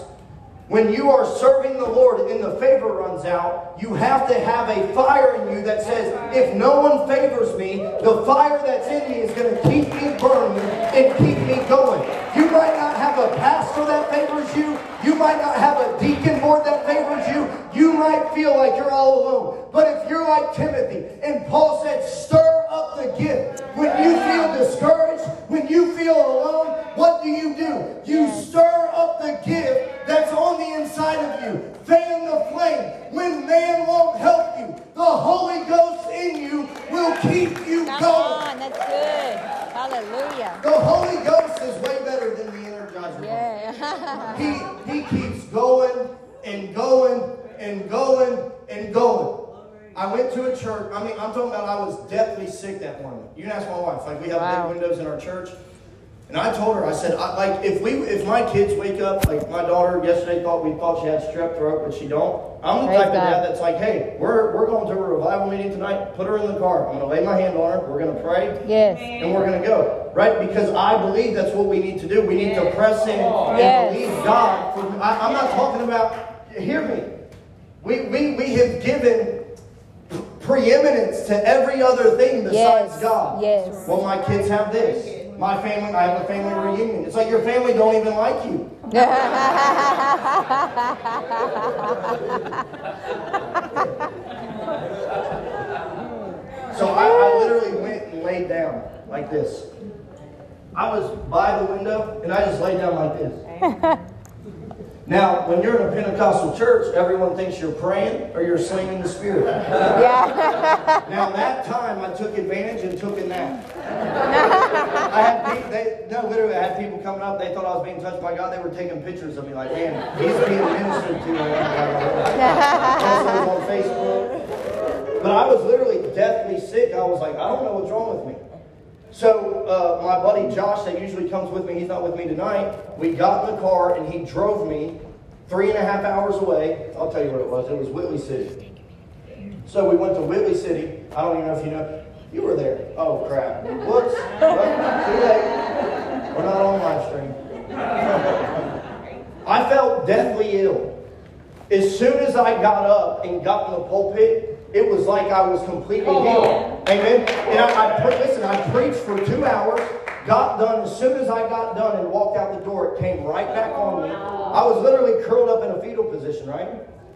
when 0.68 0.91
you 0.91 1.09
are 1.09 1.26
serving 1.38 1.74
the 1.74 1.88
Lord 1.88 2.32
and 2.32 2.43
the 2.43 2.55
favor 2.59 2.88
runs 2.88 3.26
out, 3.26 3.78
you 3.80 3.93
have 3.93 4.28
to 4.28 4.34
have 4.34 4.70
a 4.70 4.93
fire 4.93 5.36
in 5.36 5.55
you 5.55 5.64
that 5.64 5.84
says, 5.84 6.14
if 6.36 6.55
no 6.55 6.82
one 6.82 7.07
favors 7.07 7.55
me, 7.57 7.78
the 7.78 8.24
fire 8.26 8.61
that's 8.66 8.88
in 8.88 9.11
me 9.11 9.20
is 9.20 9.32
going 9.36 9.53
to 9.53 9.61
keep 9.64 9.93
me 9.93 10.18
burning 10.20 10.59
and 10.95 11.16
keep 11.18 11.38
me 11.45 11.64
going. 11.70 12.01
You 12.36 12.49
might 12.49 12.76
not 12.76 12.95
have 12.97 13.20
a 13.20 13.36
pastor 13.38 13.86
that 13.86 14.09
favors 14.09 14.55
you. 14.55 14.80
You 15.03 15.16
might 15.16 15.38
not 15.38 15.57
have 15.57 15.78
a 15.78 15.99
deacon 15.99 16.39
board 16.39 16.66
that 16.66 16.86
favors 16.86 17.28
you. 17.28 17.62
You 17.74 17.93
might 17.93 18.32
feel 18.36 18.55
like 18.57 18.76
you're 18.76 18.91
all 18.91 19.19
alone. 19.24 19.69
But 19.71 19.88
if 20.03 20.09
you're 20.09 20.28
like 20.28 20.53
Timothy, 20.55 21.05
and 21.24 21.45
Paul 21.47 21.84
said, 21.84 22.07
stir 22.07 22.65
up 22.69 22.97
the 22.97 23.15
gift. 23.21 23.61
When 23.76 23.89
you 24.03 24.15
feel 24.19 24.53
discouraged, 24.57 25.24
when 25.49 25.67
you 25.67 25.95
feel 25.97 26.15
alone, 26.15 26.67
what 26.95 27.24
do 27.24 27.30
you 27.30 27.55
do? 27.55 27.95
You 28.05 28.30
stir 28.43 28.89
up 28.93 29.19
the 29.21 29.39
gift 29.45 30.05
that's 30.07 30.32
on 30.32 30.59
the 30.59 30.82
inside 30.82 31.15
of 31.17 31.43
you. 31.43 31.74
Fan 31.86 32.26
the 32.26 32.45
flame. 32.51 32.91
When 33.11 33.47
man 33.47 33.88
won't 33.88 34.17
help 34.19 34.59
you, 34.59 34.76
the 34.93 35.03
Holy 35.03 35.65
Ghost 35.65 36.09
in 36.11 36.43
you 36.43 36.69
will 36.91 37.15
keep 37.21 37.65
you 37.67 37.86
Come 37.86 38.01
going. 38.01 38.03
on. 38.03 38.59
That's 38.59 38.78
good. 38.78 39.39
Hallelujah. 39.74 40.59
The 40.61 40.71
Holy 40.71 41.26
Ghost 41.26 41.61
is 41.63 41.76
way 41.82 41.97
better 42.05 42.36
than 42.36 42.47
the 42.47 42.69
Energizer. 42.69 43.24
Yeah. 43.24 44.38
He, 44.86 44.91
he 44.91 45.03
keeps 45.07 45.43
going 45.45 46.09
and 46.45 46.76
going 46.76 47.21
and 47.64 47.89
going 47.89 48.51
and 48.70 48.93
going. 48.93 49.39
I 49.95 50.11
went 50.11 50.34
to 50.34 50.51
a 50.51 50.57
church. 50.57 50.91
I 50.93 51.03
mean, 51.03 51.14
I'm 51.14 51.34
talking 51.34 51.49
about 51.49 51.70
I 51.70 51.76
was 51.86 52.09
deathly 52.09 52.47
sick 52.47 52.80
that 52.80 53.01
morning. 53.01 53.28
You 53.38 53.43
can 53.43 53.51
ask 53.51 53.68
my 53.68 53.80
wife. 53.80 54.05
Like 54.05 54.22
we 54.22 54.30
have 54.30 54.41
Wow. 54.41 54.68
big 54.74 54.82
windows 54.82 54.97
in 54.99 55.05
our 55.05 55.20
church, 55.20 55.49
and 56.30 56.38
I 56.38 56.51
told 56.51 56.76
her. 56.78 56.86
I 56.86 56.93
said, 56.93 57.14
I, 57.14 57.36
like 57.38 57.64
if 57.64 57.80
we 57.82 57.91
if 58.01 58.26
my 58.26 58.41
kids 58.51 58.74
wake 58.74 58.99
up, 59.01 59.28
like 59.28 59.47
my 59.51 59.61
daughter 59.61 60.03
yesterday 60.03 60.41
thought 60.41 60.66
we 60.66 60.72
thought 60.80 61.01
she 61.01 61.07
had 61.07 61.22
strep 61.22 61.57
throat, 61.57 61.84
but 61.86 61.93
she 61.97 62.07
don't. 62.07 62.41
I'm 62.64 62.82
the 62.82 62.88
Praise 62.88 62.97
type 62.99 63.07
of 63.09 63.14
dad 63.14 63.43
that's 63.45 63.59
like, 63.61 63.78
hey, 63.78 64.16
we're 64.20 64.55
we're 64.55 64.66
going 64.66 64.88
to 64.88 64.93
a 64.93 65.07
revival 65.16 65.51
meeting 65.51 65.72
tonight. 65.72 66.16
Put 66.16 66.26
her 66.26 66.38
in 66.39 66.47
the 66.47 66.57
car. 66.57 66.88
I'm 66.89 66.97
going 66.97 66.99
to 67.01 67.16
lay 67.16 67.24
my 67.24 67.38
hand 67.39 67.55
on 67.55 67.72
her. 67.74 67.80
We're 67.88 67.99
going 67.99 68.16
to 68.16 68.22
pray 68.24 68.64
Yes. 68.68 68.97
and 68.99 69.32
we're 69.34 69.45
going 69.45 69.61
to 69.61 69.68
go 69.68 70.11
right 70.16 70.47
because 70.47 70.72
I 70.74 70.97
believe 70.99 71.36
that's 71.36 71.53
what 71.55 71.68
we 71.68 71.78
need 71.80 71.99
to 71.99 72.07
do. 72.07 72.22
We 72.26 72.34
need 72.36 72.55
to 72.55 72.72
press 72.72 73.03
in 73.03 73.20
and 73.20 73.57
Yes. 73.59 73.93
believe 73.93 74.09
God. 74.26 74.74
For, 74.74 74.99
I, 74.99 75.20
I'm 75.20 75.34
not 75.34 75.51
talking 75.51 75.84
about. 75.84 76.32
Hear 76.57 76.88
me. 76.88 77.12
We 77.84 78.02
we 78.02 78.36
we 78.36 78.54
have 78.56 78.84
given 78.84 79.44
preeminence 80.40 81.24
to 81.28 81.48
every 81.48 81.82
other 81.82 82.16
thing 82.18 82.44
besides 82.44 82.94
Yes. 82.94 83.02
God. 83.02 83.42
Yes. 83.42 83.88
Well, 83.88 84.02
my 84.02 84.22
kids 84.24 84.48
have 84.50 84.72
this. 84.72 85.22
My 85.38 85.62
family, 85.62 85.94
I 85.94 86.04
have 86.08 86.22
a 86.22 86.26
family 86.26 86.54
reunion. 86.54 87.06
It's 87.06 87.16
like 87.16 87.30
your 87.30 87.42
family 87.42 87.74
don't 87.74 87.96
even 87.96 88.16
like 88.16 88.46
you. 88.46 88.70
So 96.78 96.90
I, 96.90 97.06
I 97.06 97.38
literally 97.38 97.78
went 97.82 98.04
and 98.14 98.24
laid 98.24 98.50
down 98.50 98.82
like 99.08 99.30
this. 99.30 99.68
I 100.76 100.90
was 100.90 101.16
by 101.30 101.60
the 101.60 101.66
window 101.72 102.20
and 102.24 102.34
I 102.34 102.46
just 102.46 102.60
laid 102.62 102.78
down 102.78 102.96
like 102.96 103.18
this. 103.20 104.00
Now, 105.06 105.49
when 105.49 105.62
you're 105.62 105.76
in 105.82 105.89
a 105.89 105.91
Pentecostal 105.91 106.58
church, 106.58 106.95
everyone 106.95 107.36
thinks 107.36 107.60
you're 107.60 107.74
praying 107.74 108.34
or 108.34 108.41
you're 108.41 108.58
slinging 108.58 109.01
the 109.01 109.10
spirit. 109.10 109.43
yeah. 109.45 111.04
Now, 111.10 111.30
that 111.32 111.66
time 111.66 111.99
I 111.99 112.16
took 112.16 112.38
advantage 112.38 112.86
and 112.86 112.97
took 112.97 113.18
a 113.18 113.26
nap. 113.26 113.66
I 115.14 115.22
had 115.22 115.56
people, 115.56 115.72
they, 115.72 116.08
no, 116.10 116.26
literally, 116.30 116.56
I 116.56 116.68
had 116.68 116.80
people 116.80 116.99
coming 116.99 117.22
up. 117.22 117.38
They 117.38 117.54
thought 117.54 117.66
I 117.66 117.76
was 117.76 117.84
being 117.84 118.01
touched 118.01 118.22
by 118.22 118.34
God. 118.36 118.54
They 118.54 118.64
were 118.64 118.74
taking 118.74 119.04
pictures 119.04 119.36
of 119.36 119.45
me, 119.45 119.54
like, 119.54 119.74
man, 119.74 120.18
he's 120.18 120.34
being 120.47 120.64
ministered 120.64 121.20
to. 121.20 121.34
Posters 123.04 123.47
on 123.49 123.62
Facebook. 123.68 125.22
But 125.22 125.32
I 125.32 125.47
was 125.47 125.66
literally 125.66 126.16
deathly 126.16 126.62
sick. 126.62 126.93
I 126.93 127.04
was 127.04 127.20
like, 127.20 127.36
I 127.36 127.49
don't 127.49 127.66
know 127.66 127.74
what's 127.74 127.91
wrong 127.91 128.26
with 128.26 128.36
me. 128.36 128.43
So 129.14 129.68
uh, 129.68 130.03
my 130.03 130.16
buddy 130.24 130.53
Josh, 130.53 130.86
that 130.86 130.99
usually 130.99 131.30
comes 131.30 131.51
with 131.51 131.66
me, 131.66 131.80
he's 131.80 131.88
not 131.88 132.01
with 132.01 132.16
me 132.16 132.26
tonight. 132.26 132.76
We 132.97 133.11
got 133.11 133.47
in 133.47 133.55
the 133.55 133.61
car 133.61 133.95
and 133.95 134.11
he 134.11 134.26
drove 134.26 134.68
me 134.68 134.99
three 135.49 135.70
and 135.70 135.78
a 135.78 135.86
half 135.86 136.03
hours 136.03 136.34
away. 136.36 136.91
I'll 136.97 137.11
tell 137.11 137.24
you 137.24 137.30
what 137.30 137.41
it 137.41 137.47
was. 137.47 137.70
It 137.70 137.78
was 137.78 137.89
Whitley 137.89 138.18
City. 138.18 138.72
So 139.68 139.88
we 139.88 139.95
went 139.95 140.16
to 140.16 140.22
Whitley 140.22 140.55
City. 140.55 141.03
I 141.16 141.22
don't 141.22 141.38
even 141.38 141.47
know 141.47 141.59
if 141.59 141.64
you 141.64 141.72
know. 141.72 142.05
You 142.34 142.41
were 142.41 142.55
there. 142.55 142.91
Oh 142.97 143.24
crap. 143.28 143.64
Whoops. 143.64 144.16
Well, 144.41 145.05
too 145.05 145.22
late. 145.22 146.36
We're 146.36 146.45
not 146.45 146.61
on 146.61 146.80
live 146.82 147.07
stream. 147.07 147.34
I 149.45 149.70
felt 149.70 150.07
deathly 150.07 150.61
ill. 150.61 151.07
As 151.70 151.97
soon 151.99 152.18
as 152.18 152.36
I 152.36 152.59
got 152.64 152.88
up 152.88 153.26
and 153.26 153.43
got 153.43 153.68
in 153.68 153.74
the 153.74 153.88
pulpit, 153.88 154.53
it 154.74 154.88
was 154.88 155.05
like 155.05 155.32
I 155.32 155.47
was 155.47 155.63
completely 155.65 156.13
healed. 156.13 156.88
Amen. 156.89 157.28
And 157.30 157.59
I, 157.59 157.97
I 157.97 158.01
pre- 158.01 158.17
listen. 158.17 158.43
I 158.43 158.69
preached 158.71 158.99
for 158.99 159.24
two 159.26 159.45
hours. 159.45 159.80
Got 160.26 160.57
done. 160.57 160.82
As 160.82 160.97
soon 160.97 161.17
as 161.17 161.30
I 161.30 161.47
got 161.47 161.76
done 161.76 161.99
and 161.99 162.09
walked 162.09 162.38
out 162.38 162.57
the 162.57 162.65
door, 162.65 162.95
it 162.95 162.99
came 162.99 163.24
right 163.24 163.47
back 163.47 163.71
on 163.74 164.03
me. 164.03 164.09
I 164.09 164.65
was 164.65 164.82
literally 164.82 165.24
curled 165.26 165.49
up 165.49 165.63
in 165.63 165.71
a 165.71 165.82
fetal 165.82 166.05
position. 166.05 166.47
Right. 166.47 166.67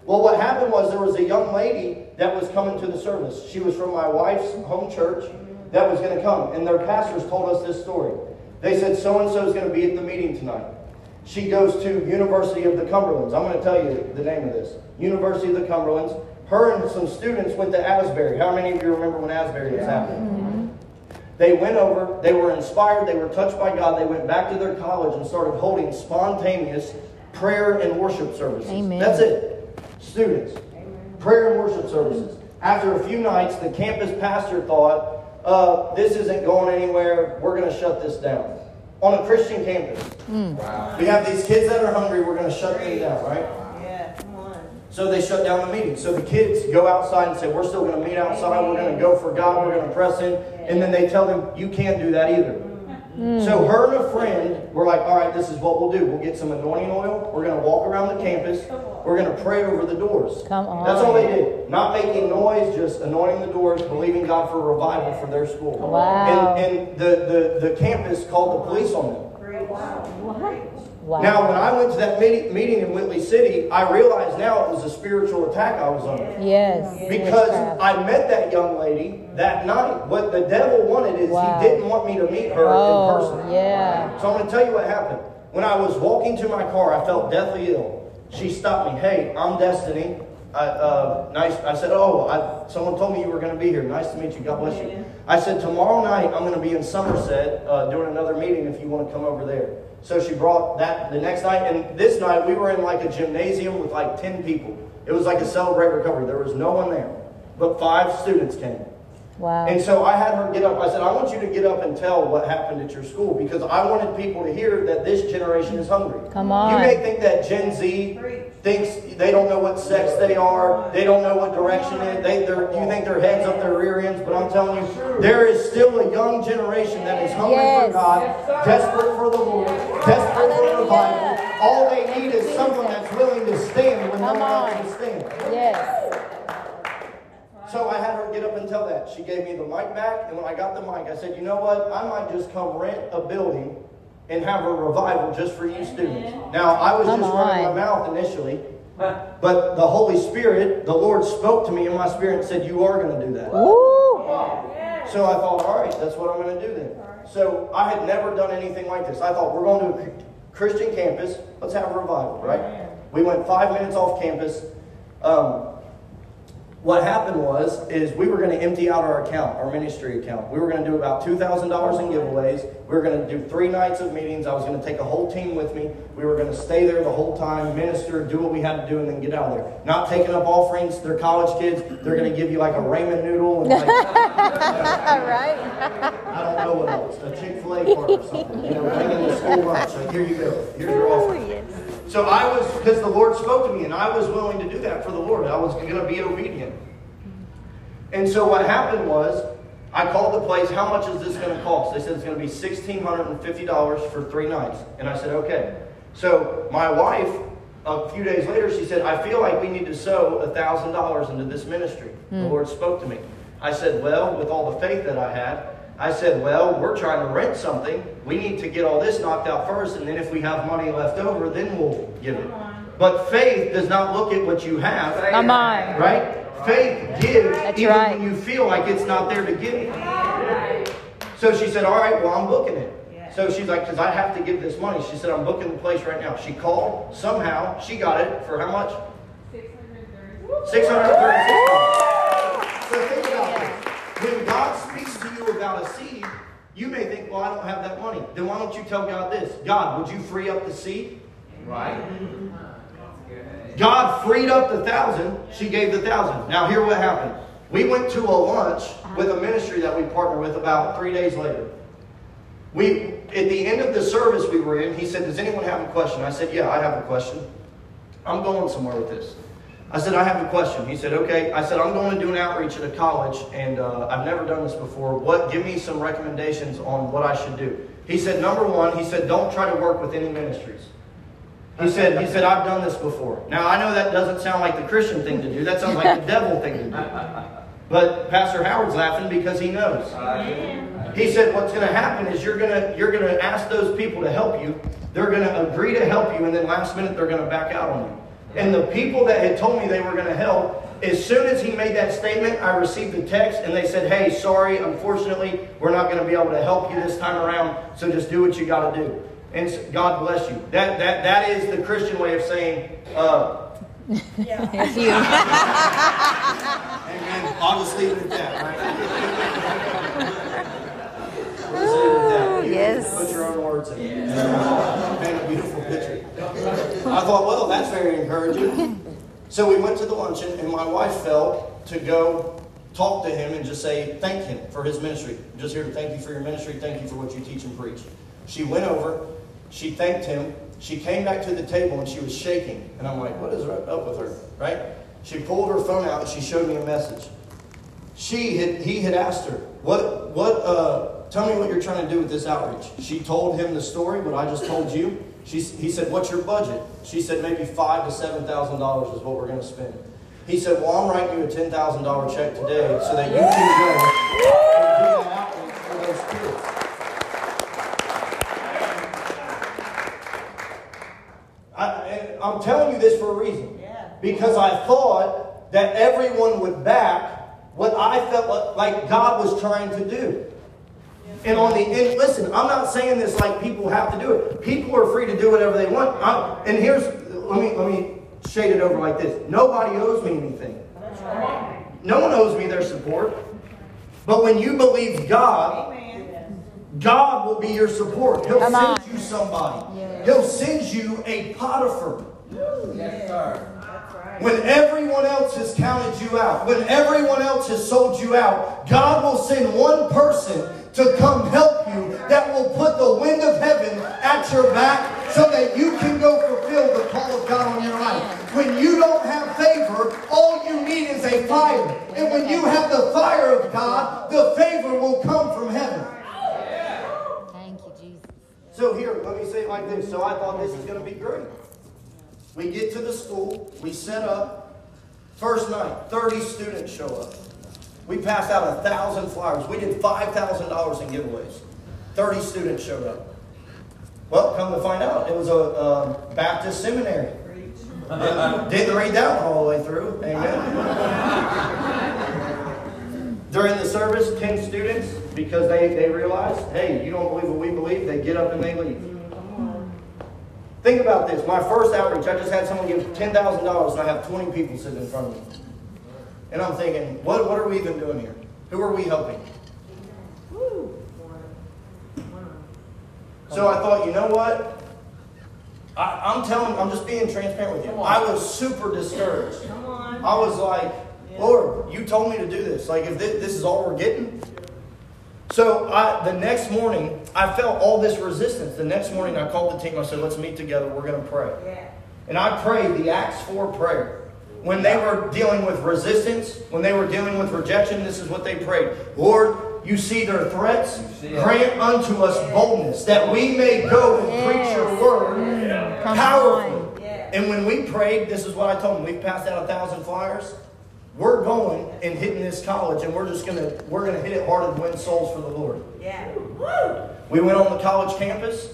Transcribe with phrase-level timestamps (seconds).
[0.05, 3.49] Well, what happened was there was a young lady that was coming to the service.
[3.49, 5.25] She was from my wife's home church
[5.71, 8.13] that was going to come, and their pastors told us this story.
[8.61, 10.65] They said so and so is going to be at the meeting tonight.
[11.25, 13.33] She goes to University of the Cumberlands.
[13.33, 14.75] I'm going to tell you the name of this.
[14.97, 16.25] University of the Cumberlands.
[16.49, 18.37] Her and some students went to Asbury.
[18.37, 20.77] How many of you remember when Asbury was happening?
[21.37, 24.57] They went over, they were inspired, they were touched by God, they went back to
[24.57, 26.93] their college and started holding spontaneous
[27.33, 28.71] prayer and worship services.
[28.71, 28.97] Amen.
[28.97, 29.69] That's it.
[29.99, 30.59] Students.
[31.19, 32.37] Prayer and worship services.
[32.61, 37.71] After a few nights, the campus pastor thought, uh, this isn't going anywhere, we're going
[37.71, 38.57] to shut this down.
[39.01, 40.03] On a Christian campus.
[40.27, 40.97] Wow.
[40.97, 43.45] We have these kids that are hungry, we're going to shut them down, right?
[44.97, 45.05] Yeah, come on.
[45.05, 45.95] So they shut down the meeting.
[45.95, 48.61] So the kids go outside and say, We're still going to meet outside.
[48.61, 49.65] We're going to go for God.
[49.65, 50.33] We're going to press in.
[50.67, 52.53] And then they tell them, You can't do that either.
[53.17, 53.39] Hmm.
[53.43, 56.05] So her and a friend were like, All right, this is what we'll do.
[56.05, 57.31] We'll get some anointing oil.
[57.33, 58.65] We're going to walk around the campus.
[59.05, 60.43] We're going to pray over the doors.
[60.47, 60.85] Come on.
[60.85, 61.69] That's all they did.
[61.69, 65.77] Not making noise, just anointing the doors, believing God for revival for their school.
[65.77, 66.55] Wow.
[66.55, 69.23] And, and the, the, the campus called the police on them.
[70.27, 70.76] Wow.
[71.07, 74.71] Now, when I went to that meeting, meeting in Whitley City, I realized now it
[74.71, 76.37] was a spiritual attack I was under.
[76.45, 76.97] yes.
[77.07, 77.49] Because.
[77.79, 80.07] I met that young lady that night.
[80.07, 81.59] What the devil wanted is Wow.
[81.59, 83.51] he didn't want me to meet her in Oh, person.
[83.51, 84.17] yeah.
[84.19, 85.19] So I'm going to tell you what happened.
[85.53, 88.11] When I was walking to my car, I felt deathly ill.
[88.29, 88.99] She stopped me.
[88.99, 90.17] Hey, I'm Destiny.
[90.57, 91.53] I, uh, nice.
[91.59, 93.83] I said, oh, I, someone told me you were going to be here.
[93.83, 94.39] Nice to meet you.
[94.39, 95.05] God bless you.
[95.27, 98.81] I said, tomorrow night I'm going to be in Somerset uh, doing another meeting if
[98.81, 99.69] you want to come over there.
[100.01, 101.67] So she brought that the next night.
[101.67, 104.75] And this night we were in like a gymnasium with like 10 people.
[105.05, 106.25] It was like a celebrate recovery.
[106.25, 107.15] There was no one there.
[107.59, 108.79] But five students came.
[109.39, 109.67] Wow.
[109.67, 110.79] And so I had her get up.
[110.79, 113.35] I said, I want you to get up and tell what happened at your school
[113.35, 116.27] because I wanted people to hear that this generation is hungry.
[116.31, 116.71] Come on.
[116.73, 118.19] You may think that Gen Z
[118.63, 122.23] thinks they don't know what sex they are, they don't know what direction it.
[122.23, 125.69] They, you think their heads up their rear ends, but I'm telling you, there is
[125.69, 127.88] still a young generation that is hungry Yes.
[127.88, 129.67] for God, desperate for the Lord,
[130.05, 131.45] desperate for revival.
[131.61, 134.41] All they need is someone that's willing to stand when no one
[134.73, 135.23] else stand.
[135.53, 135.96] yes.
[137.72, 139.09] So I had her get up and tell that.
[139.15, 141.41] She gave me the mic back, and when I got the mic, I said, you
[141.41, 141.91] know what?
[141.91, 143.76] I might just come rent a building
[144.30, 146.32] and have a revival just for you students.
[146.53, 148.59] Now, I was Come just running my mouth initially,
[148.97, 152.84] but the Holy Spirit, the Lord spoke to me in my spirit and said, you
[152.84, 153.53] are going to do that.
[153.53, 154.24] Woo.
[155.11, 156.91] So I thought, all right, that's what I'm going to do then.
[157.32, 159.22] So I had never done anything like this.
[159.22, 160.11] I thought, we're going to a
[160.53, 161.38] Christian campus.
[161.61, 162.89] Let's have a revival, right?
[163.13, 164.63] We went five minutes off campus.
[165.22, 165.76] Um,
[166.88, 170.49] what happened was, is we were going to empty out our account, our ministry account.
[170.49, 171.35] We were going to do about $2,000
[171.65, 172.63] in giveaways.
[172.88, 174.47] We were going to do three nights of meetings.
[174.47, 175.91] I was going to take a whole team with me.
[176.15, 178.89] We were going to stay there the whole time, minister, do what we had to
[178.89, 179.81] do, and then get out of there.
[179.83, 181.01] Not taking up offerings.
[181.01, 181.81] They're college kids.
[182.05, 183.88] They're going to give you like a ramen noodle and like All
[185.27, 185.59] right.
[185.59, 187.17] I don't know what else.
[187.21, 188.63] A Chick Fil A card or something.
[188.63, 189.93] You know, bring in the school lunch.
[189.93, 190.73] Like, here you go.
[190.77, 191.56] Here's your offering.
[192.07, 194.79] So I was because the Lord spoke to me, and I was willing to do
[194.79, 195.45] that for the Lord.
[195.45, 196.73] I was going to be obedient.
[198.13, 199.43] And so what happened was,
[199.93, 200.69] I called the place.
[200.69, 201.93] How much is this going to cost?
[201.93, 204.79] They said it's going to be sixteen hundred and fifty dollars for three nights.
[204.99, 205.81] And I said, okay.
[206.13, 207.29] So my wife,
[207.85, 210.93] a few days later, she said, I feel like we need to sow a thousand
[210.93, 212.11] dollars into this ministry.
[212.29, 212.45] The hmm.
[212.45, 213.19] Lord spoke to me.
[213.61, 217.25] I said, well, with all the faith that I had, I said, well, we're trying
[217.27, 218.03] to rent something.
[218.23, 220.91] We need to get all this knocked out first, and then if we have money
[220.91, 222.51] left over, then we'll give it.
[222.99, 225.15] But faith does not look at what you have.
[225.31, 225.99] Come on.
[225.99, 226.45] Right?
[226.65, 228.19] Faith gives That's even right.
[228.19, 229.93] when you feel like it's not there to give.
[231.37, 232.93] So she said, All right, well, I'm booking it.
[233.35, 235.03] So she's like, Because I have to give this money.
[235.11, 236.35] She said, I'm booking the place right now.
[236.35, 237.15] She called.
[237.15, 238.91] Somehow, she got it for how much?
[240.71, 240.87] 636
[242.89, 243.73] So think about this.
[244.23, 244.86] When God
[245.49, 246.25] about a seed,
[246.75, 248.21] you may think, Well, I don't have that money.
[248.35, 249.53] Then why don't you tell God this?
[249.65, 251.21] God, would you free up the seed?
[251.65, 252.03] Right.
[253.77, 255.37] God freed up the thousand.
[255.53, 256.49] She gave the thousand.
[256.49, 257.35] Now, here what happened.
[257.69, 258.83] We went to a lunch
[259.15, 261.69] with a ministry that we partner with about three days later.
[262.73, 265.81] We, at the end of the service we were in, he said, Does anyone have
[265.81, 266.21] a question?
[266.21, 267.45] I said, Yeah, I have a question.
[268.25, 269.35] I'm going somewhere with this.
[269.89, 270.85] I said, I have a question.
[270.88, 271.51] He said, Okay.
[271.51, 274.45] I said, I'm going to do an outreach at a college, and uh, I've never
[274.45, 275.17] done this before.
[275.17, 275.51] What?
[275.51, 277.88] Give me some recommendations on what I should do.
[278.05, 280.81] He said, Number one, he said, Don't try to work with any ministries.
[281.79, 283.45] He said, he said, I've done this before.
[283.49, 285.63] Now, I know that doesn't sound like the Christian thing to do.
[285.63, 286.89] That sounds like the devil thing to do.
[287.88, 290.11] But Pastor Howard's laughing because he knows.
[291.15, 293.95] He said, what's going to happen is you're going to, you're going to ask those
[293.95, 294.79] people to help you.
[295.13, 297.71] They're going to agree to help you, and then last minute they're going to back
[297.73, 298.17] out on you.
[298.57, 301.61] And the people that had told me they were going to help, as soon as
[301.61, 305.91] he made that statement, I received a text, and they said, hey, sorry, unfortunately, we're
[305.91, 308.57] not going to be able to help you this time around, so just do what
[308.57, 309.21] you got to do.
[309.53, 310.55] And s- God bless you.
[310.71, 313.57] That, that, that is the Christian way of saying, uh,
[314.09, 315.23] If you, Amen.
[317.61, 318.77] I'll just leave it at that, right?
[321.69, 322.65] We'll just leave it at that.
[322.65, 323.03] You Yes.
[323.17, 323.99] Put your own words in.
[323.99, 324.29] it.
[325.21, 326.19] Paint a beautiful picture.
[327.18, 329.03] I thought, well, that's very encouraging.
[329.49, 332.61] So we went to the luncheon, and my wife felt to go
[332.93, 335.38] talk to him and just say thank him for his ministry.
[335.57, 336.74] Just here to thank you for your ministry.
[336.74, 338.01] Thank you for what you teach and preach.
[338.45, 339.26] She went over.
[339.70, 340.53] She thanked him.
[340.80, 342.89] She came back to the table and she was shaking.
[342.99, 344.38] And I'm like, what is up with her?
[344.59, 344.78] Right?
[345.24, 347.30] She pulled her phone out and she showed me a message.
[348.18, 352.13] She had, he had asked her, what, what, uh, tell me what you're trying to
[352.13, 352.91] do with this outreach.
[352.99, 355.24] She told him the story, what I just told you.
[355.47, 356.81] She, he said, what's your budget?
[357.05, 359.93] She said, maybe five to seven thousand dollars is what we're going to spend.
[360.45, 363.37] He said, well, I'm writing you a ten thousand dollar check today so that you
[363.39, 363.95] can go
[364.75, 366.63] and do outreach for those kids.
[371.77, 373.79] I, I'm telling you this for a reason.
[373.79, 374.09] Yeah.
[374.21, 377.39] Because I thought that everyone would back
[377.77, 380.46] what I felt like God was trying to do.
[381.45, 384.61] And on the end, listen, I'm not saying this like people have to do it.
[384.61, 386.21] People are free to do whatever they want.
[386.21, 387.03] I'm, and here's
[387.34, 388.17] let me let me
[388.49, 389.49] shade it over like this.
[389.49, 390.84] Nobody owes me anything.
[392.03, 393.34] No one owes me their support.
[394.25, 395.97] But when you believe God,
[396.99, 398.45] God will be your support.
[398.45, 398.97] He'll Come send on.
[399.11, 399.99] you somebody.
[400.25, 402.25] He'll send you a Potiphar.
[402.51, 403.73] Yes, sir.
[404.13, 404.41] Right.
[404.41, 409.23] When everyone else has counted you out, when everyone else has sold you out, God
[409.23, 413.99] will send one person to come help you that will put the wind of heaven
[414.23, 417.99] at your back so that you can go fulfill the call of God on your
[417.99, 418.55] life.
[418.55, 421.87] When you don't have favor, all you need is a fire.
[422.15, 426.03] And when you have the fire of God, the favor will come from heaven.
[427.51, 428.23] thank you, Jesus.
[428.73, 430.09] So here, let me say it like this.
[430.09, 431.45] So I thought this is going to be great.
[432.55, 434.63] We get to the school, we set up.
[435.35, 437.46] First night, 30 students show up.
[438.07, 439.67] We passed out a thousand flyers.
[439.67, 441.59] We did $5,000 in giveaways.
[442.15, 443.35] 30 students showed up.
[444.29, 447.33] Well, come to find out, it was a um, Baptist seminary.
[448.09, 450.21] Didn't, didn't read that one all the way through.
[450.23, 451.57] Amen.
[453.51, 457.69] During the service, 10 students, because they, they realized, hey, you don't believe what we
[457.71, 459.03] believe, they get up and they leave.
[460.83, 461.45] Think about this.
[461.45, 465.01] My first outreach, I just had someone give $10,000 and I have 20 people sitting
[465.01, 465.41] in front of me.
[466.51, 468.35] And I'm thinking, what, what are we even doing here?
[468.71, 469.39] Who are we helping?
[473.49, 474.83] So I thought, you know what?
[475.95, 477.91] I, I'm telling, I'm just being transparent with you.
[478.01, 479.65] I was super discouraged.
[479.67, 480.15] Come on.
[480.17, 480.93] I was like,
[481.39, 482.87] Lord, you told me to do this.
[482.87, 484.41] Like, if thi- this is all we're getting.
[485.51, 488.75] So I, the next morning, I felt all this resistance.
[488.75, 489.97] The next morning, I called the team.
[489.97, 490.87] I said, let's meet together.
[490.87, 491.51] We're going to pray.
[491.65, 491.89] Yeah.
[492.27, 494.16] And I prayed the Acts 4 prayer.
[494.68, 498.43] When they were dealing with resistance, when they were dealing with rejection, this is what
[498.43, 498.91] they prayed.
[499.15, 500.99] Lord, you see their threats.
[501.22, 501.30] See.
[501.30, 507.01] Grant unto us boldness that we may go and preach your word Come powerfully.
[507.01, 507.32] Yeah.
[507.34, 509.05] And when we prayed, this is what I told them.
[509.05, 510.53] We've passed out a thousand flyers.
[511.15, 514.74] We're going and hitting this college, and we're just gonna we're gonna hit it hard
[514.74, 515.82] and win souls for the Lord.
[516.01, 516.28] Yeah.
[516.36, 517.09] Woo!
[517.30, 518.68] We went on the college campus.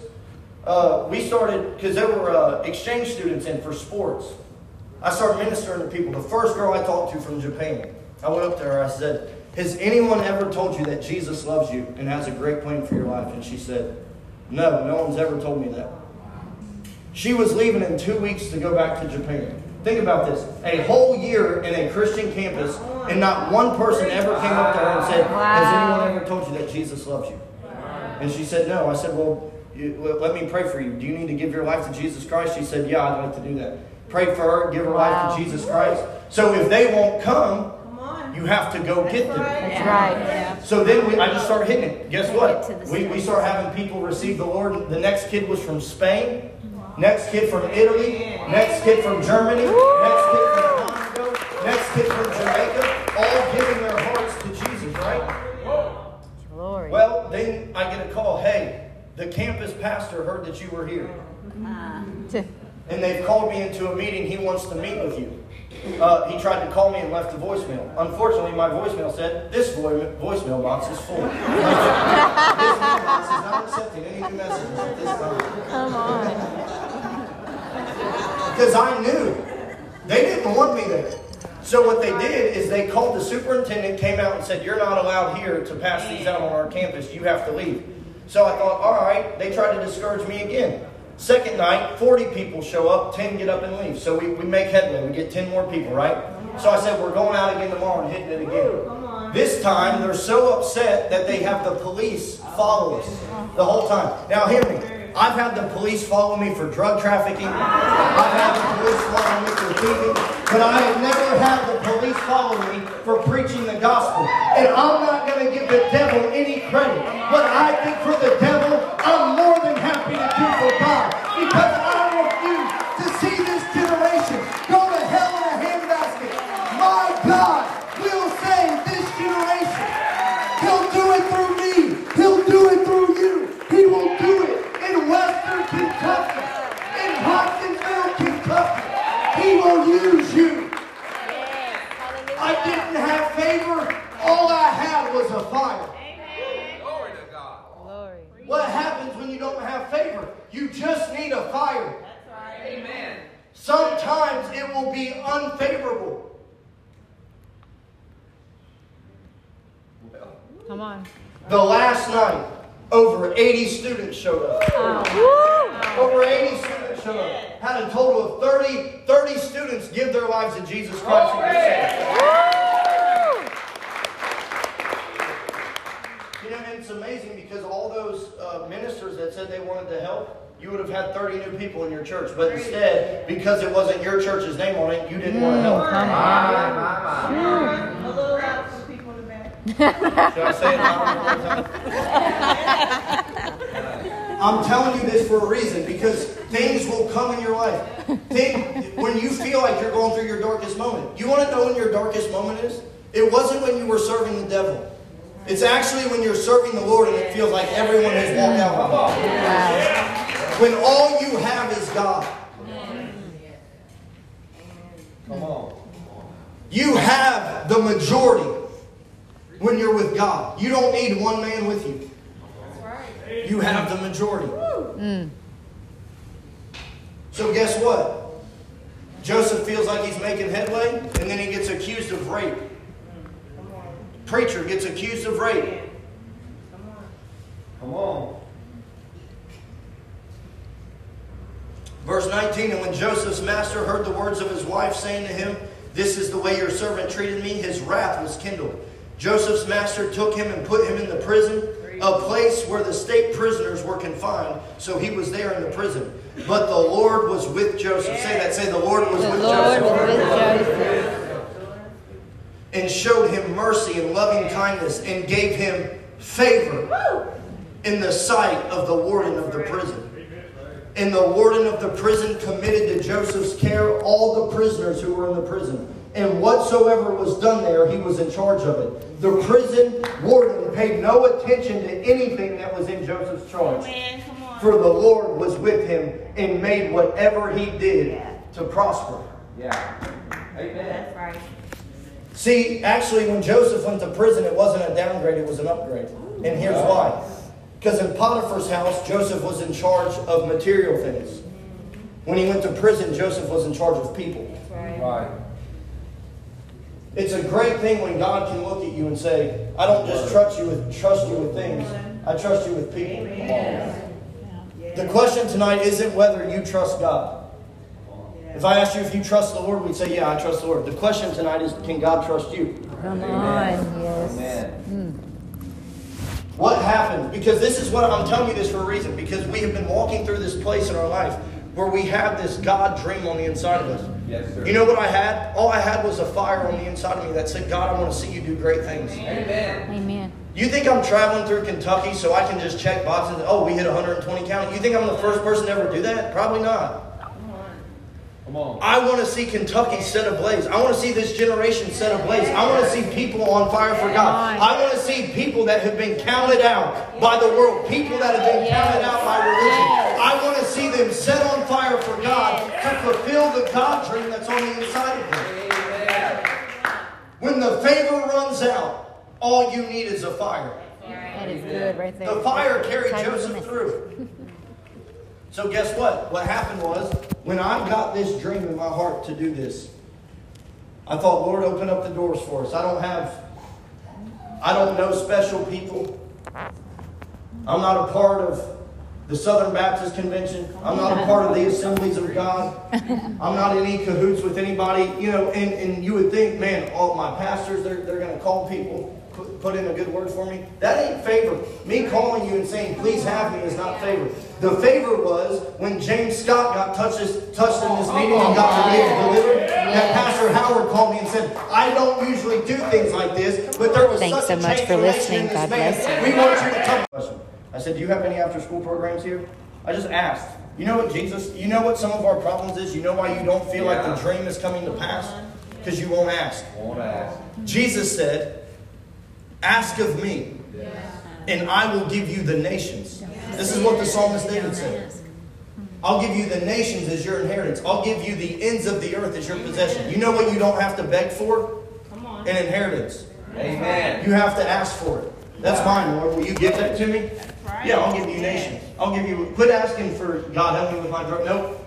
[0.66, 4.26] Uh, we started because there were uh, exchange students in for sports.
[5.04, 6.14] I started ministering to people.
[6.14, 7.94] The first girl I talked to from Japan,
[8.24, 8.82] I went up to her.
[8.82, 12.62] I said, "Has anyone ever told you that Jesus loves you and has a great
[12.64, 13.98] plan for your life?" And she said,
[14.50, 15.90] "No, no one's ever told me that."
[17.12, 19.62] She was leaving in two weeks to go back to Japan.
[19.84, 22.80] Think about this: a whole year in a Christian campus,
[23.10, 26.48] and not one person ever came up to her and said, "Has anyone ever told
[26.50, 27.40] you that Jesus loves you?"
[28.22, 28.90] And she said, No.
[28.90, 30.94] I said, Well, you, let- let me pray for you.
[30.94, 32.58] Do you need to give your life to Jesus Christ?
[32.58, 33.80] She said, Yeah, I'd like to do that.
[34.14, 35.30] Pray for her, give her Wow.
[35.30, 36.04] life to Jesus Christ.
[36.30, 39.40] So if they won't come, Come you have to go get them.
[39.40, 40.12] That's right.
[40.20, 40.62] Yeah.
[40.62, 42.12] So then we, I just started hitting it.
[42.12, 42.68] Guess Get what?
[42.86, 44.88] the We, we start having people receive the Lord.
[44.88, 46.52] The next kid was from Spain.
[46.96, 48.20] Next kid from Italy.
[48.52, 49.64] Next kid from Germany.
[49.66, 51.66] Next kid from Congo.
[51.66, 53.14] Next kid from Jamaica.
[53.18, 56.14] All giving their hearts to Jesus, right?
[56.52, 56.92] Glory.
[56.92, 58.40] Well, then I get a call.
[58.40, 61.10] Hey, the campus pastor heard that you were here.
[61.66, 62.44] Uh-huh.
[62.90, 64.28] And they've called me into a meeting.
[64.28, 65.44] He wants to meet with you.
[66.02, 67.94] Uh, he tried to call me and left a voicemail.
[67.98, 71.18] Unfortunately, my voicemail said, This voice voicemail box is full.
[71.22, 71.34] this
[72.80, 75.40] mailbox is not accepting any new messages at this time.
[75.70, 76.26] Come on.
[78.52, 79.36] Because I knew
[80.08, 81.12] they didn't want me there.
[81.64, 85.04] So what they did is they called the superintendent, came out and said, You're not
[85.04, 87.14] allowed here to pass these out on our campus.
[87.14, 87.84] You have to leave.
[88.28, 90.86] So I thought, all right, they tried to discourage me again.
[91.18, 94.00] Second night, 40 people show up, 10 get up and leave.
[94.00, 95.08] So we, we make headway.
[95.08, 96.18] We get 10 more people, right?
[96.60, 99.32] So I said, we're going out again tomorrow and hitting it again.
[99.34, 103.08] This time, they're so upset that they have the police follow us
[103.56, 104.30] the whole time.
[104.30, 104.94] Now, hear me.
[105.16, 107.46] I've had the police follow me for drug trafficking.
[107.46, 110.14] I've had the police follow me for thieving.
[110.50, 114.26] But I have never had the police follow me for preaching the gospel.
[114.58, 116.98] And I'm not going to give the devil any credit.
[117.30, 118.74] What I did for the devil,
[119.06, 121.14] I'm more than happy to do for God.
[121.38, 122.70] Because I refuse
[123.02, 126.34] to see this generation go to hell in a handbasket.
[126.82, 127.70] My God
[128.02, 129.90] will save this generation.
[130.58, 132.02] He'll do it through me.
[132.18, 133.34] He'll do it through you.
[133.70, 136.40] He will do it in Western Kentucky,
[137.02, 139.42] in Hopkinsville, Kentucky.
[139.42, 140.70] He will use you.
[142.40, 143.80] I didn't have favor.
[144.22, 145.90] All I had was a fire.
[146.82, 147.64] Glory to God.
[147.82, 148.20] Glory.
[148.46, 150.28] What happens when you don't have favor?
[150.52, 151.96] You just need a fire.
[152.64, 153.20] Amen.
[153.54, 156.40] Sometimes it will be unfavorable.
[160.68, 161.06] Come on.
[161.50, 162.46] The last night,
[162.92, 164.64] over 80 students showed up.
[166.00, 167.60] Over 80 students showed up.
[167.60, 171.36] Had a total of 30, 30 students give their lives to Jesus Christ.
[171.36, 172.24] and.
[176.44, 180.00] You know, and it's amazing because all those uh, ministers that said they wanted to
[180.00, 182.32] help, you would have had 30 new people in your church.
[182.38, 185.90] But instead, because it wasn't your church's name on it, you didn't want to help.
[185.90, 186.76] Come on.
[186.76, 187.90] my, my.
[187.90, 190.34] A little loud for the people in the back.
[190.34, 190.78] Should I say it
[191.90, 193.20] louder?
[194.44, 197.82] I'm telling you this for a reason because things will come in your life.
[198.28, 201.18] Think, when you feel like you're going through your darkest moment.
[201.18, 202.82] You want to know when your darkest moment is?
[203.14, 204.92] It wasn't when you were serving the devil.
[205.48, 208.92] It's actually when you're serving the Lord and it feels like everyone has walked out.
[208.92, 210.60] Wow.
[210.60, 212.28] When all you have is God.
[215.28, 215.74] Come on.
[216.70, 218.50] You have the majority
[219.60, 220.62] when you're with God.
[220.62, 222.10] You don't need one man with you.
[223.48, 224.48] You have the majority.
[224.48, 225.30] Mm.
[227.32, 228.44] So guess what?
[229.24, 232.58] Joseph feels like he's making headway, and then he gets accused of rape.
[234.26, 235.82] Preacher gets accused of rape.
[237.80, 238.36] Come on.
[242.06, 245.56] Verse 19, and when Joseph's master heard the words of his wife saying to him,
[245.94, 248.78] This is the way your servant treated me, his wrath was kindled.
[249.18, 251.66] Joseph's master took him and put him in the prison,
[252.04, 256.14] a place where the state prisoners were confined, so he was there in the prison.
[256.48, 258.18] But the Lord was with Joseph.
[258.20, 259.84] Say that, say the Lord was The with Lord Joseph.
[259.84, 261.20] was with Joseph.
[262.74, 267.34] and showed him mercy and loving kindness and gave him favor
[267.84, 270.00] in the sight of the warden of the prison.
[270.96, 275.30] And the warden of the prison committed to Joseph's care all the prisoners who were
[275.30, 275.88] in the prison.
[276.16, 279.22] And whatsoever was done there, he was in charge of it.
[279.22, 283.84] The prison warden paid no attention to anything that was in Joseph's charge.
[283.84, 284.22] Man.
[284.62, 288.22] For the Lord was with him and made whatever he did
[288.54, 289.22] to prosper.
[289.58, 289.74] Yeah.
[290.56, 290.76] Amen.
[290.76, 291.38] That's right.
[292.34, 296.08] See, actually, when Joseph went to prison, it wasn't a downgrade, it was an upgrade.
[296.44, 296.90] And here's oh.
[296.90, 297.30] why.
[297.80, 301.42] Because in Potiphar's house, Joseph was in charge of material things.
[302.26, 304.44] When he went to prison, Joseph was in charge of people.
[304.72, 305.00] Right.
[305.02, 305.43] Right.
[307.16, 310.32] It's a great thing when God can look at you and say, I don't just
[310.32, 311.88] trust you with trust you with things,
[312.26, 313.26] I trust you with people.
[314.96, 317.52] The question tonight isn't whether you trust God.
[318.56, 320.68] If I asked you if you trust the Lord, we'd say, Yeah, I trust the
[320.68, 320.86] Lord.
[320.86, 322.80] The question tonight is, can God trust you?
[323.02, 324.02] Come on.
[324.02, 324.32] Yes.
[324.34, 324.72] Amen.
[324.84, 325.10] Hmm.
[326.58, 327.32] What happened?
[327.32, 329.16] Because this is what I'm telling you this for a reason.
[329.16, 331.34] Because we have been walking through this place in our life
[331.74, 334.13] where we have this God dream on the inside of us.
[334.34, 334.66] Yes, sir.
[334.66, 335.56] You know what I had?
[335.56, 338.00] All I had was a fire on the inside of me that said, God, I
[338.00, 339.12] want to see you do great things.
[339.12, 339.92] Amen.
[339.92, 340.32] Amen.
[340.56, 343.44] You think I'm traveling through Kentucky so I can just check boxes?
[343.48, 344.76] Oh, we hit 120 county.
[344.76, 346.34] You think I'm the first person to ever do that?
[346.34, 347.14] Probably not.
[348.46, 348.80] Come on.
[348.82, 350.68] I want to see Kentucky set ablaze.
[350.68, 352.50] I want to see this generation set ablaze.
[352.50, 354.60] I want to see people on fire for God.
[354.60, 358.36] I want to see people that have been counted out by the world, people that
[358.36, 360.03] have been counted out by religion.
[360.24, 364.30] I want to see them set on fire for God to fulfill the God dream
[364.30, 365.72] that's on the inside of them.
[365.72, 366.46] Amen.
[367.42, 370.80] When the favor runs out, all you need is a fire.
[371.02, 372.36] That is good right there.
[372.36, 374.30] The fire carried Tight as a Joseph through.
[375.52, 376.32] So guess what?
[376.32, 377.14] What happened was
[377.44, 379.90] when I got this dream in my heart to do this,
[381.06, 382.74] I thought, Lord, open up the doors for us.
[382.74, 383.44] I don't have,
[384.62, 386.18] I don't know special people.
[386.56, 388.83] I'm not a part of
[389.28, 390.68] the Southern Baptist Convention.
[390.84, 392.78] I'm not a part of the Assemblies of God.
[392.94, 395.04] I'm not in any cahoots with anybody.
[395.22, 398.44] You know, and, and you would think, man, all my pastors, they're, they're going to
[398.44, 400.66] call people, put, put in a good word for me.
[400.82, 401.58] That ain't favor.
[401.86, 404.28] Me calling you and saying, please have me is not favor.
[404.60, 408.92] The favor was when James Scott got touched, touched in this meeting and got the
[408.92, 409.70] news delivered.
[409.70, 413.94] That Pastor Howard called me and said, I don't usually do things like this, but
[413.94, 415.48] there was Thanks such so a much for listening.
[415.48, 416.32] God bless you.
[416.32, 417.40] We want you to come.
[417.74, 417.74] Question.
[417.74, 419.48] I said, do you have any after school programs here?
[419.84, 420.58] I just asked.
[420.78, 422.96] You know what Jesus, you know what some of our problems is?
[422.96, 425.32] You know why you don't feel like the dream is coming to pass?
[425.78, 426.64] Because you won't ask.
[426.78, 427.40] Won't ask.
[427.66, 428.60] Jesus said,
[429.62, 430.58] Ask of me,
[431.48, 433.24] and I will give you the nations.
[433.52, 435.14] This is what the psalmist David said.
[436.04, 437.82] I'll give you the nations as your inheritance.
[437.86, 440.12] I'll give you the ends of the earth as your possession.
[440.12, 441.82] You know what you don't have to beg for?
[442.10, 442.48] Come on.
[442.48, 443.26] An inheritance.
[443.56, 444.26] Amen.
[444.26, 445.62] You have to ask for it.
[445.62, 446.36] That's mine, Lord.
[446.36, 447.32] Will you give that to me?
[447.84, 447.90] Right.
[447.90, 448.84] Yeah, I'll give you nations.
[449.00, 449.52] I'll give you.
[449.56, 451.46] Quit asking for God, help me with my drug.
[451.46, 451.80] Nope.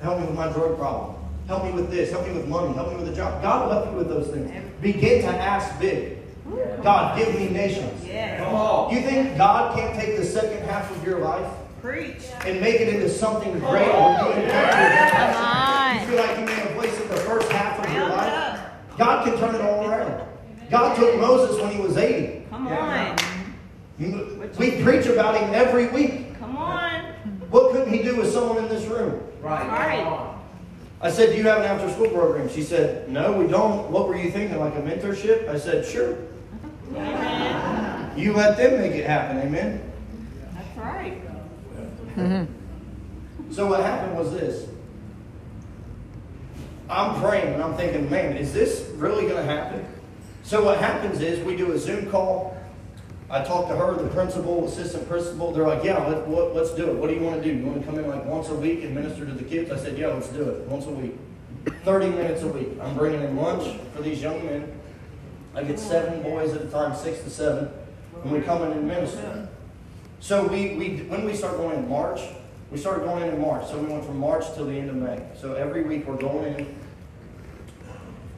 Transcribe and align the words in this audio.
Help 0.00 0.20
me 0.20 0.26
with 0.26 0.34
my 0.36 0.52
drug 0.52 0.76
problem. 0.78 1.16
Help 1.46 1.64
me 1.64 1.72
with 1.72 1.90
this. 1.90 2.10
Help 2.10 2.26
me 2.26 2.32
with 2.34 2.48
money. 2.48 2.72
Help 2.74 2.90
me 2.90 2.96
with 2.96 3.12
a 3.12 3.16
job. 3.16 3.42
God 3.42 3.66
will 3.66 3.72
help 3.74 3.90
you 3.90 3.96
with 3.98 4.08
those 4.08 4.28
things. 4.28 4.50
Begin 4.80 5.22
to 5.22 5.28
ask 5.28 5.78
big. 5.78 6.18
God, 6.82 7.16
give 7.16 7.34
me 7.34 7.48
nations. 7.48 8.04
Yeah. 8.04 8.44
Come 8.44 8.54
on. 8.54 8.94
You 8.94 9.00
think 9.02 9.36
God 9.36 9.76
can't 9.76 9.94
take 9.98 10.16
the 10.16 10.24
second 10.24 10.62
half 10.68 10.90
of 10.90 11.06
your 11.06 11.20
life 11.20 11.46
Preach. 11.80 12.22
and 12.44 12.60
make 12.60 12.80
it 12.80 12.88
into 12.88 13.08
something 13.08 13.52
great 13.60 13.88
where 13.88 14.36
you 14.36 14.42
impact 14.42 15.36
Come 15.36 15.44
on. 15.44 16.00
You 16.00 16.06
feel 16.06 16.26
like 16.26 16.38
you 16.38 16.44
made 16.44 16.70
a 16.70 16.74
place 16.74 17.00
in 17.00 17.08
the 17.08 17.16
first 17.16 17.50
half 17.52 17.84
of 17.84 17.92
your 17.92 18.08
life. 18.08 18.32
up. 18.32 18.98
God 18.98 19.24
can 19.24 19.38
turn 19.38 19.54
it 19.54 19.60
all 19.60 19.88
around. 19.88 20.28
God 20.70 20.96
took 20.96 21.16
Moses 21.18 21.60
when 21.60 21.72
he 21.72 21.80
was 21.80 21.96
80. 21.96 22.46
Come 22.50 22.68
on. 22.68 23.16
We 23.98 24.82
preach 24.82 25.06
about 25.06 25.36
him 25.36 25.54
every 25.54 25.88
week. 25.88 26.38
Come 26.38 26.56
on. 26.56 27.00
What 27.50 27.72
couldn't 27.72 27.92
he 27.92 28.02
do 28.02 28.16
with 28.16 28.32
someone 28.32 28.58
in 28.58 28.68
this 28.68 28.84
room? 28.86 29.22
Right. 29.40 29.68
Right. 29.68 30.34
I 31.00 31.10
said, 31.10 31.30
Do 31.30 31.36
you 31.36 31.42
have 31.44 31.58
an 31.58 31.64
after 31.64 31.90
school 31.90 32.08
program? 32.08 32.48
She 32.48 32.62
said, 32.62 33.08
No, 33.08 33.32
we 33.32 33.46
don't. 33.46 33.90
What 33.90 34.08
were 34.08 34.16
you 34.16 34.30
thinking? 34.30 34.58
Like 34.58 34.74
a 34.74 34.80
mentorship? 34.80 35.48
I 35.48 35.58
said, 35.58 35.84
Sure. 35.84 36.16
Amen. 36.90 38.18
You 38.18 38.32
let 38.34 38.56
them 38.56 38.80
make 38.80 38.92
it 38.92 39.06
happen. 39.06 39.38
Amen. 39.38 39.92
That's 40.54 40.78
right. 40.78 42.48
So 43.52 43.66
what 43.66 43.80
happened 43.80 44.16
was 44.16 44.32
this. 44.32 44.66
I'm 46.88 47.20
praying 47.20 47.52
and 47.52 47.62
I'm 47.62 47.74
thinking, 47.76 48.08
man, 48.10 48.36
is 48.36 48.54
this 48.54 48.88
really 48.94 49.22
going 49.24 49.36
to 49.36 49.42
happen? 49.44 49.84
So 50.42 50.64
what 50.64 50.78
happens 50.78 51.20
is 51.20 51.44
we 51.44 51.54
do 51.54 51.72
a 51.72 51.78
Zoom 51.78 52.10
call. 52.10 52.51
I 53.32 53.42
talked 53.42 53.70
to 53.70 53.76
her, 53.76 53.94
the 53.94 54.10
principal, 54.10 54.68
assistant 54.68 55.08
principal. 55.08 55.52
They're 55.52 55.66
like, 55.66 55.82
yeah, 55.82 56.06
let, 56.06 56.26
what, 56.26 56.54
let's 56.54 56.74
do 56.74 56.90
it. 56.90 56.96
What 56.96 57.08
do 57.08 57.14
you 57.14 57.22
want 57.22 57.42
to 57.42 57.48
do? 57.48 57.56
You 57.56 57.64
want 57.64 57.80
to 57.80 57.86
come 57.86 57.98
in 57.98 58.06
like 58.06 58.26
once 58.26 58.50
a 58.50 58.54
week 58.54 58.84
and 58.84 58.94
minister 58.94 59.24
to 59.24 59.32
the 59.32 59.42
kids? 59.42 59.70
I 59.70 59.78
said, 59.78 59.96
yeah, 59.96 60.08
let's 60.08 60.28
do 60.28 60.50
it. 60.50 60.68
Once 60.68 60.84
a 60.84 60.90
week. 60.90 61.16
30 61.84 62.10
minutes 62.10 62.42
a 62.42 62.48
week. 62.48 62.68
I'm 62.82 62.94
bringing 62.94 63.22
in 63.22 63.34
lunch 63.34 63.80
for 63.94 64.02
these 64.02 64.20
young 64.20 64.44
men. 64.44 64.70
I 65.54 65.64
get 65.64 65.78
seven 65.78 66.22
boys 66.22 66.52
at 66.52 66.60
a 66.60 66.66
time, 66.66 66.94
six 66.94 67.22
to 67.22 67.30
seven, 67.30 67.70
and 68.22 68.32
we 68.32 68.42
come 68.42 68.62
in 68.64 68.72
and 68.72 68.86
minister. 68.86 69.48
So 70.20 70.46
we, 70.46 70.76
we 70.76 70.96
when 71.04 71.24
we 71.24 71.34
start 71.34 71.56
going 71.56 71.78
in 71.78 71.88
March, 71.88 72.20
we 72.70 72.76
started 72.76 73.04
going 73.04 73.22
in 73.22 73.34
in 73.34 73.40
March. 73.40 73.66
So 73.66 73.78
we 73.78 73.90
went 73.90 74.04
from 74.04 74.18
March 74.18 74.44
till 74.54 74.66
the 74.66 74.74
end 74.74 74.90
of 74.90 74.96
May. 74.96 75.22
So 75.40 75.54
every 75.54 75.84
week 75.84 76.06
we're 76.06 76.16
going 76.16 76.54
in. 76.54 76.78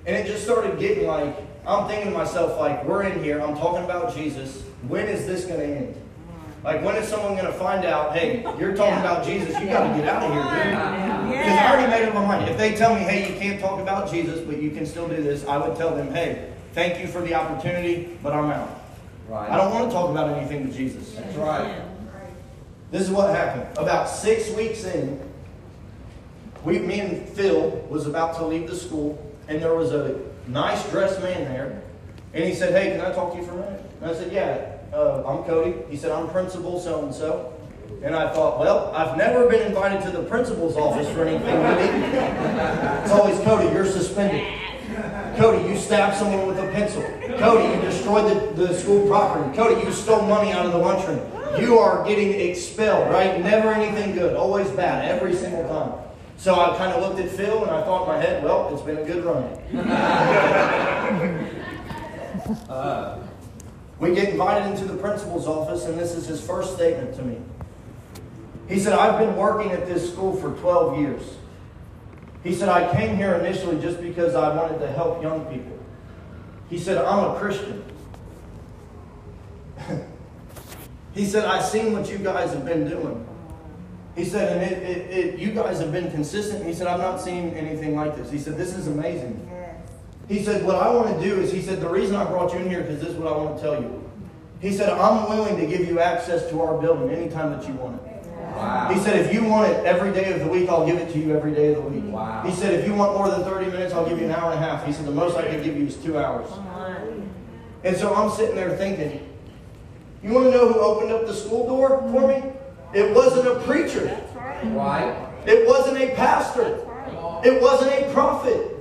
And 0.06 0.16
it 0.16 0.26
just 0.26 0.44
started 0.44 0.78
getting 0.78 1.06
like, 1.06 1.36
I'm 1.66 1.88
thinking 1.88 2.12
to 2.12 2.16
myself, 2.16 2.60
like, 2.60 2.84
we're 2.84 3.04
in 3.04 3.24
here, 3.24 3.40
I'm 3.40 3.56
talking 3.56 3.84
about 3.84 4.14
Jesus. 4.14 4.63
When 4.88 5.06
is 5.06 5.26
this 5.26 5.44
going 5.44 5.60
to 5.60 5.66
end? 5.66 5.94
Mm. 5.94 6.64
Like, 6.64 6.84
when 6.84 6.96
is 6.96 7.08
someone 7.08 7.34
going 7.34 7.46
to 7.46 7.52
find 7.52 7.84
out, 7.84 8.16
hey, 8.16 8.42
you're 8.58 8.76
talking 8.76 8.98
about 8.98 9.24
Jesus, 9.24 9.58
you 9.60 9.66
got 9.66 9.88
to 9.88 9.98
get 9.98 10.08
out 10.08 10.22
of 10.22 10.32
here, 10.32 10.42
dude? 10.42 11.38
Because 11.38 11.58
I 11.58 11.72
already 11.72 11.90
made 11.90 12.08
up 12.08 12.14
my 12.14 12.26
mind. 12.26 12.48
If 12.48 12.58
they 12.58 12.74
tell 12.74 12.94
me, 12.94 13.00
hey, 13.00 13.32
you 13.32 13.38
can't 13.38 13.60
talk 13.60 13.80
about 13.80 14.10
Jesus, 14.10 14.40
but 14.40 14.60
you 14.60 14.70
can 14.70 14.86
still 14.86 15.08
do 15.08 15.22
this, 15.22 15.46
I 15.46 15.56
would 15.56 15.76
tell 15.76 15.94
them, 15.94 16.12
hey, 16.12 16.52
thank 16.72 17.00
you 17.00 17.06
for 17.06 17.20
the 17.20 17.34
opportunity, 17.34 18.18
but 18.22 18.32
I'm 18.32 18.50
out. 18.50 18.80
Right. 19.28 19.50
I 19.50 19.56
don't 19.56 19.72
want 19.72 19.88
to 19.88 19.94
talk 19.94 20.10
about 20.10 20.36
anything 20.36 20.66
with 20.66 20.76
Jesus. 20.76 21.14
That's 21.14 21.36
right. 21.36 21.82
This 22.90 23.02
is 23.02 23.10
what 23.10 23.30
happened. 23.34 23.66
About 23.76 24.08
six 24.08 24.50
weeks 24.50 24.84
in, 24.84 25.20
we, 26.64 26.78
me 26.78 27.00
and 27.00 27.28
Phil 27.30 27.70
was 27.88 28.06
about 28.06 28.36
to 28.36 28.46
leave 28.46 28.68
the 28.68 28.76
school, 28.76 29.18
and 29.48 29.60
there 29.60 29.74
was 29.74 29.92
a 29.92 30.20
nice 30.46 30.88
dressed 30.90 31.20
man 31.20 31.44
there, 31.44 31.82
and 32.32 32.44
he 32.44 32.54
said, 32.54 32.72
"Hey, 32.72 32.96
can 32.96 33.00
I 33.00 33.12
talk 33.12 33.32
to 33.32 33.38
you 33.38 33.44
for 33.44 33.52
a 33.52 33.56
minute?" 33.56 33.90
And 34.00 34.10
I 34.10 34.14
said, 34.14 34.32
"Yeah, 34.32 34.73
uh, 34.94 35.22
I'm 35.26 35.44
Cody." 35.44 35.74
He 35.90 35.96
said, 35.96 36.12
"I'm 36.12 36.28
principal 36.28 36.80
so 36.80 37.04
and 37.04 37.14
so." 37.14 37.52
And 38.02 38.14
I 38.14 38.32
thought, 38.34 38.60
well, 38.60 38.92
I've 38.94 39.16
never 39.16 39.48
been 39.48 39.66
invited 39.66 40.02
to 40.02 40.10
the 40.10 40.24
principal's 40.24 40.76
office 40.76 41.08
for 41.14 41.24
anything 41.24 41.54
really. 41.54 41.88
It's 43.02 43.10
always 43.10 43.38
Cody, 43.40 43.72
you're 43.72 43.86
suspended. 43.86 44.46
Cody, 45.36 45.66
you 45.68 45.76
stabbed 45.76 46.16
someone 46.16 46.46
with 46.46 46.58
a 46.58 46.70
pencil. 46.70 47.02
Cody, 47.38 47.74
you 47.74 47.80
destroyed 47.80 48.30
the, 48.30 48.66
the 48.66 48.74
school 48.78 49.06
property. 49.08 49.56
Cody, 49.56 49.82
you 49.84 49.90
stole 49.90 50.22
money 50.22 50.52
out 50.52 50.66
of 50.66 50.72
the 50.72 50.78
lunchroom. 50.78 51.20
You 51.58 51.78
are 51.78 52.06
getting 52.06 52.32
expelled, 52.32 53.10
right? 53.10 53.40
Never 53.40 53.72
anything 53.72 54.14
good, 54.14 54.36
always 54.36 54.70
bad, 54.72 55.10
every 55.10 55.34
single 55.34 55.66
time. 55.66 55.92
So 56.36 56.54
I 56.54 56.76
kind 56.76 56.92
of 56.92 57.00
looked 57.00 57.20
at 57.20 57.30
Phil 57.30 57.62
and 57.62 57.70
I 57.70 57.82
thought 57.84 58.02
in 58.02 58.08
my 58.08 58.18
head, 58.18 58.44
well, 58.44 58.68
it's 58.72 58.82
been 58.82 58.98
a 58.98 59.04
good 59.04 59.24
run. 59.24 59.44
we 64.00 64.14
get 64.14 64.30
invited 64.30 64.70
into 64.70 64.84
the 64.84 64.96
principal's 64.96 65.46
office, 65.46 65.84
and 65.84 65.98
this 65.98 66.12
is 66.12 66.26
his 66.26 66.44
first 66.44 66.74
statement 66.74 67.14
to 67.16 67.22
me. 67.22 67.38
He 68.68 68.78
said, 68.80 68.94
I've 68.94 69.18
been 69.18 69.36
working 69.36 69.70
at 69.72 69.86
this 69.86 70.10
school 70.12 70.34
for 70.36 70.50
12 70.60 70.98
years. 70.98 71.22
He 72.42 72.54
said, 72.54 72.68
I 72.68 72.94
came 72.94 73.16
here 73.16 73.34
initially 73.34 73.80
just 73.80 74.00
because 74.00 74.34
I 74.34 74.54
wanted 74.54 74.78
to 74.80 74.88
help 74.88 75.22
young 75.22 75.44
people. 75.46 75.78
He 76.68 76.78
said, 76.78 76.98
I'm 76.98 77.34
a 77.34 77.38
Christian. 77.38 77.84
he 81.14 81.24
said, 81.24 81.44
I've 81.44 81.64
seen 81.64 81.92
what 81.92 82.10
you 82.10 82.18
guys 82.18 82.52
have 82.52 82.64
been 82.64 82.88
doing. 82.88 83.26
He 84.16 84.24
said, 84.24 84.56
and 84.56 84.72
it, 84.72 84.82
it, 84.82 85.10
it, 85.10 85.38
you 85.38 85.52
guys 85.52 85.80
have 85.80 85.92
been 85.92 86.10
consistent. 86.10 86.64
He 86.64 86.72
said, 86.72 86.86
I've 86.86 87.00
not 87.00 87.20
seen 87.20 87.50
anything 87.50 87.96
like 87.96 88.16
this. 88.16 88.30
He 88.30 88.38
said, 88.38 88.56
this 88.56 88.74
is 88.74 88.86
amazing. 88.86 89.50
He 90.28 90.42
said, 90.42 90.64
what 90.64 90.76
I 90.76 90.88
want 90.92 91.18
to 91.18 91.24
do 91.24 91.40
is, 91.40 91.52
he 91.52 91.60
said, 91.60 91.80
the 91.80 91.88
reason 91.88 92.16
I 92.16 92.24
brought 92.24 92.52
you 92.52 92.58
in 92.60 92.68
here 92.68 92.80
because 92.80 93.00
this 93.00 93.10
is 93.10 93.16
what 93.16 93.32
I 93.32 93.36
want 93.36 93.56
to 93.56 93.62
tell 93.62 93.80
you. 93.80 94.02
He 94.60 94.72
said, 94.72 94.88
I'm 94.88 95.28
willing 95.28 95.56
to 95.58 95.66
give 95.66 95.86
you 95.86 96.00
access 96.00 96.48
to 96.50 96.62
our 96.62 96.80
building 96.80 97.10
anytime 97.10 97.50
that 97.50 97.68
you 97.68 97.74
want 97.74 98.00
it. 98.06 98.26
Wow. 98.54 98.88
He 98.92 99.00
said, 99.00 99.26
if 99.26 99.34
you 99.34 99.44
want 99.44 99.70
it 99.70 99.84
every 99.84 100.12
day 100.12 100.32
of 100.32 100.40
the 100.40 100.46
week, 100.46 100.68
I'll 100.68 100.86
give 100.86 100.96
it 100.96 101.12
to 101.12 101.18
you 101.18 101.36
every 101.36 101.52
day 101.52 101.74
of 101.74 101.82
the 101.82 101.90
week. 101.90 102.04
Wow. 102.06 102.42
He 102.46 102.52
said, 102.52 102.72
if 102.72 102.86
you 102.86 102.94
want 102.94 103.14
more 103.16 103.28
than 103.28 103.42
30 103.42 103.66
minutes, 103.66 103.92
I'll 103.92 104.08
give 104.08 104.18
you 104.18 104.24
an 104.24 104.30
hour 104.30 104.52
and 104.52 104.62
a 104.62 104.66
half. 104.66 104.86
He 104.86 104.92
said, 104.92 105.04
the 105.06 105.10
most 105.10 105.36
I 105.36 105.46
can 105.46 105.62
give 105.62 105.76
you 105.76 105.86
is 105.86 105.96
two 105.96 106.16
hours. 106.18 106.48
Come 106.48 106.66
on. 106.68 107.30
And 107.82 107.96
so 107.96 108.14
I'm 108.14 108.30
sitting 108.30 108.54
there 108.56 108.74
thinking, 108.76 109.28
you 110.22 110.32
want 110.32 110.46
to 110.46 110.50
know 110.52 110.72
who 110.72 110.80
opened 110.80 111.12
up 111.12 111.26
the 111.26 111.34
school 111.34 111.66
door 111.66 112.00
for 112.10 112.28
me? 112.28 112.50
It 112.94 113.14
wasn't 113.14 113.48
a 113.48 113.60
preacher. 113.60 114.04
That's 114.04 114.34
right. 114.34 114.64
Right. 114.72 115.28
It 115.46 115.68
wasn't 115.68 115.98
a 115.98 116.14
pastor. 116.14 116.80
It 117.44 117.60
wasn't 117.60 117.92
a 117.92 118.10
prophet. 118.14 118.73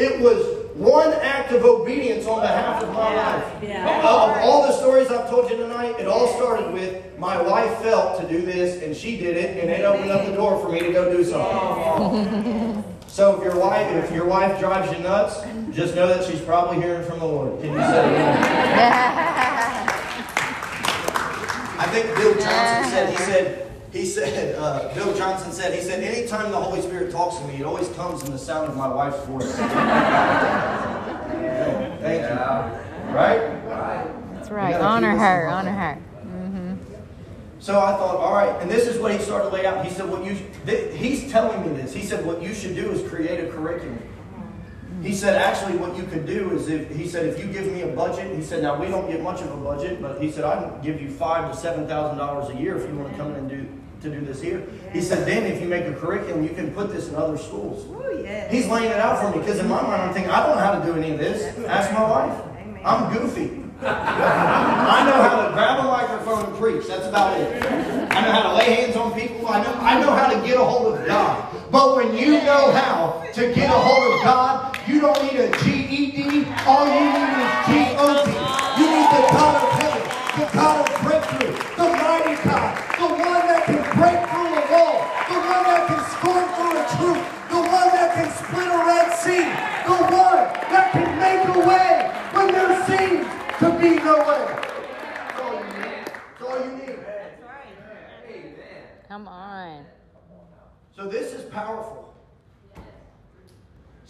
Woo. 0.00 0.06
It 0.06 0.20
was 0.20 0.56
one 0.74 1.12
act 1.12 1.52
of 1.52 1.64
obedience 1.64 2.26
on 2.26 2.40
behalf 2.40 2.82
of 2.82 2.88
my 2.94 3.10
Yeah, 3.14 3.34
life. 3.34 3.44
yeah. 3.62 3.98
Of 3.98 4.30
of 4.30 4.36
all 4.44 4.62
the 4.66 4.72
stories 4.72 5.10
I've 5.10 5.28
told 5.28 5.50
you 5.50 5.56
tonight, 5.58 5.96
it 5.98 6.06
all 6.06 6.28
started 6.36 6.72
with 6.72 7.18
my 7.18 7.40
wife 7.42 7.78
felt 7.82 8.18
to 8.20 8.26
do 8.28 8.40
this, 8.46 8.82
and 8.82 8.96
she 8.96 9.16
did 9.18 9.36
it, 9.36 9.58
and 9.60 9.68
it 9.70 9.84
opened 9.84 10.10
up 10.10 10.24
the 10.26 10.32
door 10.32 10.58
for 10.60 10.70
me 10.72 10.80
to 10.80 10.90
go 10.92 11.10
do 11.14 11.22
something. 11.24 12.82
So 13.08 13.36
if 13.36 13.44
your 13.44 13.58
wife, 13.58 13.90
if 14.04 14.10
your 14.14 14.24
wife 14.26 14.58
drives 14.58 14.90
you 14.96 15.00
nuts, 15.02 15.40
just 15.74 15.94
know 15.94 16.06
that 16.06 16.24
she's 16.24 16.40
probably 16.40 16.78
hearing 16.80 17.04
from 17.06 17.18
the 17.18 17.26
Lord. 17.26 17.60
Can 17.60 17.72
you 17.72 17.78
say 17.80 18.04
amen? 18.06 18.38
I 21.78 21.86
think 21.92 22.06
Bill 22.16 22.34
Johnson 22.34 22.90
said, 22.90 23.10
he 23.10 23.16
said, 23.16 23.69
he 23.92 24.04
said, 24.04 24.56
uh, 24.56 24.92
Bill 24.94 25.14
Johnson 25.16 25.52
said, 25.52 25.74
he 25.74 25.80
said, 25.80 26.02
anytime 26.02 26.52
the 26.52 26.60
Holy 26.60 26.80
Spirit 26.80 27.10
talks 27.10 27.38
to 27.38 27.46
me, 27.46 27.56
it 27.56 27.64
always 27.64 27.88
comes 27.90 28.22
in 28.22 28.30
the 28.30 28.38
sound 28.38 28.68
of 28.68 28.76
my 28.76 28.86
wife's 28.86 29.24
voice. 29.26 29.52
Thank 32.00 32.22
you. 32.22 32.28
Yeah. 32.28 33.12
Right? 33.12 33.40
Right. 33.66 34.06
That's 34.34 34.48
That's 34.48 34.50
right. 34.50 34.74
Honor 34.74 35.16
her. 35.16 35.48
Honor 35.48 35.72
her. 35.72 35.98
Mm-hmm. 36.24 36.74
So 37.58 37.80
I 37.80 37.92
thought, 37.96 38.16
all 38.16 38.32
right, 38.32 38.62
and 38.62 38.70
this 38.70 38.86
is 38.86 38.98
what 39.00 39.12
he 39.12 39.18
started 39.18 39.50
to 39.50 39.54
lay 39.54 39.66
out. 39.66 39.84
He 39.84 39.90
said, 39.92 40.08
what 40.08 40.24
you, 40.24 40.38
th- 40.66 40.96
he's 40.96 41.30
telling 41.30 41.60
me 41.62 41.76
this. 41.76 41.92
He 41.92 42.02
said, 42.02 42.24
what 42.24 42.40
you 42.40 42.54
should 42.54 42.76
do 42.76 42.90
is 42.90 43.08
create 43.10 43.40
a 43.44 43.50
curriculum. 43.50 43.98
He 45.02 45.14
said, 45.14 45.36
actually, 45.40 45.78
what 45.78 45.96
you 45.96 46.04
could 46.04 46.26
do 46.26 46.50
is 46.52 46.68
if, 46.68 46.94
he 46.94 47.08
said, 47.08 47.26
if 47.26 47.38
you 47.38 47.46
give 47.50 47.66
me 47.72 47.82
a 47.82 47.86
budget, 47.88 48.36
he 48.36 48.42
said, 48.42 48.62
now 48.62 48.78
we 48.78 48.88
don't 48.88 49.10
get 49.10 49.22
much 49.22 49.40
of 49.40 49.50
a 49.50 49.56
budget, 49.56 50.00
but 50.02 50.20
he 50.20 50.30
said, 50.30 50.44
I 50.44 50.60
can 50.62 50.82
give 50.82 51.00
you 51.00 51.10
five 51.10 51.50
to 51.50 51.56
seven 51.56 51.86
thousand 51.86 52.18
dollars 52.18 52.54
a 52.54 52.60
year 52.60 52.76
if 52.76 52.88
you 52.88 52.94
want 52.96 53.10
to 53.10 53.16
come 53.16 53.30
in 53.30 53.36
and 53.36 53.48
do, 53.48 53.66
to 54.02 54.10
do 54.14 54.24
this 54.24 54.40
here. 54.42 54.62
He 54.92 55.00
said, 55.00 55.26
then 55.26 55.44
if 55.44 55.60
you 55.60 55.68
make 55.68 55.86
a 55.86 55.94
curriculum, 55.94 56.42
you 56.42 56.50
can 56.50 56.72
put 56.72 56.92
this 56.92 57.08
in 57.08 57.14
other 57.14 57.38
schools. 57.38 57.86
Oh, 57.90 58.10
yeah. 58.22 58.50
He's 58.50 58.68
laying 58.68 58.90
it 58.90 58.98
out 58.98 59.20
for 59.20 59.30
me 59.30 59.38
because 59.42 59.58
in 59.58 59.68
my 59.68 59.80
mind 59.82 60.02
I'm 60.02 60.12
thinking 60.12 60.30
I 60.30 60.46
don't 60.46 60.56
know 60.56 60.62
how 60.62 60.78
to 60.78 60.84
do 60.84 60.98
any 60.98 61.12
of 61.12 61.18
this. 61.18 61.56
Ask 61.66 61.92
my 61.92 62.02
wife. 62.02 62.44
I'm 62.84 63.12
goofy. 63.12 63.56
I 63.82 65.04
know 65.06 65.22
how 65.22 65.46
to 65.46 65.52
grab 65.54 65.80
a 65.80 65.84
microphone 65.84 66.44
and 66.44 66.56
preach. 66.58 66.86
That's 66.86 67.06
about 67.06 67.40
it. 67.40 67.62
I 68.12 68.20
know 68.20 68.32
how 68.32 68.42
to 68.50 68.54
lay 68.56 68.74
hands 68.74 68.96
on 68.96 69.18
people. 69.18 69.48
I 69.48 69.62
know 69.62 69.72
I 69.72 70.00
know 70.00 70.10
how 70.12 70.28
to 70.28 70.46
get 70.46 70.58
a 70.58 70.64
hold 70.64 70.98
of 70.98 71.06
God. 71.06 71.46
But 71.70 71.96
when 71.96 72.14
you 72.14 72.32
know 72.32 72.72
how 72.72 73.24
to 73.32 73.54
get 73.54 73.70
a 73.70 73.72
hold 73.72 74.14
of 74.14 74.22
God, 74.22 74.69
you 74.88 75.00
don't 75.00 75.22
need 75.22 75.40
a 75.40 75.50
GED. 75.62 76.46
All 76.66 76.86
you 76.86 77.06
need 77.12 77.34
is 77.40 77.52
G-O-D. 77.66 78.30
You 78.80 78.86
need 78.88 79.08
the 79.10 79.22
God 79.32 79.54
of 79.60 79.68
heaven, 79.80 80.04
the 80.38 80.46
God 80.54 80.76
of 80.80 80.88
breakthrough, 81.02 81.52
the 81.76 81.86
mighty 82.00 82.36
God, 82.42 82.72
the 82.98 83.08
one 83.08 83.44
that 83.50 83.62
can 83.66 83.82
break 83.98 84.18
through 84.30 84.52
a 84.56 84.64
wall, 84.72 84.96
the 85.28 85.36
one 85.36 85.64
that 85.68 85.82
can 85.88 86.00
storm 86.16 86.46
through 86.56 86.74
a 86.76 86.84
troop, 86.96 87.20
the 87.50 87.60
one 87.60 87.88
that 87.92 88.10
can 88.14 88.30
split 88.30 88.68
a 88.68 88.80
Red 88.88 89.08
Sea, 89.20 89.44
the 89.86 89.96
one 90.10 90.48
that 90.72 90.92
can 90.92 91.08
make 91.18 91.44
a 91.44 91.58
way 91.68 92.10
when 92.32 92.48
there 92.52 92.74
seems 92.86 93.26
to 93.58 93.68
be 93.78 94.02
no 94.02 94.16
way. 94.26 94.44
That's 94.48 95.40
all 95.40 95.54
you 95.54 95.64
need. 95.76 96.04
That's 96.14 96.42
all 96.42 96.64
you 96.64 96.72
need. 96.76 98.54
Come 99.08 99.28
on. 99.28 99.84
So 100.96 101.08
this 101.08 101.32
is 101.32 101.44
powerful. 101.50 102.09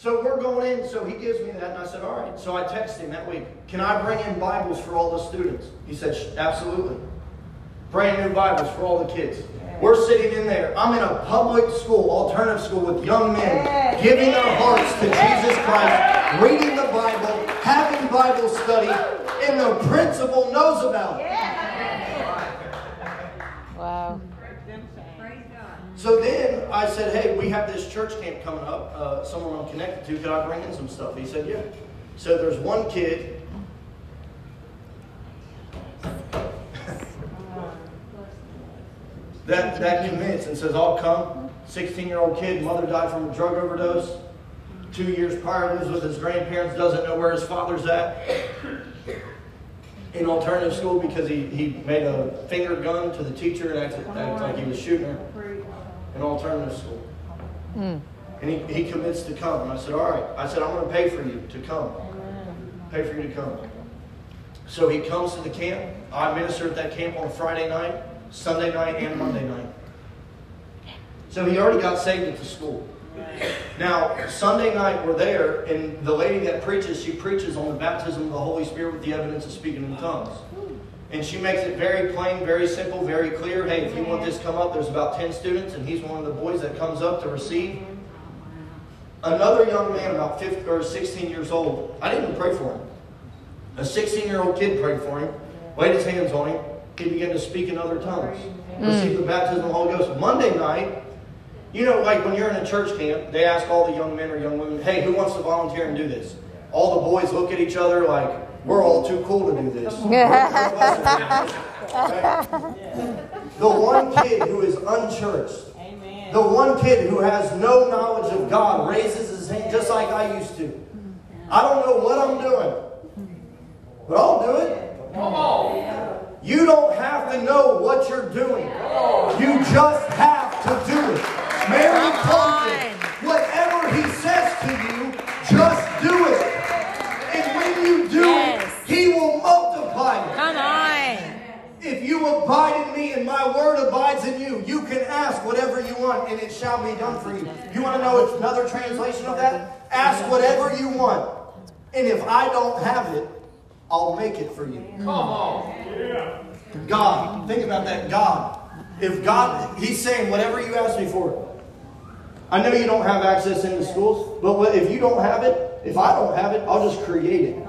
So 0.00 0.24
we're 0.24 0.40
going 0.40 0.78
in, 0.78 0.88
so 0.88 1.04
he 1.04 1.12
gives 1.18 1.40
me 1.40 1.50
that, 1.50 1.72
and 1.72 1.78
I 1.78 1.86
said, 1.86 2.02
all 2.02 2.18
right. 2.18 2.40
So 2.40 2.56
I 2.56 2.62
texted 2.62 3.00
him 3.00 3.10
that 3.10 3.30
week, 3.30 3.44
can 3.68 3.82
I 3.82 4.00
bring 4.00 4.18
in 4.20 4.40
Bibles 4.40 4.80
for 4.80 4.94
all 4.94 5.10
the 5.10 5.22
students? 5.28 5.66
He 5.86 5.94
said, 5.94 6.16
absolutely. 6.38 6.96
Brand 7.90 8.26
new 8.26 8.34
Bibles 8.34 8.74
for 8.76 8.84
all 8.84 9.04
the 9.04 9.12
kids. 9.12 9.42
We're 9.82 10.02
sitting 10.06 10.32
in 10.38 10.46
there. 10.46 10.72
I'm 10.74 10.96
in 10.96 11.04
a 11.04 11.22
public 11.26 11.70
school, 11.74 12.10
alternative 12.10 12.62
school 12.64 12.80
with 12.80 13.04
young 13.04 13.34
men 13.34 14.02
giving 14.02 14.30
their 14.30 14.56
hearts 14.56 14.90
to 15.00 15.04
Jesus 15.04 15.58
Christ, 15.66 16.42
reading 16.42 16.76
the 16.76 16.90
Bible, 16.90 17.46
having 17.60 18.08
Bible 18.08 18.48
study, 18.48 18.88
and 19.46 19.60
the 19.60 19.86
principal 19.86 20.50
knows 20.50 20.82
about 20.82 21.20
it. 21.20 21.26
Wow. 23.76 24.18
So 25.96 26.20
then 26.20 26.70
I 26.72 26.88
said, 26.88 27.14
hey, 27.14 27.36
we 27.36 27.48
have 27.50 27.72
this 27.72 27.92
church 27.92 28.18
camp 28.20 28.42
coming 28.42 28.64
up. 28.64 28.92
Uh, 28.94 29.24
someone 29.24 29.58
I'm 29.58 29.70
connected 29.70 30.06
to. 30.06 30.22
Could 30.22 30.32
I 30.32 30.46
bring 30.46 30.62
in 30.62 30.72
some 30.72 30.88
stuff? 30.88 31.16
He 31.16 31.26
said, 31.26 31.46
yeah. 31.46 31.62
So 32.16 32.38
there's 32.38 32.58
one 32.58 32.88
kid. 32.90 33.42
that, 39.46 39.80
that 39.80 40.08
commits 40.08 40.46
and 40.46 40.56
says, 40.56 40.74
I'll 40.74 40.98
come. 40.98 41.50
16 41.66 42.08
year 42.08 42.18
old 42.18 42.38
kid, 42.38 42.62
mother 42.62 42.86
died 42.86 43.10
from 43.10 43.30
a 43.30 43.34
drug 43.34 43.54
overdose. 43.54 44.18
Two 44.92 45.04
years 45.04 45.40
prior, 45.40 45.74
lives 45.74 45.88
with 45.88 46.02
his 46.02 46.18
grandparents, 46.18 46.76
doesn't 46.76 47.04
know 47.04 47.16
where 47.16 47.30
his 47.30 47.44
father's 47.44 47.86
at. 47.86 48.26
In 50.14 50.26
alternative 50.26 50.74
school 50.74 50.98
because 50.98 51.28
he, 51.28 51.46
he 51.46 51.82
made 51.86 52.02
a 52.02 52.44
finger 52.48 52.74
gun 52.74 53.12
to 53.16 53.22
the 53.22 53.30
teacher 53.30 53.70
and 53.70 53.78
acted, 53.78 54.06
acted 54.08 54.42
like 54.42 54.56
he 54.56 54.64
was 54.64 54.80
shooting 54.80 55.06
her 55.06 55.59
in 56.14 56.22
alternative 56.22 56.76
school. 56.76 56.98
Hmm. 57.74 57.96
And 58.42 58.50
he, 58.50 58.58
he 58.72 58.90
commits 58.90 59.22
to 59.24 59.34
come. 59.34 59.62
And 59.62 59.72
I 59.72 59.76
said, 59.76 59.92
All 59.92 60.10
right. 60.10 60.24
I 60.36 60.48
said, 60.48 60.62
I'm 60.62 60.74
going 60.74 60.86
to 60.86 60.92
pay 60.92 61.10
for 61.10 61.22
you 61.22 61.42
to 61.48 61.58
come. 61.60 61.92
Pay 62.90 63.04
for 63.04 63.14
you 63.14 63.28
to 63.28 63.34
come. 63.34 63.58
So 64.66 64.88
he 64.88 65.00
comes 65.00 65.34
to 65.34 65.42
the 65.42 65.50
camp. 65.50 65.94
I 66.12 66.34
minister 66.34 66.68
at 66.68 66.76
that 66.76 66.92
camp 66.92 67.18
on 67.18 67.30
Friday 67.30 67.68
night, 67.68 67.94
Sunday 68.30 68.72
night, 68.72 68.96
and 68.96 69.18
Monday 69.18 69.46
night. 69.46 69.66
So 71.28 71.44
he 71.44 71.58
already 71.58 71.80
got 71.80 71.98
saved 71.98 72.24
at 72.24 72.38
the 72.38 72.44
school. 72.44 72.86
Now, 73.78 74.26
Sunday 74.26 74.74
night 74.74 75.04
we're 75.06 75.16
there, 75.16 75.62
and 75.62 76.04
the 76.04 76.14
lady 76.14 76.44
that 76.46 76.62
preaches, 76.62 77.02
she 77.02 77.12
preaches 77.12 77.56
on 77.56 77.68
the 77.68 77.74
baptism 77.74 78.24
of 78.24 78.30
the 78.30 78.38
Holy 78.38 78.64
Spirit 78.64 78.94
with 78.94 79.04
the 79.04 79.12
evidence 79.12 79.44
of 79.44 79.52
speaking 79.52 79.84
in 79.84 79.96
tongues. 79.96 80.36
And 81.12 81.24
she 81.24 81.38
makes 81.38 81.62
it 81.62 81.76
very 81.76 82.12
plain, 82.12 82.44
very 82.46 82.68
simple, 82.68 83.04
very 83.04 83.30
clear. 83.30 83.66
Hey, 83.66 83.82
if 83.82 83.96
you 83.96 84.04
want 84.04 84.24
this 84.24 84.38
come 84.38 84.56
up, 84.56 84.74
there's 84.74 84.88
about 84.88 85.16
10 85.16 85.32
students, 85.32 85.74
and 85.74 85.86
he's 85.86 86.00
one 86.02 86.18
of 86.18 86.24
the 86.24 86.32
boys 86.32 86.60
that 86.60 86.78
comes 86.78 87.02
up 87.02 87.22
to 87.22 87.28
receive. 87.28 87.82
Another 89.24 89.66
young 89.66 89.92
man, 89.92 90.14
about 90.14 90.40
15 90.40 90.68
or 90.68 90.82
16 90.82 91.28
years 91.28 91.50
old, 91.50 91.96
I 92.00 92.10
didn't 92.10 92.30
even 92.30 92.40
pray 92.40 92.56
for 92.56 92.74
him. 92.74 92.80
A 93.76 93.84
16 93.84 94.26
year 94.26 94.40
old 94.40 94.56
kid 94.58 94.80
prayed 94.80 95.00
for 95.00 95.20
him, 95.20 95.34
laid 95.76 95.94
his 95.94 96.04
hands 96.04 96.32
on 96.32 96.48
him. 96.48 96.64
He 96.96 97.08
began 97.10 97.30
to 97.30 97.38
speak 97.38 97.68
in 97.68 97.76
other 97.76 98.00
tongues, 98.00 98.38
mm. 98.78 98.86
received 98.86 99.18
the 99.18 99.26
baptism 99.26 99.64
of 99.64 99.68
the 99.68 99.74
Holy 99.74 99.96
Ghost. 99.96 100.18
Monday 100.20 100.54
night, 100.56 101.02
you 101.72 101.84
know, 101.84 102.02
like 102.02 102.24
when 102.24 102.34
you're 102.34 102.48
in 102.48 102.56
a 102.56 102.66
church 102.66 102.96
camp, 102.98 103.32
they 103.32 103.44
ask 103.44 103.68
all 103.68 103.90
the 103.90 103.96
young 103.96 104.16
men 104.16 104.30
or 104.30 104.38
young 104.38 104.58
women, 104.58 104.82
hey, 104.82 105.02
who 105.02 105.12
wants 105.12 105.34
to 105.34 105.42
volunteer 105.42 105.86
and 105.86 105.96
do 105.96 106.08
this? 106.08 106.34
All 106.72 106.96
the 106.96 107.10
boys 107.10 107.32
look 107.32 107.52
at 107.52 107.60
each 107.60 107.76
other 107.76 108.06
like, 108.06 108.49
we're 108.64 108.82
all 108.82 109.06
too 109.06 109.22
cool 109.26 109.54
to 109.54 109.62
do 109.62 109.70
this. 109.70 109.94
the 113.58 113.68
one 113.68 114.12
kid 114.22 114.42
who 114.48 114.60
is 114.62 114.76
unchurched, 114.76 115.76
Amen. 115.76 116.32
the 116.32 116.40
one 116.40 116.80
kid 116.80 117.08
who 117.08 117.20
has 117.20 117.52
no 117.60 117.88
knowledge 117.88 118.32
of 118.32 118.48
God 118.50 118.88
raises 118.88 119.30
his 119.30 119.48
hand 119.48 119.70
just 119.70 119.90
like 119.90 120.08
I 120.08 120.38
used 120.38 120.56
to. 120.56 120.86
I 121.50 121.62
don't 121.62 121.86
know 121.86 121.96
what 122.04 122.18
I'm 122.18 122.38
doing, 122.40 122.74
but 124.08 124.16
I'll 124.16 124.46
do 124.46 124.56
it. 124.58 125.12
Come 125.14 125.34
on. 125.34 126.20
You 126.42 126.64
don't 126.64 126.94
have 126.96 127.30
to 127.32 127.42
know 127.42 127.78
what 127.78 128.08
you're 128.08 128.30
doing. 128.30 128.64
You 129.40 129.58
just 129.72 130.08
have 130.12 130.62
to 130.62 130.90
do 130.90 130.98
it. 130.98 131.22
Mary 131.68 132.10
told 132.22 132.99
Come 140.50 140.56
on. 140.56 141.40
If 141.82 142.06
you 142.06 142.26
abide 142.26 142.88
in 142.88 142.94
me 142.96 143.12
and 143.14 143.24
my 143.24 143.46
word 143.56 143.76
abides 143.88 144.24
in 144.26 144.40
you, 144.40 144.62
you 144.66 144.82
can 144.82 144.98
ask 145.08 145.42
whatever 145.46 145.80
you 145.80 145.94
want 145.96 146.30
and 146.30 146.38
it 146.40 146.52
shall 146.52 146.82
be 146.84 146.98
done 146.98 147.18
for 147.20 147.30
you. 147.30 147.48
You 147.72 147.82
want 147.82 147.96
to 147.96 148.02
know 148.02 148.36
another 148.36 148.68
translation 148.68 149.24
of 149.26 149.36
that? 149.38 149.86
Ask 149.90 150.30
whatever 150.30 150.76
you 150.76 150.88
want. 150.90 151.30
And 151.94 152.06
if 152.06 152.22
I 152.24 152.48
don't 152.48 152.82
have 152.82 153.14
it, 153.14 153.26
I'll 153.90 154.14
make 154.14 154.38
it 154.38 154.52
for 154.52 154.68
you. 154.68 154.84
Come 154.98 155.08
on. 155.08 155.74
God, 156.86 157.48
think 157.48 157.64
about 157.64 157.84
that. 157.86 158.10
God. 158.10 158.58
If 159.00 159.24
God, 159.24 159.78
He's 159.78 160.00
saying, 160.00 160.30
whatever 160.30 160.60
you 160.60 160.74
ask 160.76 160.98
me 160.98 161.06
for. 161.06 161.48
I 162.50 162.60
know 162.62 162.72
you 162.72 162.84
don't 162.84 163.02
have 163.06 163.24
access 163.24 163.64
in 163.64 163.76
the 163.78 163.84
schools, 163.84 164.38
but 164.42 164.58
what- 164.58 164.74
if 164.74 164.90
you 164.90 165.00
don't 165.00 165.22
have 165.22 165.42
it, 165.44 165.80
if 165.84 165.96
I 165.96 166.14
don't 166.14 166.36
have 166.36 166.52
it, 166.52 166.62
I'll 166.68 166.88
just 166.88 167.02
create 167.04 167.56
it. 167.56 167.66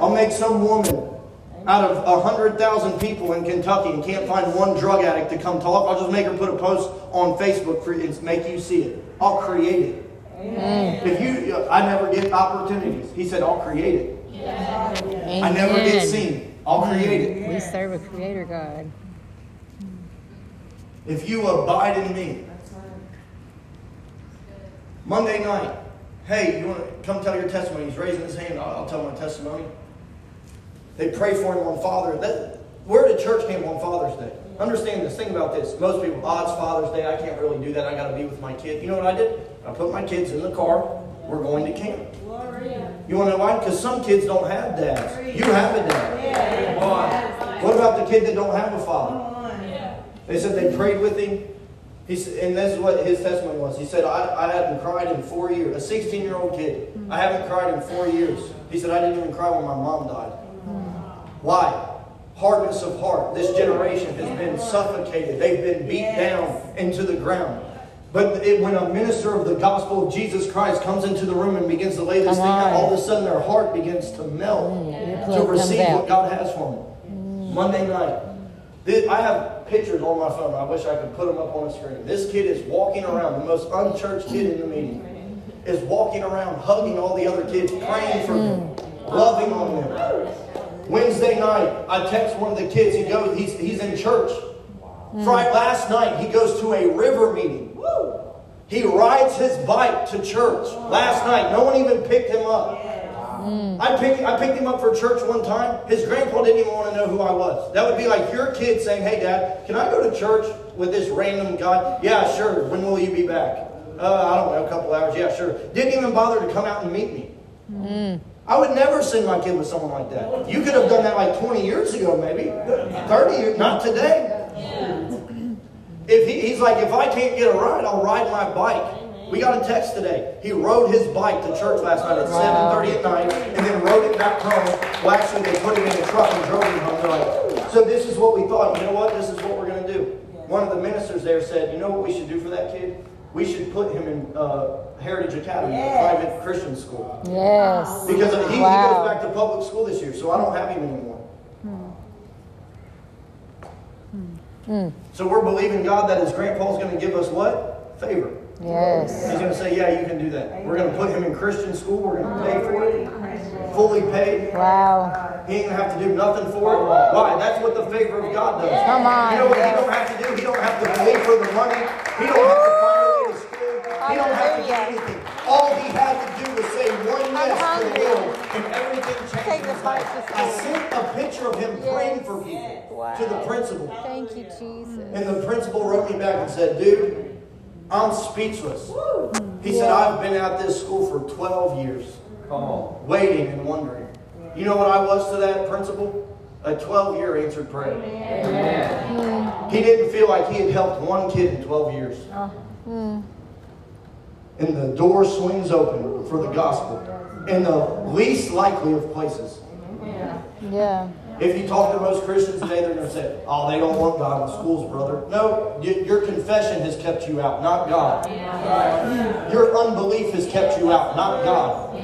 I'll 0.00 0.10
make 0.14 0.32
some 0.32 0.62
woman 0.62 1.08
out 1.70 1.88
of 1.88 1.98
a 1.98 2.20
hundred 2.20 2.58
thousand 2.58 2.98
people 2.98 3.32
in 3.34 3.44
Kentucky 3.44 3.90
and 3.90 4.02
can't 4.02 4.26
find 4.26 4.52
one 4.56 4.76
drug 4.76 5.04
addict 5.04 5.30
to 5.30 5.38
come 5.38 5.60
talk. 5.60 5.88
I'll 5.88 6.00
just 6.00 6.10
make 6.10 6.26
her 6.26 6.36
put 6.36 6.48
a 6.48 6.56
post 6.56 6.90
on 7.12 7.38
Facebook 7.38 7.84
for 7.84 7.92
and 7.92 8.20
make 8.24 8.48
you 8.48 8.58
see 8.58 8.82
it. 8.82 9.04
I'll 9.20 9.38
create 9.38 9.84
it. 9.84 10.10
If 10.42 11.20
you, 11.20 11.54
uh, 11.54 11.68
I 11.70 11.82
never 11.86 12.12
get 12.12 12.32
opportunities. 12.32 13.12
He 13.14 13.28
said, 13.28 13.44
I'll 13.44 13.60
create 13.60 13.94
it. 13.94 14.16
I 15.44 15.52
never 15.52 15.74
get 15.74 16.08
seen. 16.08 16.58
I'll 16.66 16.82
create 16.82 17.20
it. 17.20 17.48
We 17.48 17.60
serve 17.60 17.92
a 17.92 17.98
creator 18.08 18.44
God. 18.44 18.90
If 21.06 21.28
you 21.28 21.46
abide 21.46 21.98
in 21.98 22.14
me. 22.14 22.44
Monday 25.04 25.44
night. 25.44 25.76
Hey, 26.26 26.60
you 26.60 26.66
want 26.68 26.84
to 26.84 27.06
come 27.06 27.22
tell 27.22 27.36
your 27.36 27.48
testimony? 27.48 27.86
He's 27.86 27.98
raising 27.98 28.22
his 28.22 28.36
hand. 28.36 28.58
I'll, 28.58 28.78
I'll 28.78 28.86
tell 28.86 29.02
my 29.08 29.14
testimony. 29.14 29.64
They 31.00 31.08
pray 31.08 31.32
for 31.32 31.54
him 31.54 31.66
on 31.66 31.80
Father. 31.80 32.18
That, 32.18 32.58
we're 32.84 33.06
at 33.06 33.18
a 33.18 33.24
church 33.24 33.48
camp 33.48 33.66
on 33.66 33.80
Father's 33.80 34.18
Day. 34.20 34.36
Understand 34.58 35.00
this. 35.00 35.16
Think 35.16 35.30
about 35.30 35.54
this. 35.54 35.80
Most 35.80 36.04
people, 36.04 36.20
oh, 36.22 36.42
it's 36.42 36.52
Father's 36.60 36.90
Day. 36.92 37.10
I 37.10 37.16
can't 37.16 37.40
really 37.40 37.64
do 37.64 37.72
that. 37.72 37.86
I 37.86 37.94
got 37.94 38.10
to 38.10 38.16
be 38.18 38.26
with 38.26 38.38
my 38.38 38.52
kid. 38.52 38.82
You 38.82 38.88
know 38.88 38.98
what 38.98 39.06
I 39.06 39.16
did? 39.16 39.40
I 39.66 39.72
put 39.72 39.90
my 39.90 40.04
kids 40.04 40.30
in 40.30 40.42
the 40.42 40.50
car. 40.50 41.02
We're 41.24 41.42
going 41.42 41.64
to 41.64 41.72
camp. 41.72 42.06
You 43.08 43.16
want 43.16 43.30
to 43.30 43.38
know 43.38 43.38
why? 43.38 43.58
Because 43.58 43.80
some 43.80 44.04
kids 44.04 44.26
don't 44.26 44.46
have 44.50 44.76
dads. 44.76 45.16
You 45.34 45.44
have 45.44 45.74
a 45.74 45.88
dad. 45.88 46.76
Why? 46.76 47.62
What 47.62 47.76
about 47.76 48.04
the 48.04 48.04
kid 48.04 48.26
that 48.26 48.34
don't 48.34 48.54
have 48.54 48.74
a 48.74 48.84
father? 48.84 49.56
They 50.26 50.38
said 50.38 50.54
they 50.54 50.76
prayed 50.76 51.00
with 51.00 51.16
him. 51.16 51.44
He 52.06 52.16
said, 52.16 52.44
and 52.44 52.54
this 52.54 52.74
is 52.74 52.78
what 52.78 53.06
his 53.06 53.20
testimony 53.22 53.58
was. 53.58 53.78
He 53.78 53.86
said, 53.86 54.04
I, 54.04 54.48
I 54.48 54.52
hadn't 54.52 54.80
cried 54.82 55.08
in 55.08 55.22
four 55.22 55.50
years. 55.50 55.76
A 55.76 55.80
16 55.80 56.20
year 56.20 56.36
old 56.36 56.58
kid. 56.58 56.88
Hmm. 56.88 57.10
I 57.10 57.20
haven't 57.20 57.48
cried 57.48 57.72
in 57.72 57.80
four 57.80 58.06
years. 58.06 58.52
He 58.70 58.78
said, 58.78 58.90
I 58.90 59.00
didn't 59.00 59.18
even 59.18 59.32
cry 59.32 59.48
when 59.48 59.64
my 59.64 59.74
mom 59.74 60.06
died. 60.06 60.39
Why? 61.42 61.86
Hardness 62.36 62.82
of 62.82 62.98
heart. 63.00 63.34
This 63.34 63.56
generation 63.56 64.14
has 64.14 64.38
been 64.38 64.58
suffocated. 64.58 65.40
They've 65.40 65.62
been 65.62 65.88
beat 65.88 66.16
down 66.16 66.62
into 66.76 67.02
the 67.02 67.14
ground. 67.16 67.64
But 68.12 68.44
it, 68.44 68.60
when 68.60 68.74
a 68.74 68.88
minister 68.88 69.34
of 69.34 69.46
the 69.46 69.54
gospel 69.54 70.08
of 70.08 70.12
Jesus 70.14 70.50
Christ 70.50 70.82
comes 70.82 71.04
into 71.04 71.26
the 71.26 71.34
room 71.34 71.56
and 71.56 71.68
begins 71.68 71.94
to 71.96 72.02
lay 72.02 72.18
this 72.18 72.36
Come 72.38 72.46
thing 72.46 72.46
out, 72.46 72.72
all 72.72 72.92
of 72.92 72.98
a 72.98 73.02
sudden 73.02 73.24
their 73.24 73.40
heart 73.40 73.72
begins 73.72 74.10
to 74.12 74.24
melt 74.24 74.86
your 75.30 75.44
to 75.44 75.50
receive 75.50 75.86
what 75.94 76.08
God 76.08 76.32
has 76.32 76.52
for 76.54 76.72
them. 77.04 77.54
Monday 77.54 77.86
night. 77.86 78.20
Thi- 78.84 79.06
I 79.06 79.20
have 79.20 79.66
pictures 79.68 80.02
on 80.02 80.18
my 80.18 80.28
phone. 80.30 80.54
I 80.54 80.64
wish 80.64 80.86
I 80.86 80.96
could 80.96 81.14
put 81.14 81.26
them 81.26 81.38
up 81.38 81.54
on 81.54 81.68
the 81.68 81.72
screen. 81.72 82.04
This 82.04 82.30
kid 82.32 82.46
is 82.46 82.62
walking 82.62 83.04
around, 83.04 83.40
the 83.40 83.46
most 83.46 83.68
unchurched 83.72 84.28
kid 84.28 84.54
in 84.54 84.60
the 84.60 84.66
meeting, 84.66 85.42
is 85.66 85.80
walking 85.82 86.24
around 86.24 86.58
hugging 86.60 86.98
all 86.98 87.14
the 87.16 87.26
other 87.26 87.44
kids, 87.44 87.70
praying 87.70 88.26
for 88.26 88.34
them, 88.34 88.74
loving 89.06 89.52
on 89.52 89.82
them. 89.82 90.49
Wednesday 90.90 91.38
night, 91.38 91.84
I 91.88 92.08
text 92.10 92.36
one 92.36 92.52
of 92.52 92.58
the 92.58 92.68
kids. 92.68 92.96
He 92.96 93.04
goes, 93.04 93.38
he's, 93.38 93.56
he's 93.58 93.78
in 93.78 93.96
church. 93.96 94.32
Wow. 94.80 95.22
Friday, 95.24 95.52
last 95.52 95.88
night, 95.88 96.18
he 96.18 96.32
goes 96.32 96.60
to 96.60 96.72
a 96.72 96.92
river 96.92 97.32
meeting. 97.32 97.76
Woo. 97.76 98.20
He 98.66 98.82
rides 98.82 99.36
his 99.36 99.56
bike 99.66 100.08
to 100.10 100.22
church. 100.22 100.66
Last 100.90 101.24
night, 101.26 101.52
no 101.52 101.64
one 101.64 101.76
even 101.76 102.02
picked 102.02 102.30
him 102.30 102.46
up. 102.46 102.84
Wow. 102.84 103.78
I 103.80 103.96
picked, 103.96 104.22
I 104.22 104.38
picked 104.38 104.58
him 104.58 104.66
up 104.66 104.80
for 104.80 104.94
church 104.94 105.22
one 105.22 105.44
time. 105.44 105.86
His 105.88 106.04
grandpa 106.04 106.42
didn't 106.42 106.60
even 106.60 106.72
want 106.72 106.90
to 106.90 106.96
know 106.96 107.06
who 107.06 107.20
I 107.20 107.32
was. 107.32 107.72
That 107.72 107.88
would 107.88 107.96
be 107.96 108.06
like 108.06 108.32
your 108.32 108.52
kid 108.52 108.80
saying, 108.82 109.02
Hey, 109.02 109.20
Dad, 109.20 109.66
can 109.66 109.76
I 109.76 109.90
go 109.90 110.08
to 110.08 110.18
church 110.18 110.46
with 110.76 110.90
this 110.90 111.08
random 111.08 111.56
guy? 111.56 112.00
Yeah, 112.02 112.30
sure. 112.36 112.64
When 112.64 112.82
will 112.82 112.98
you 112.98 113.10
be 113.12 113.26
back? 113.26 113.68
Uh, 113.98 114.32
I 114.32 114.36
don't 114.36 114.52
know, 114.52 114.66
a 114.66 114.68
couple 114.68 114.92
hours. 114.92 115.16
Yeah, 115.16 115.34
sure. 115.36 115.52
Didn't 115.72 115.94
even 115.98 116.12
bother 116.12 116.44
to 116.46 116.52
come 116.52 116.64
out 116.64 116.82
and 116.82 116.92
meet 116.92 117.12
me. 117.12 118.20
I 118.50 118.58
would 118.58 118.74
never 118.74 119.00
send 119.00 119.26
my 119.26 119.38
kid 119.38 119.56
with 119.56 119.68
someone 119.68 119.92
like 119.92 120.10
that. 120.10 120.50
You 120.50 120.62
could 120.62 120.74
have 120.74 120.90
done 120.90 121.04
that 121.04 121.16
like 121.16 121.38
20 121.38 121.64
years 121.64 121.94
ago, 121.94 122.16
maybe. 122.16 122.50
30 123.06 123.36
years, 123.36 123.56
not 123.56 123.80
today. 123.80 124.26
If 126.08 126.26
he, 126.26 126.40
he's 126.40 126.58
like, 126.58 126.84
if 126.84 126.92
I 126.92 127.06
can't 127.06 127.36
get 127.36 127.54
a 127.54 127.56
ride, 127.56 127.84
I'll 127.84 128.02
ride 128.02 128.28
my 128.32 128.52
bike. 128.52 129.30
We 129.30 129.38
got 129.38 129.62
a 129.62 129.64
text 129.64 129.94
today. 129.94 130.36
He 130.42 130.50
rode 130.50 130.90
his 130.90 131.06
bike 131.14 131.40
to 131.42 131.56
church 131.56 131.80
last 131.82 132.02
night 132.02 132.18
at 132.18 132.26
7:30 132.26 132.96
at 132.96 133.04
night, 133.04 133.32
and 133.32 133.64
then 133.64 133.80
rode 133.84 134.10
it 134.10 134.18
back 134.18 134.40
home. 134.40 134.66
Well, 135.04 135.12
actually, 135.12 135.42
they 135.42 135.56
put 135.60 135.78
him 135.78 135.86
in 135.86 135.92
a 135.92 136.06
truck 136.08 136.34
and 136.34 136.44
drove 136.46 136.64
him 136.64 136.78
home. 136.80 137.00
They're 137.00 137.54
like, 137.56 137.70
so 137.70 137.84
this 137.84 138.06
is 138.06 138.18
what 138.18 138.36
we 138.36 138.48
thought. 138.48 138.76
You 138.80 138.86
know 138.86 138.92
what? 138.92 139.14
This 139.14 139.30
is 139.30 139.36
what 139.36 139.56
we're 139.56 139.68
going 139.68 139.86
to 139.86 139.92
do. 139.92 140.00
One 140.48 140.66
of 140.66 140.74
the 140.74 140.82
ministers 140.82 141.22
there 141.22 141.40
said, 141.40 141.72
you 141.72 141.78
know 141.78 141.90
what 141.90 142.02
we 142.04 142.12
should 142.12 142.28
do 142.28 142.40
for 142.40 142.48
that 142.48 142.72
kid? 142.72 143.04
We 143.32 143.44
should 143.50 143.72
put 143.72 143.92
him 143.92 144.08
in 144.08 144.36
uh, 144.36 144.78
Heritage 145.00 145.34
Academy, 145.34 145.76
a 145.76 145.90
private 145.92 146.42
Christian 146.42 146.74
school. 146.76 147.22
Yes. 147.26 148.06
Because 148.06 148.32
he, 148.48 148.56
he 148.56 148.60
goes 148.60 149.08
back 149.08 149.22
to 149.22 149.30
public 149.32 149.66
school 149.66 149.86
this 149.86 150.00
year, 150.02 150.12
so 150.12 150.30
I 150.32 150.38
don't 150.38 150.54
have 150.54 150.70
him 150.70 150.82
anymore. 150.82 151.16
So 155.14 155.26
we're 155.26 155.42
believing 155.42 155.82
God 155.82 156.08
that 156.08 156.22
his 156.22 156.32
grandpa's 156.32 156.78
going 156.78 156.92
to 156.94 157.00
give 157.00 157.16
us 157.16 157.28
what? 157.28 157.96
Favor. 157.98 158.36
Yes. 158.62 159.30
He's 159.30 159.38
going 159.40 159.50
to 159.50 159.56
say, 159.56 159.76
yeah, 159.76 160.00
you 160.00 160.06
can 160.06 160.18
do 160.18 160.30
that. 160.30 160.64
We're 160.64 160.76
going 160.76 160.90
to 160.92 160.96
put 160.96 161.10
him 161.10 161.24
in 161.24 161.34
Christian 161.34 161.74
school. 161.74 161.98
We're 161.98 162.22
going 162.22 162.38
to 162.38 162.44
pay 162.44 162.60
for 162.60 162.84
it. 162.84 163.74
Fully 163.74 164.02
paid. 164.12 164.54
Wow. 164.54 165.44
He 165.48 165.54
ain't 165.56 165.66
going 165.66 165.76
to 165.76 165.82
have 165.82 165.98
to 165.98 166.04
do 166.04 166.14
nothing 166.14 166.52
for 166.52 166.74
it. 166.74 166.82
Why? 166.84 167.36
That's 167.38 167.60
what 167.62 167.74
the 167.74 167.86
favor 167.86 168.20
of 168.20 168.32
God 168.32 168.62
does. 168.62 168.86
Come 168.86 169.06
on, 169.06 169.32
You 169.32 169.38
know 169.38 169.46
what 169.48 169.56
he 169.56 169.62
don't 169.62 169.90
have 169.90 170.16
to 170.18 170.24
do? 170.28 170.34
He 170.36 170.42
don't 170.42 170.60
have 170.60 170.82
to 170.82 170.88
pay 171.02 171.14
for 171.24 171.36
the 171.44 171.52
money. 171.52 171.80
He 172.20 172.26
don't 172.26 172.46
have 172.46 172.64
to 172.64 172.79
find 172.79 172.79
a 172.79 172.79
way 172.79 172.79
to 172.79 172.79
school. 172.79 172.79
He 174.10 174.16
don't 174.16 174.34
have 174.34 174.56
to 174.60 174.66
do 174.66 174.72
anything. 174.72 175.20
All 175.46 175.74
he 175.76 175.88
had 175.90 176.14
to 176.38 176.44
do 176.44 176.54
was 176.54 176.64
say 176.72 176.88
one 177.10 177.20
yes 177.32 177.80
to 177.80 177.84
the 177.84 177.94
hungry. 177.94 178.04
Lord, 178.04 178.36
and 178.54 178.74
everything 178.74 179.14
changed. 179.16 179.34
Take 179.46 179.60
in 179.60 179.66
the 179.66 179.74
his 179.74 179.84
life. 179.84 180.32
I 180.34 180.50
sent 180.50 180.92
a 180.92 181.12
picture 181.14 181.46
of 181.48 181.58
him 181.58 181.78
praying 181.82 182.24
for 182.24 182.42
people 182.42 182.96
Wow. 182.96 183.14
to 183.14 183.24
the 183.24 183.40
principal. 183.46 183.86
Thank 184.02 184.36
you, 184.36 184.44
Jesus. 184.44 185.04
And 185.14 185.26
the 185.26 185.46
principal 185.46 185.84
wrote 185.88 186.10
me 186.10 186.18
back 186.18 186.34
and 186.36 186.50
said, 186.50 186.78
dude, 186.78 187.40
I'm 187.90 188.12
speechless. 188.12 188.90
He 189.62 189.72
said, 189.72 189.90
I've 189.90 190.20
been 190.20 190.34
at 190.34 190.58
this 190.60 190.80
school 190.80 191.06
for 191.08 191.28
12 191.34 191.84
years, 191.84 192.16
Come 192.48 192.62
on. 192.62 193.06
waiting 193.06 193.46
and 193.48 193.64
wondering. 193.64 194.06
You 194.56 194.64
know 194.64 194.76
what 194.76 194.88
I 194.90 195.04
was 195.04 195.30
to 195.30 195.36
that 195.38 195.68
principal? 195.68 196.26
A 196.64 196.74
12 196.76 197.16
year 197.16 197.36
answered 197.38 197.70
prayer. 197.70 197.94
He 199.70 199.80
didn't 199.80 200.10
feel 200.10 200.28
like 200.28 200.48
he 200.50 200.58
had 200.62 200.70
helped 200.70 201.00
one 201.02 201.30
kid 201.30 201.54
in 201.54 201.62
12 201.64 201.92
years. 201.94 202.18
Uh-huh. 202.32 202.48
Hmm. 202.84 203.20
And 204.60 204.76
the 204.76 204.94
door 204.96 205.24
swings 205.24 205.70
open 205.70 206.28
for 206.28 206.42
the 206.42 206.50
gospel 206.52 206.98
in 207.48 207.62
the 207.64 207.76
least 208.12 208.50
likely 208.52 208.92
of 208.92 209.12
places. 209.12 209.58
Yeah. 210.04 210.42
If 211.40 211.56
you 211.58 211.66
talk 211.66 211.94
to 211.94 212.00
most 212.00 212.24
Christians 212.24 212.60
today, 212.60 212.82
they're 212.82 212.94
going 212.94 213.06
to 213.06 213.12
say, 213.12 213.40
oh, 213.46 213.70
they 213.70 213.78
don't 213.78 213.98
want 213.98 214.18
God 214.18 214.42
in 214.50 214.54
schools, 214.58 214.90
brother. 214.90 215.26
No, 215.30 215.80
y- 215.82 216.02
your 216.04 216.20
confession 216.26 216.82
has 216.82 216.98
kept 216.98 217.26
you 217.26 217.40
out, 217.40 217.62
not 217.62 217.88
God. 217.88 218.26
Your 219.50 219.74
unbelief 219.78 220.34
has 220.34 220.46
kept 220.46 220.78
you 220.78 220.92
out, 220.92 221.16
not 221.16 221.42
God. 221.44 221.94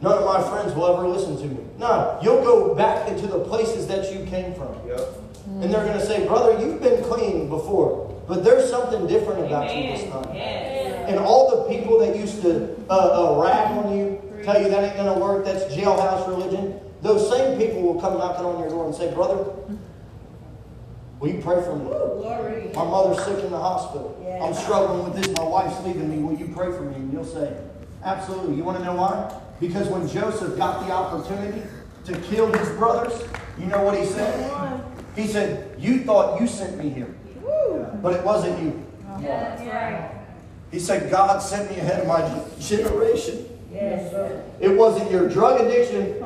None 0.00 0.18
of 0.18 0.24
my 0.24 0.42
friends 0.50 0.74
will 0.74 0.86
ever 0.96 1.06
listen 1.06 1.36
to 1.36 1.44
me. 1.46 1.60
No, 1.78 2.18
you'll 2.22 2.42
go 2.42 2.74
back 2.74 3.08
into 3.08 3.26
the 3.26 3.40
places 3.40 3.86
that 3.88 4.10
you 4.12 4.24
came 4.24 4.54
from. 4.54 4.68
And 5.62 5.64
they're 5.72 5.84
going 5.84 5.98
to 5.98 6.06
say, 6.06 6.26
brother, 6.26 6.58
you've 6.64 6.80
been 6.80 7.04
clean 7.04 7.50
before, 7.50 8.10
but 8.26 8.42
there's 8.42 8.68
something 8.70 9.06
different 9.06 9.44
about 9.46 9.64
you 9.76 9.82
this 9.92 10.10
time. 10.10 10.34
And 11.08 11.18
all 11.18 11.64
the 11.64 11.74
people 11.74 11.98
that 11.98 12.16
used 12.16 12.42
to 12.42 12.74
uh, 12.90 12.92
uh, 12.92 13.42
rag 13.42 13.70
on 13.78 13.96
you, 13.96 14.20
tell 14.44 14.60
you 14.60 14.68
that 14.68 14.84
ain't 14.84 14.96
going 14.96 15.12
to 15.12 15.20
work, 15.20 15.44
that's 15.44 15.64
jailhouse 15.74 16.26
religion, 16.28 16.80
those 17.02 17.30
same 17.30 17.58
people 17.58 17.82
will 17.82 18.00
come 18.00 18.18
knocking 18.18 18.46
on 18.46 18.58
your 18.60 18.68
door 18.70 18.86
and 18.86 18.94
say, 18.94 19.12
Brother, 19.12 19.44
will 21.20 21.28
you 21.28 21.40
pray 21.42 21.62
for 21.62 21.76
me? 21.76 21.84
My 22.74 22.84
mother's 22.84 23.24
sick 23.24 23.44
in 23.44 23.50
the 23.50 23.58
hospital. 23.58 24.16
I'm 24.42 24.54
struggling 24.54 25.04
with 25.04 25.22
this. 25.22 25.36
My 25.36 25.44
wife's 25.44 25.80
leaving 25.84 26.08
me. 26.10 26.18
Will 26.18 26.36
you 26.38 26.52
pray 26.54 26.72
for 26.72 26.82
me? 26.82 26.96
And 26.96 27.12
you'll 27.12 27.24
say, 27.24 27.54
Absolutely. 28.02 28.56
You 28.56 28.64
want 28.64 28.78
to 28.78 28.84
know 28.84 28.94
why? 28.96 29.40
Because 29.60 29.88
when 29.88 30.06
Joseph 30.08 30.56
got 30.58 30.86
the 30.86 30.92
opportunity 30.92 31.62
to 32.04 32.18
kill 32.22 32.52
his 32.52 32.68
brothers, 32.70 33.22
you 33.58 33.66
know 33.66 33.82
what 33.82 33.98
he 33.98 34.04
said? 34.04 34.84
He 35.16 35.26
said, 35.26 35.80
You 35.80 36.04
thought 36.04 36.40
you 36.40 36.46
sent 36.46 36.76
me 36.76 36.90
here, 36.90 37.14
but 38.02 38.12
it 38.14 38.24
wasn't 38.24 38.60
you. 38.62 38.84
He 40.74 40.80
said, 40.80 41.08
God 41.08 41.38
sent 41.38 41.70
me 41.70 41.76
ahead 41.76 42.00
of 42.00 42.08
my 42.08 42.18
generation. 42.58 43.48
It 44.58 44.76
wasn't 44.76 45.08
your 45.08 45.28
drug 45.28 45.60
addiction. 45.60 46.20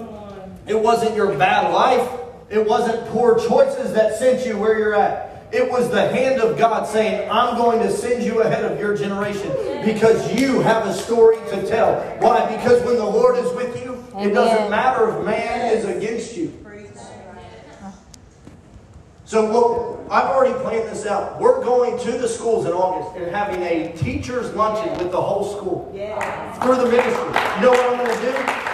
It 0.66 0.80
wasn't 0.80 1.14
your 1.14 1.36
bad 1.36 1.70
life. 1.70 2.10
It 2.48 2.66
wasn't 2.66 3.06
poor 3.08 3.38
choices 3.38 3.92
that 3.92 4.18
sent 4.18 4.46
you 4.46 4.56
where 4.56 4.78
you're 4.78 4.94
at. 4.94 5.52
It 5.52 5.70
was 5.70 5.90
the 5.90 6.00
hand 6.00 6.40
of 6.40 6.56
God 6.56 6.86
saying, 6.86 7.30
I'm 7.30 7.58
going 7.58 7.80
to 7.80 7.92
send 7.92 8.22
you 8.22 8.40
ahead 8.40 8.64
of 8.64 8.80
your 8.80 8.96
generation 8.96 9.50
because 9.84 10.32
you 10.32 10.62
have 10.62 10.86
a 10.86 10.94
story 10.94 11.36
to 11.50 11.66
tell. 11.68 12.00
Why? 12.20 12.56
Because 12.56 12.82
when 12.84 12.96
the 12.96 13.04
Lord 13.04 13.36
is 13.36 13.52
with 13.52 13.84
you, 13.84 14.02
it 14.18 14.32
doesn't 14.32 14.70
matter 14.70 15.10
if 15.10 15.26
man 15.26 15.76
is 15.76 15.84
against 15.84 16.38
you. 16.38 16.54
So 19.26 19.44
what, 19.52 19.97
I've 20.10 20.26
already 20.26 20.58
planned 20.60 20.88
this 20.88 21.04
out. 21.04 21.38
We're 21.38 21.62
going 21.62 21.98
to 21.98 22.12
the 22.18 22.28
schools 22.28 22.64
in 22.64 22.72
August 22.72 23.16
and 23.16 23.30
having 23.34 23.62
a 23.62 23.92
teacher's 23.96 24.54
luncheon 24.54 24.96
with 24.98 25.12
the 25.12 25.20
whole 25.20 25.54
school 25.56 25.90
through 26.62 26.76
the 26.76 26.90
ministry. 26.90 27.28
You 27.56 27.62
know 27.62 27.70
what 27.70 27.92
I'm 27.92 28.04
going 28.04 28.16
to 28.16 28.22
do? 28.22 28.68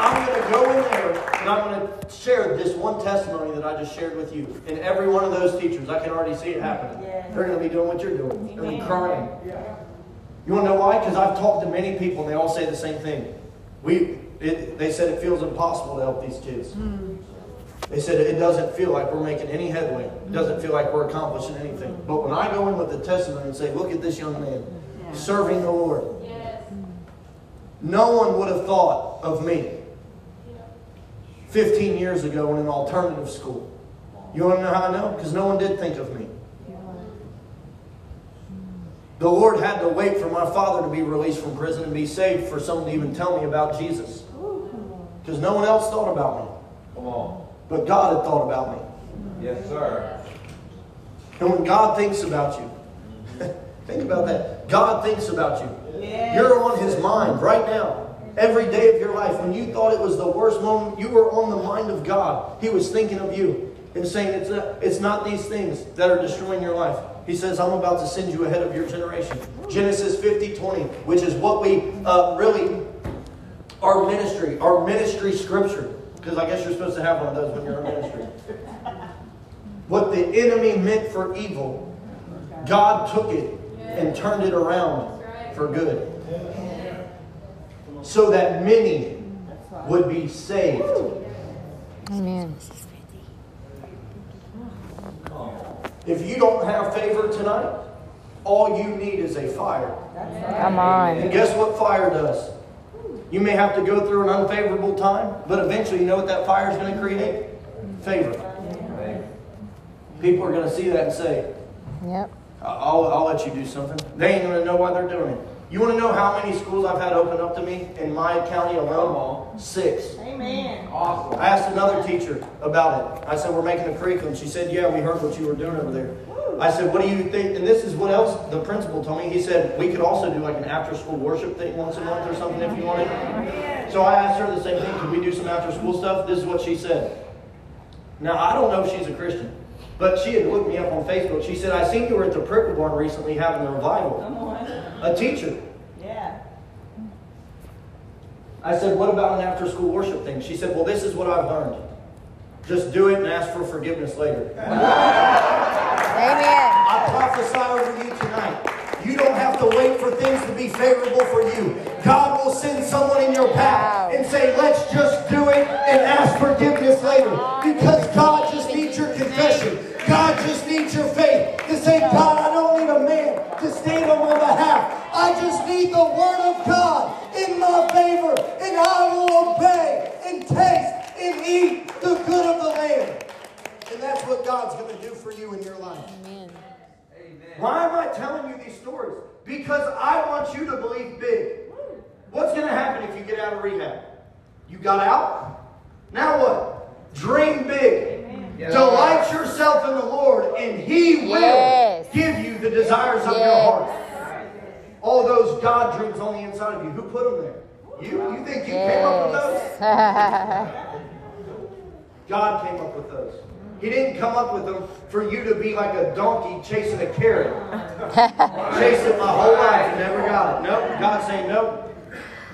I'm 0.00 0.26
going 0.26 0.42
to 0.42 0.50
go 0.50 0.70
in 0.70 0.82
there 0.92 1.34
and 1.40 1.48
I'm 1.48 1.72
going 1.72 1.88
to 1.88 2.10
share 2.10 2.56
this 2.56 2.76
one 2.76 3.02
testimony 3.02 3.52
that 3.54 3.64
I 3.64 3.82
just 3.82 3.96
shared 3.96 4.16
with 4.16 4.34
you. 4.34 4.62
And 4.68 4.78
every 4.78 5.08
one 5.08 5.24
of 5.24 5.32
those 5.32 5.60
teachers, 5.60 5.88
I 5.88 5.98
can 5.98 6.10
already 6.10 6.36
see 6.36 6.50
it 6.50 6.62
happening. 6.62 7.02
They're 7.02 7.44
going 7.46 7.58
to 7.58 7.62
be 7.62 7.68
doing 7.68 7.88
what 7.88 8.00
you're 8.00 8.16
doing. 8.16 8.46
They're 8.46 8.56
going 8.56 8.70
to 8.70 8.76
be 8.78 8.86
crying. 8.86 9.28
You 10.46 10.52
want 10.54 10.66
to 10.66 10.70
know 10.70 10.80
why? 10.80 10.98
Because 10.98 11.16
I've 11.16 11.38
talked 11.38 11.64
to 11.64 11.70
many 11.70 11.98
people 11.98 12.22
and 12.22 12.30
they 12.30 12.34
all 12.34 12.48
say 12.48 12.66
the 12.66 12.76
same 12.76 12.98
thing. 13.00 13.34
We, 13.82 14.18
it, 14.40 14.78
they 14.78 14.92
said 14.92 15.08
it 15.08 15.20
feels 15.20 15.42
impossible 15.42 15.96
to 15.96 16.02
help 16.02 16.24
these 16.24 16.38
kids. 16.40 16.72
Hmm. 16.72 17.16
They 17.88 18.00
said 18.00 18.20
it 18.20 18.38
doesn't 18.38 18.74
feel 18.74 18.90
like 18.90 19.12
we're 19.12 19.22
making 19.22 19.48
any 19.48 19.68
headway. 19.68 20.04
It 20.04 20.32
doesn't 20.32 20.62
feel 20.62 20.72
like 20.72 20.92
we're 20.92 21.08
accomplishing 21.08 21.56
anything. 21.56 22.02
But 22.06 22.22
when 22.22 22.32
I 22.32 22.50
go 22.50 22.68
in 22.68 22.78
with 22.78 22.90
the 22.90 23.04
testimony 23.04 23.46
and 23.46 23.56
say, 23.56 23.72
look 23.74 23.90
at 23.90 24.00
this 24.00 24.18
young 24.18 24.40
man 24.40 24.64
serving 25.12 25.60
the 25.60 25.70
Lord, 25.70 26.04
no 27.82 28.16
one 28.16 28.38
would 28.38 28.48
have 28.48 28.64
thought 28.64 29.22
of 29.22 29.44
me 29.44 29.78
15 31.48 31.98
years 31.98 32.24
ago 32.24 32.54
in 32.54 32.60
an 32.60 32.68
alternative 32.68 33.28
school. 33.28 33.68
You 34.34 34.44
want 34.44 34.58
to 34.58 34.62
know 34.62 34.72
how 34.72 34.84
I 34.84 34.92
know? 34.92 35.12
Because 35.14 35.34
no 35.34 35.46
one 35.46 35.58
did 35.58 35.78
think 35.78 35.96
of 35.98 36.18
me. 36.18 36.28
The 39.18 39.28
Lord 39.28 39.60
had 39.60 39.80
to 39.80 39.88
wait 39.88 40.16
for 40.16 40.28
my 40.30 40.46
father 40.46 40.82
to 40.82 40.88
be 40.88 41.02
released 41.02 41.40
from 41.40 41.56
prison 41.56 41.84
and 41.84 41.94
be 41.94 42.06
saved 42.06 42.48
for 42.48 42.58
someone 42.58 42.86
to 42.86 42.94
even 42.94 43.14
tell 43.14 43.38
me 43.38 43.44
about 43.44 43.78
Jesus. 43.78 44.22
Because 45.22 45.38
no 45.38 45.54
one 45.54 45.64
else 45.64 45.90
thought 45.90 46.10
about 46.10 46.40
me. 46.40 46.50
Come 46.94 47.06
on. 47.06 47.41
But 47.72 47.86
God 47.86 48.16
had 48.16 48.24
thought 48.26 48.44
about 48.44 48.76
me. 48.76 49.46
Yes, 49.46 49.66
sir. 49.66 50.22
And 51.40 51.50
when 51.50 51.64
God 51.64 51.96
thinks 51.96 52.22
about 52.22 52.60
you, 52.60 52.70
think 53.86 54.02
about 54.02 54.26
that. 54.26 54.68
God 54.68 55.02
thinks 55.02 55.30
about 55.30 55.62
you. 55.62 56.04
You're 56.34 56.62
on 56.62 56.78
His 56.80 56.98
mind 56.98 57.40
right 57.40 57.64
now. 57.64 58.14
Every 58.36 58.66
day 58.66 58.94
of 58.94 59.00
your 59.00 59.14
life, 59.14 59.40
when 59.40 59.54
you 59.54 59.72
thought 59.72 59.94
it 59.94 60.00
was 60.00 60.18
the 60.18 60.30
worst 60.30 60.60
moment, 60.60 61.00
you 61.00 61.08
were 61.08 61.32
on 61.32 61.48
the 61.48 61.62
mind 61.62 61.90
of 61.90 62.04
God. 62.04 62.62
He 62.62 62.68
was 62.68 62.90
thinking 62.90 63.20
of 63.20 63.36
you 63.36 63.74
and 63.94 64.06
saying, 64.06 64.38
It's 64.38 64.50
not, 64.50 64.82
it's 64.82 65.00
not 65.00 65.24
these 65.24 65.46
things 65.46 65.82
that 65.96 66.10
are 66.10 66.20
destroying 66.20 66.62
your 66.62 66.74
life. 66.74 67.02
He 67.24 67.34
says, 67.34 67.58
I'm 67.58 67.72
about 67.72 68.00
to 68.00 68.06
send 68.06 68.34
you 68.34 68.44
ahead 68.44 68.60
of 68.60 68.76
your 68.76 68.86
generation. 68.86 69.38
Genesis 69.70 70.20
50 70.20 70.56
20, 70.56 70.82
which 71.06 71.22
is 71.22 71.32
what 71.36 71.62
we 71.62 71.90
uh, 72.04 72.36
really, 72.36 72.86
our 73.80 74.04
ministry, 74.04 74.58
our 74.58 74.86
ministry 74.86 75.32
scripture, 75.32 75.90
because 76.22 76.38
I 76.38 76.46
guess 76.46 76.64
you're 76.64 76.72
supposed 76.72 76.94
to 76.96 77.02
have 77.02 77.18
one 77.18 77.28
of 77.28 77.34
those 77.34 77.56
when 77.56 77.64
you're 77.64 77.78
in 77.78 77.84
ministry. 77.84 78.22
What 79.88 80.12
the 80.12 80.24
enemy 80.24 80.78
meant 80.78 81.10
for 81.10 81.34
evil, 81.34 81.98
God 82.64 83.12
took 83.12 83.32
it 83.32 83.58
and 83.80 84.14
turned 84.14 84.44
it 84.44 84.54
around 84.54 85.20
for 85.56 85.66
good. 85.66 86.08
So 88.02 88.30
that 88.30 88.64
many 88.64 89.20
would 89.88 90.08
be 90.08 90.28
saved. 90.28 90.84
Amen. 92.10 92.54
If 96.06 96.26
you 96.26 96.36
don't 96.36 96.64
have 96.64 96.94
favor 96.94 97.28
tonight, 97.32 97.78
all 98.44 98.78
you 98.78 98.96
need 98.96 99.18
is 99.18 99.36
a 99.36 99.48
fire. 99.48 99.92
Come 100.60 100.78
on. 100.78 101.18
And 101.18 101.32
guess 101.32 101.56
what 101.56 101.76
fire 101.76 102.10
does? 102.10 102.50
You 103.32 103.40
may 103.40 103.52
have 103.52 103.74
to 103.76 103.82
go 103.82 104.06
through 104.06 104.24
an 104.24 104.28
unfavorable 104.28 104.94
time, 104.94 105.34
but 105.48 105.58
eventually, 105.64 106.00
you 106.00 106.06
know 106.06 106.16
what 106.16 106.26
that 106.26 106.44
fire 106.46 106.70
is 106.70 106.76
going 106.76 106.92
to 106.92 107.00
create? 107.00 107.46
Favor. 108.02 108.38
People 110.20 110.44
are 110.44 110.52
going 110.52 110.68
to 110.68 110.74
see 110.74 110.88
that 110.90 111.04
and 111.06 111.12
say, 111.12 111.54
Yep. 112.06 112.30
I'll, 112.60 113.06
I'll 113.06 113.24
let 113.24 113.44
you 113.46 113.52
do 113.52 113.66
something. 113.66 113.98
They 114.16 114.34
ain't 114.34 114.44
going 114.44 114.58
to 114.58 114.64
know 114.64 114.76
why 114.76 114.92
they're 114.92 115.08
doing 115.08 115.34
it. 115.34 115.48
You 115.72 115.80
want 115.80 115.92
to 115.92 115.98
know 115.98 116.12
how 116.12 116.38
many 116.38 116.54
schools 116.58 116.84
I've 116.84 117.00
had 117.00 117.14
open 117.14 117.40
up 117.40 117.56
to 117.56 117.62
me 117.62 117.88
in 117.98 118.12
my 118.12 118.46
county 118.50 118.76
alone? 118.76 119.58
Six. 119.58 120.16
Amen. 120.18 120.86
Awesome. 120.92 121.40
I 121.40 121.46
asked 121.46 121.72
another 121.72 122.06
teacher 122.06 122.46
about 122.60 123.22
it. 123.22 123.26
I 123.26 123.36
said, 123.36 123.54
We're 123.54 123.62
making 123.62 123.86
a 123.86 123.98
curriculum. 123.98 124.34
She 124.34 124.48
said, 124.48 124.70
Yeah, 124.70 124.90
we 124.90 125.00
heard 125.00 125.22
what 125.22 125.38
you 125.40 125.46
were 125.46 125.54
doing 125.54 125.76
over 125.76 125.90
there. 125.90 126.14
I 126.60 126.70
said, 126.70 126.92
What 126.92 127.00
do 127.00 127.08
you 127.08 127.22
think? 127.30 127.56
And 127.56 127.66
this 127.66 127.84
is 127.84 127.94
what 127.94 128.10
else 128.10 128.50
the 128.50 128.62
principal 128.62 129.02
told 129.02 129.22
me. 129.22 129.30
He 129.30 129.40
said, 129.40 129.78
We 129.78 129.90
could 129.90 130.02
also 130.02 130.30
do 130.30 130.40
like 130.40 130.58
an 130.58 130.66
after 130.66 130.94
school 130.94 131.16
worship 131.16 131.56
thing 131.56 131.74
once 131.74 131.96
a 131.96 132.02
month 132.02 132.30
or 132.30 132.34
something 132.34 132.60
if 132.60 132.76
you 132.76 132.84
wanted. 132.84 133.08
So 133.90 134.02
I 134.02 134.22
asked 134.24 134.40
her 134.40 134.54
the 134.54 134.62
same 134.62 134.78
thing. 134.78 135.00
Could 135.00 135.10
we 135.10 135.22
do 135.22 135.32
some 135.32 135.48
after 135.48 135.72
school 135.72 135.96
stuff? 135.96 136.26
This 136.26 136.40
is 136.40 136.44
what 136.44 136.60
she 136.60 136.76
said. 136.76 137.24
Now, 138.20 138.36
I 138.38 138.52
don't 138.52 138.70
know 138.70 138.84
if 138.84 138.92
she's 138.92 139.08
a 139.08 139.14
Christian, 139.14 139.56
but 139.96 140.18
she 140.18 140.34
had 140.34 140.48
looked 140.48 140.68
me 140.68 140.76
up 140.76 140.92
on 140.92 141.04
Facebook. 141.04 141.42
She 141.46 141.56
said, 141.56 141.72
I 141.72 141.90
seen 141.90 142.10
you 142.10 142.16
were 142.16 142.24
at 142.24 142.34
the 142.34 142.40
Prickle 142.40 142.74
Barn 142.74 142.92
recently 142.92 143.32
having 143.34 143.66
a 143.66 143.72
revival. 143.72 144.41
A 145.02 145.14
teacher. 145.16 145.60
Yeah. 146.00 146.38
I 148.62 148.78
said, 148.78 148.96
What 148.96 149.10
about 149.10 149.40
an 149.40 149.46
after 149.46 149.68
school 149.68 149.90
worship 149.90 150.24
thing? 150.24 150.40
She 150.40 150.56
said, 150.56 150.76
Well, 150.76 150.84
this 150.84 151.02
is 151.02 151.14
what 151.14 151.28
I've 151.28 151.46
learned. 151.46 151.82
Just 152.68 152.92
do 152.92 153.08
it 153.08 153.18
and 153.18 153.26
ask 153.26 153.52
for 153.52 153.64
forgiveness 153.64 154.16
later. 154.16 154.52
Amen. 154.58 154.68
I 156.88 157.06
prophesy 157.08 157.58
over 157.58 158.04
you 158.04 158.10
tonight. 158.16 158.72
You 159.04 159.16
don't 159.16 159.34
have 159.34 159.58
to 159.58 159.66
wait 159.66 159.98
for 159.98 160.12
things 160.12 160.40
to 160.46 160.52
be 160.52 160.68
favorable 160.68 161.24
for 161.26 161.42
you. 161.42 161.74
God 162.04 162.44
will 162.44 162.52
send 162.52 162.84
someone 162.84 163.24
in 163.24 163.32
your 163.32 163.52
path 163.52 164.14
and 164.14 164.24
say, 164.24 164.56
let's 164.56 164.92
just 164.92 165.28
do 165.28 165.48
it 165.48 165.66
and 165.66 166.00
ask 166.02 166.38
forgiveness 166.38 167.02
later. 167.02 167.30
Because 167.64 168.06
God 168.14 168.52
just 168.52 168.72
needs 168.72 168.96
your 168.96 169.12
confession. 169.14 169.78
God 170.06 170.38
just 170.46 170.68
needs 170.68 170.94
your 170.94 171.08
faith 171.08 171.58
to 171.66 171.76
say, 171.76 171.98
God, 171.98 172.38
I 172.38 172.54
don't 172.54 172.78
need 172.78 172.88
a 172.88 173.00
man 173.08 173.60
to 173.60 173.71
my 174.32 174.38
behalf. 174.38 175.10
I 175.14 175.32
just 175.40 175.66
need 175.66 175.92
the 175.92 176.04
word 176.04 176.40
of 176.56 176.66
God 176.66 177.36
in 177.36 177.58
my 177.60 177.88
favor, 177.92 178.34
and 178.60 178.76
I 178.76 179.14
will 179.14 179.54
obey 179.56 180.12
and 180.24 180.42
taste 180.46 181.12
and 181.18 181.46
eat 181.46 181.88
the 182.00 182.14
good 182.26 182.46
of 182.46 182.62
the 182.62 182.68
land. 182.68 183.24
And 183.92 184.02
that's 184.02 184.22
what 184.26 184.44
God's 184.44 184.74
going 184.76 184.96
to 184.96 185.02
do 185.02 185.14
for 185.14 185.32
you 185.32 185.52
in 185.54 185.62
your 185.62 185.76
life. 185.78 186.10
Amen. 186.24 186.50
Why 187.58 187.84
am 187.86 187.94
I 187.94 188.12
telling 188.14 188.50
you 188.50 188.64
these 188.64 188.76
stories? 188.78 189.18
Because 189.44 189.86
I 189.98 190.26
want 190.28 190.56
you 190.56 190.64
to 190.66 190.76
believe 190.78 191.20
big. 191.20 191.58
What's 192.30 192.52
going 192.52 192.66
to 192.66 192.72
happen 192.72 193.08
if 193.10 193.18
you 193.18 193.24
get 193.24 193.38
out 193.38 193.52
of 193.52 193.62
rehab? 193.62 194.04
You 194.70 194.78
got 194.78 195.06
out? 195.06 195.60
Now 196.12 196.38
what? 196.40 197.14
Dream 197.14 197.66
big. 197.66 198.20
Delight 198.58 199.30
yourself 199.32 199.84
in 199.88 199.96
the 199.96 200.04
Lord, 200.06 200.54
and 200.56 200.78
He 200.80 201.26
will 201.26 201.40
Yes. 201.40 202.06
give 202.14 202.38
you 202.38 202.56
the 202.58 202.70
desires 202.70 203.22
of 203.26 203.36
your 203.36 203.54
heart. 203.54 203.90
All 205.02 205.26
those 205.26 205.60
God 205.60 205.98
dreams 205.98 206.20
on 206.20 206.34
the 206.34 206.40
inside 206.40 206.74
of 206.74 206.84
you. 206.84 206.90
Who 206.90 207.02
put 207.02 207.24
them 207.24 207.40
there? 207.42 207.56
You? 208.00 208.38
You 208.38 208.44
think 208.44 208.66
you 208.66 208.72
came 208.72 209.04
up 209.04 209.30
with 209.30 209.40
those? 209.40 209.78
God 212.28 212.66
came 212.66 212.80
up 212.80 212.96
with 212.96 213.10
those. 213.10 213.34
He 213.80 213.90
didn't 213.90 214.18
come 214.18 214.36
up 214.36 214.54
with 214.54 214.64
them 214.64 214.86
for 215.08 215.28
you 215.28 215.42
to 215.42 215.56
be 215.56 215.74
like 215.74 215.92
a 215.94 216.14
donkey 216.14 216.66
chasing 216.68 217.00
a 217.00 217.12
carrot. 217.14 217.52
Chased 218.78 219.02
it 219.06 219.18
my 219.18 219.26
whole 219.26 219.54
life 219.54 219.86
and 219.88 219.98
never 219.98 220.18
got 220.18 220.60
it. 220.60 220.68
Nope. 220.68 221.00
God 221.00 221.26
saying, 221.26 221.48
nope. 221.48 221.92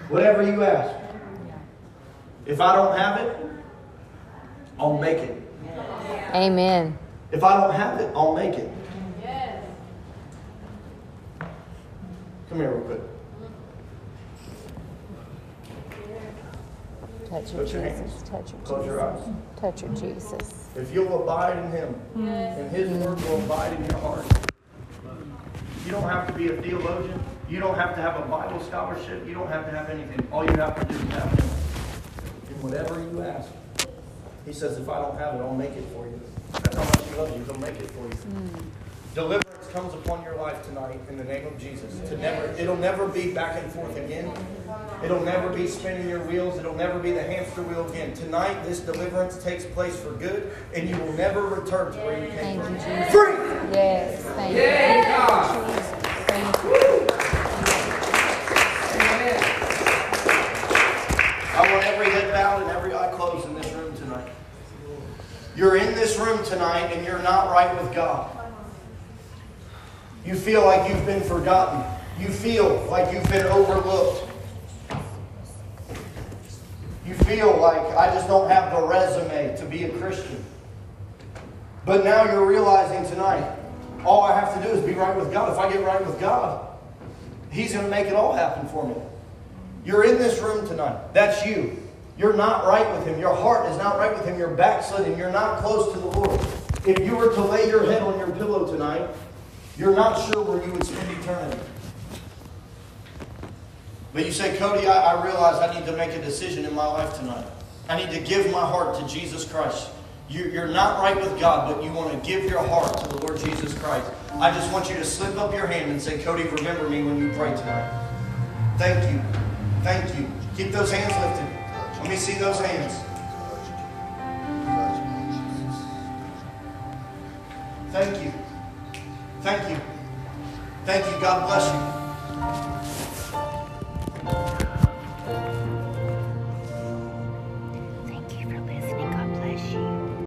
Whatever 0.09 0.43
you 0.43 0.65
ask. 0.65 0.99
If 2.47 2.63
I 2.63 2.75
don't 2.75 2.97
have 2.97 3.21
it, 3.21 3.37
I'll 4.79 4.97
make 4.97 5.19
it. 5.19 5.43
Amen. 6.35 6.99
If 7.31 7.45
I 7.45 7.61
don't 7.61 7.75
have 7.75 8.01
it, 8.01 8.11
I'll 8.15 8.35
make 8.35 8.55
it. 8.55 8.71
Come 12.49 12.59
here 12.59 12.71
real 12.71 12.85
quick. 12.87 13.01
Touch 17.29 17.53
your 17.53 17.63
Put 17.63 17.73
your 17.75 17.83
hands. 17.83 18.13
Jesus. 18.13 18.29
Touch 18.29 18.53
your 18.53 18.61
Close 18.63 18.87
your 18.87 19.01
eyes. 19.03 19.19
Jesus. 19.19 19.35
Touch 19.61 19.83
your 19.83 19.95
Jesus. 19.95 20.69
If 20.75 20.95
you'll 20.95 21.23
abide 21.23 21.59
in 21.63 21.71
Him, 21.71 21.95
and 22.17 22.71
His 22.71 22.91
word 22.91 23.21
will 23.21 23.45
abide 23.45 23.75
in 23.75 23.85
your 23.85 23.99
heart. 23.99 24.25
You 25.85 25.93
don't 25.93 26.09
have 26.09 26.27
to 26.27 26.33
be 26.33 26.49
a 26.49 26.63
theologian. 26.63 27.23
You 27.51 27.61
don't 27.61 27.75
have 27.75 27.95
to 27.97 28.01
have 28.01 28.17
a 28.19 28.27
Bible 28.29 28.61
scholarship. 28.61 29.27
You 29.27 29.35
don't 29.35 29.49
have 29.49 29.67
to 29.67 29.71
have 29.77 29.91
anything. 29.91 30.27
All 30.33 30.45
you 30.45 30.57
have 30.57 30.79
to 30.81 30.87
do 30.87 30.95
is 30.95 31.13
have 31.13 31.31
Him. 31.31 31.51
And 32.49 32.63
whatever 32.63 33.01
you 33.01 33.23
ask, 33.23 33.51
He 34.47 34.55
says, 34.55 34.79
if 34.79 34.89
I 34.89 35.01
don't 35.03 35.19
have 35.19 35.35
it, 35.35 35.39
I'll 35.39 35.55
make 35.55 35.73
it 35.73 35.85
for 35.93 36.07
you. 36.07 36.21
That's 36.53 36.77
how 36.77 36.85
much 36.85 37.09
He 37.11 37.15
loves 37.15 37.37
you. 37.37 37.45
He'll 37.45 37.61
make 37.61 37.77
it 37.77 37.91
for 37.91 38.05
you. 38.05 38.15
Hmm. 38.15 38.69
Deliverance 39.15 39.58
comes 39.73 39.95
upon 39.95 40.23
your 40.23 40.37
life 40.37 40.65
tonight 40.67 40.99
in 41.09 41.17
the 41.17 41.25
name 41.25 41.47
of 41.47 41.59
Jesus. 41.59 41.99
To 42.09 42.17
never, 42.17 42.47
it'll 42.59 42.77
never 42.77 43.07
be 43.09 43.33
back 43.33 43.63
and 43.63 43.71
forth 43.73 43.97
again. 43.97 44.33
It'll 45.05 45.23
never 45.23 45.51
be 45.51 45.67
spinning 45.67 46.09
your 46.09 46.25
wheels. 46.25 46.59
It'll 46.59 46.75
never 46.75 46.99
be 46.99 47.13
the 47.13 47.23
hamster 47.23 47.63
wheel 47.63 47.89
again. 47.89 48.15
Tonight, 48.15 48.63
this 48.65 48.81
deliverance 48.81 49.43
takes 49.43 49.65
place 49.65 49.99
for 49.99 50.13
good, 50.13 50.51
and 50.75 50.89
you 50.89 50.97
will 50.97 51.13
never 51.13 51.47
return 51.47 51.93
to 51.93 51.99
where 51.99 52.19
you 52.19 52.31
came 52.31 52.39
Thank 52.39 52.59
you, 52.59 52.65
from. 52.65 52.97
Jesus. 52.97 53.13
Free! 53.13 53.35
Yes. 53.73 54.23
Thank 54.23 54.57
you. 54.57 54.63
Thank 56.27 56.65
you. 56.65 57.07
I 61.59 61.73
want 61.73 61.85
every 61.85 62.11
head 62.11 62.33
bowed 62.33 62.63
and 62.63 62.71
every 62.71 62.95
eye 62.95 63.11
closed 63.15 63.47
in 63.47 63.55
this 63.55 63.73
room 63.73 63.95
tonight. 63.97 64.31
You're 65.57 65.77
in 65.77 65.95
this 65.95 66.17
room 66.19 66.43
tonight 66.45 66.93
and 66.93 67.05
you're 67.05 67.23
not 67.23 67.51
right 67.51 67.83
with 67.83 67.93
God. 67.93 68.38
You 70.29 70.35
feel 70.35 70.63
like 70.63 70.87
you've 70.91 71.07
been 71.07 71.23
forgotten. 71.23 71.83
You 72.21 72.29
feel 72.29 72.85
like 72.91 73.15
you've 73.15 73.31
been 73.31 73.47
overlooked. 73.47 74.31
You 77.07 77.15
feel 77.15 77.57
like 77.57 77.81
I 77.97 78.13
just 78.13 78.29
don't 78.29 78.51
have 78.51 78.79
the 78.79 78.87
resume 78.87 79.57
to 79.57 79.65
be 79.65 79.85
a 79.85 79.89
Christian. 79.89 80.45
But 81.87 82.05
now 82.05 82.31
you're 82.31 82.45
realizing 82.45 83.11
tonight, 83.11 83.57
all 84.05 84.21
I 84.21 84.39
have 84.39 84.55
to 84.55 84.69
do 84.69 84.75
is 84.75 84.85
be 84.85 84.93
right 84.93 85.17
with 85.17 85.33
God. 85.33 85.51
If 85.51 85.59
I 85.59 85.73
get 85.73 85.83
right 85.83 86.07
with 86.07 86.21
God, 86.21 86.77
He's 87.51 87.73
going 87.73 87.87
to 87.87 87.91
make 87.91 88.07
it 88.07 88.13
all 88.13 88.35
happen 88.35 88.69
for 88.69 88.87
me. 88.87 88.97
You're 89.87 90.05
in 90.05 90.19
this 90.19 90.43
room 90.43 90.69
tonight. 90.69 91.15
That's 91.15 91.47
you. 91.47 91.75
You're 92.19 92.37
not 92.37 92.67
right 92.67 92.87
with 92.95 93.07
Him. 93.07 93.19
Your 93.19 93.35
heart 93.35 93.65
is 93.71 93.79
not 93.79 93.97
right 93.97 94.15
with 94.15 94.27
Him. 94.27 94.39
You're 94.39 94.55
backslidden. 94.55 95.17
You're 95.17 95.33
not 95.33 95.63
close 95.63 95.91
to 95.95 95.99
the 95.99 96.07
Lord. 96.07 96.39
If 96.87 96.99
you 96.99 97.17
were 97.17 97.33
to 97.33 97.43
lay 97.43 97.67
your 97.69 97.87
head 97.91 98.03
on 98.03 98.19
your 98.19 98.31
pillow 98.33 98.71
tonight, 98.71 99.09
you're 99.79 99.95
not 99.95 100.21
sure 100.27 100.43
where 100.43 100.65
you 100.65 100.73
would 100.73 100.85
spend 100.85 101.11
eternity. 101.21 101.59
But 104.13 104.27
you 104.27 104.33
say, 104.33 104.57
Cody, 104.59 104.87
I, 104.87 105.15
I 105.15 105.25
realize 105.25 105.57
I 105.57 105.79
need 105.79 105.87
to 105.87 105.97
make 105.97 106.11
a 106.11 106.21
decision 106.21 106.65
in 106.65 106.75
my 106.75 106.87
life 106.87 107.17
tonight. 107.17 107.47
I 107.89 107.97
need 107.97 108.11
to 108.11 108.21
give 108.21 108.51
my 108.51 108.61
heart 108.61 108.99
to 108.99 109.07
Jesus 109.07 109.45
Christ. 109.51 109.91
You, 110.29 110.47
you're 110.47 110.69
not 110.69 111.01
right 111.01 111.17
with 111.17 111.39
God, 111.39 111.73
but 111.73 111.85
you 111.85 111.93
want 111.93 112.13
to 112.13 112.29
give 112.29 112.45
your 112.45 112.63
heart 112.63 112.99
to 112.99 113.09
the 113.09 113.27
Lord 113.27 113.39
Jesus 113.39 113.73
Christ. 113.79 114.11
I 114.35 114.51
just 114.51 114.71
want 114.73 114.91
you 114.91 114.97
to 114.97 115.05
slip 115.05 115.37
up 115.37 115.55
your 115.55 115.67
hand 115.67 115.91
and 115.91 116.03
say, 116.03 116.19
Cody, 116.23 116.43
remember 116.43 116.89
me 116.91 117.03
when 117.03 117.19
you 117.19 117.33
pray 117.33 117.51
tonight. 117.57 117.89
Thank 118.77 119.13
you. 119.13 119.23
Thank 119.83 120.19
you. 120.19 120.29
Keep 120.57 120.73
those 120.73 120.91
hands 120.91 121.15
lifted. 121.15 122.01
Let 122.01 122.11
me 122.11 122.17
see 122.17 122.35
those 122.35 122.59
hands. 122.61 122.95
Thank 127.93 128.25
you. 128.25 128.33
Thank 129.41 129.71
you. 129.71 129.77
Thank 130.85 131.07
you. 131.07 131.21
God 131.21 131.47
bless 131.47 131.73
you. 134.63 134.68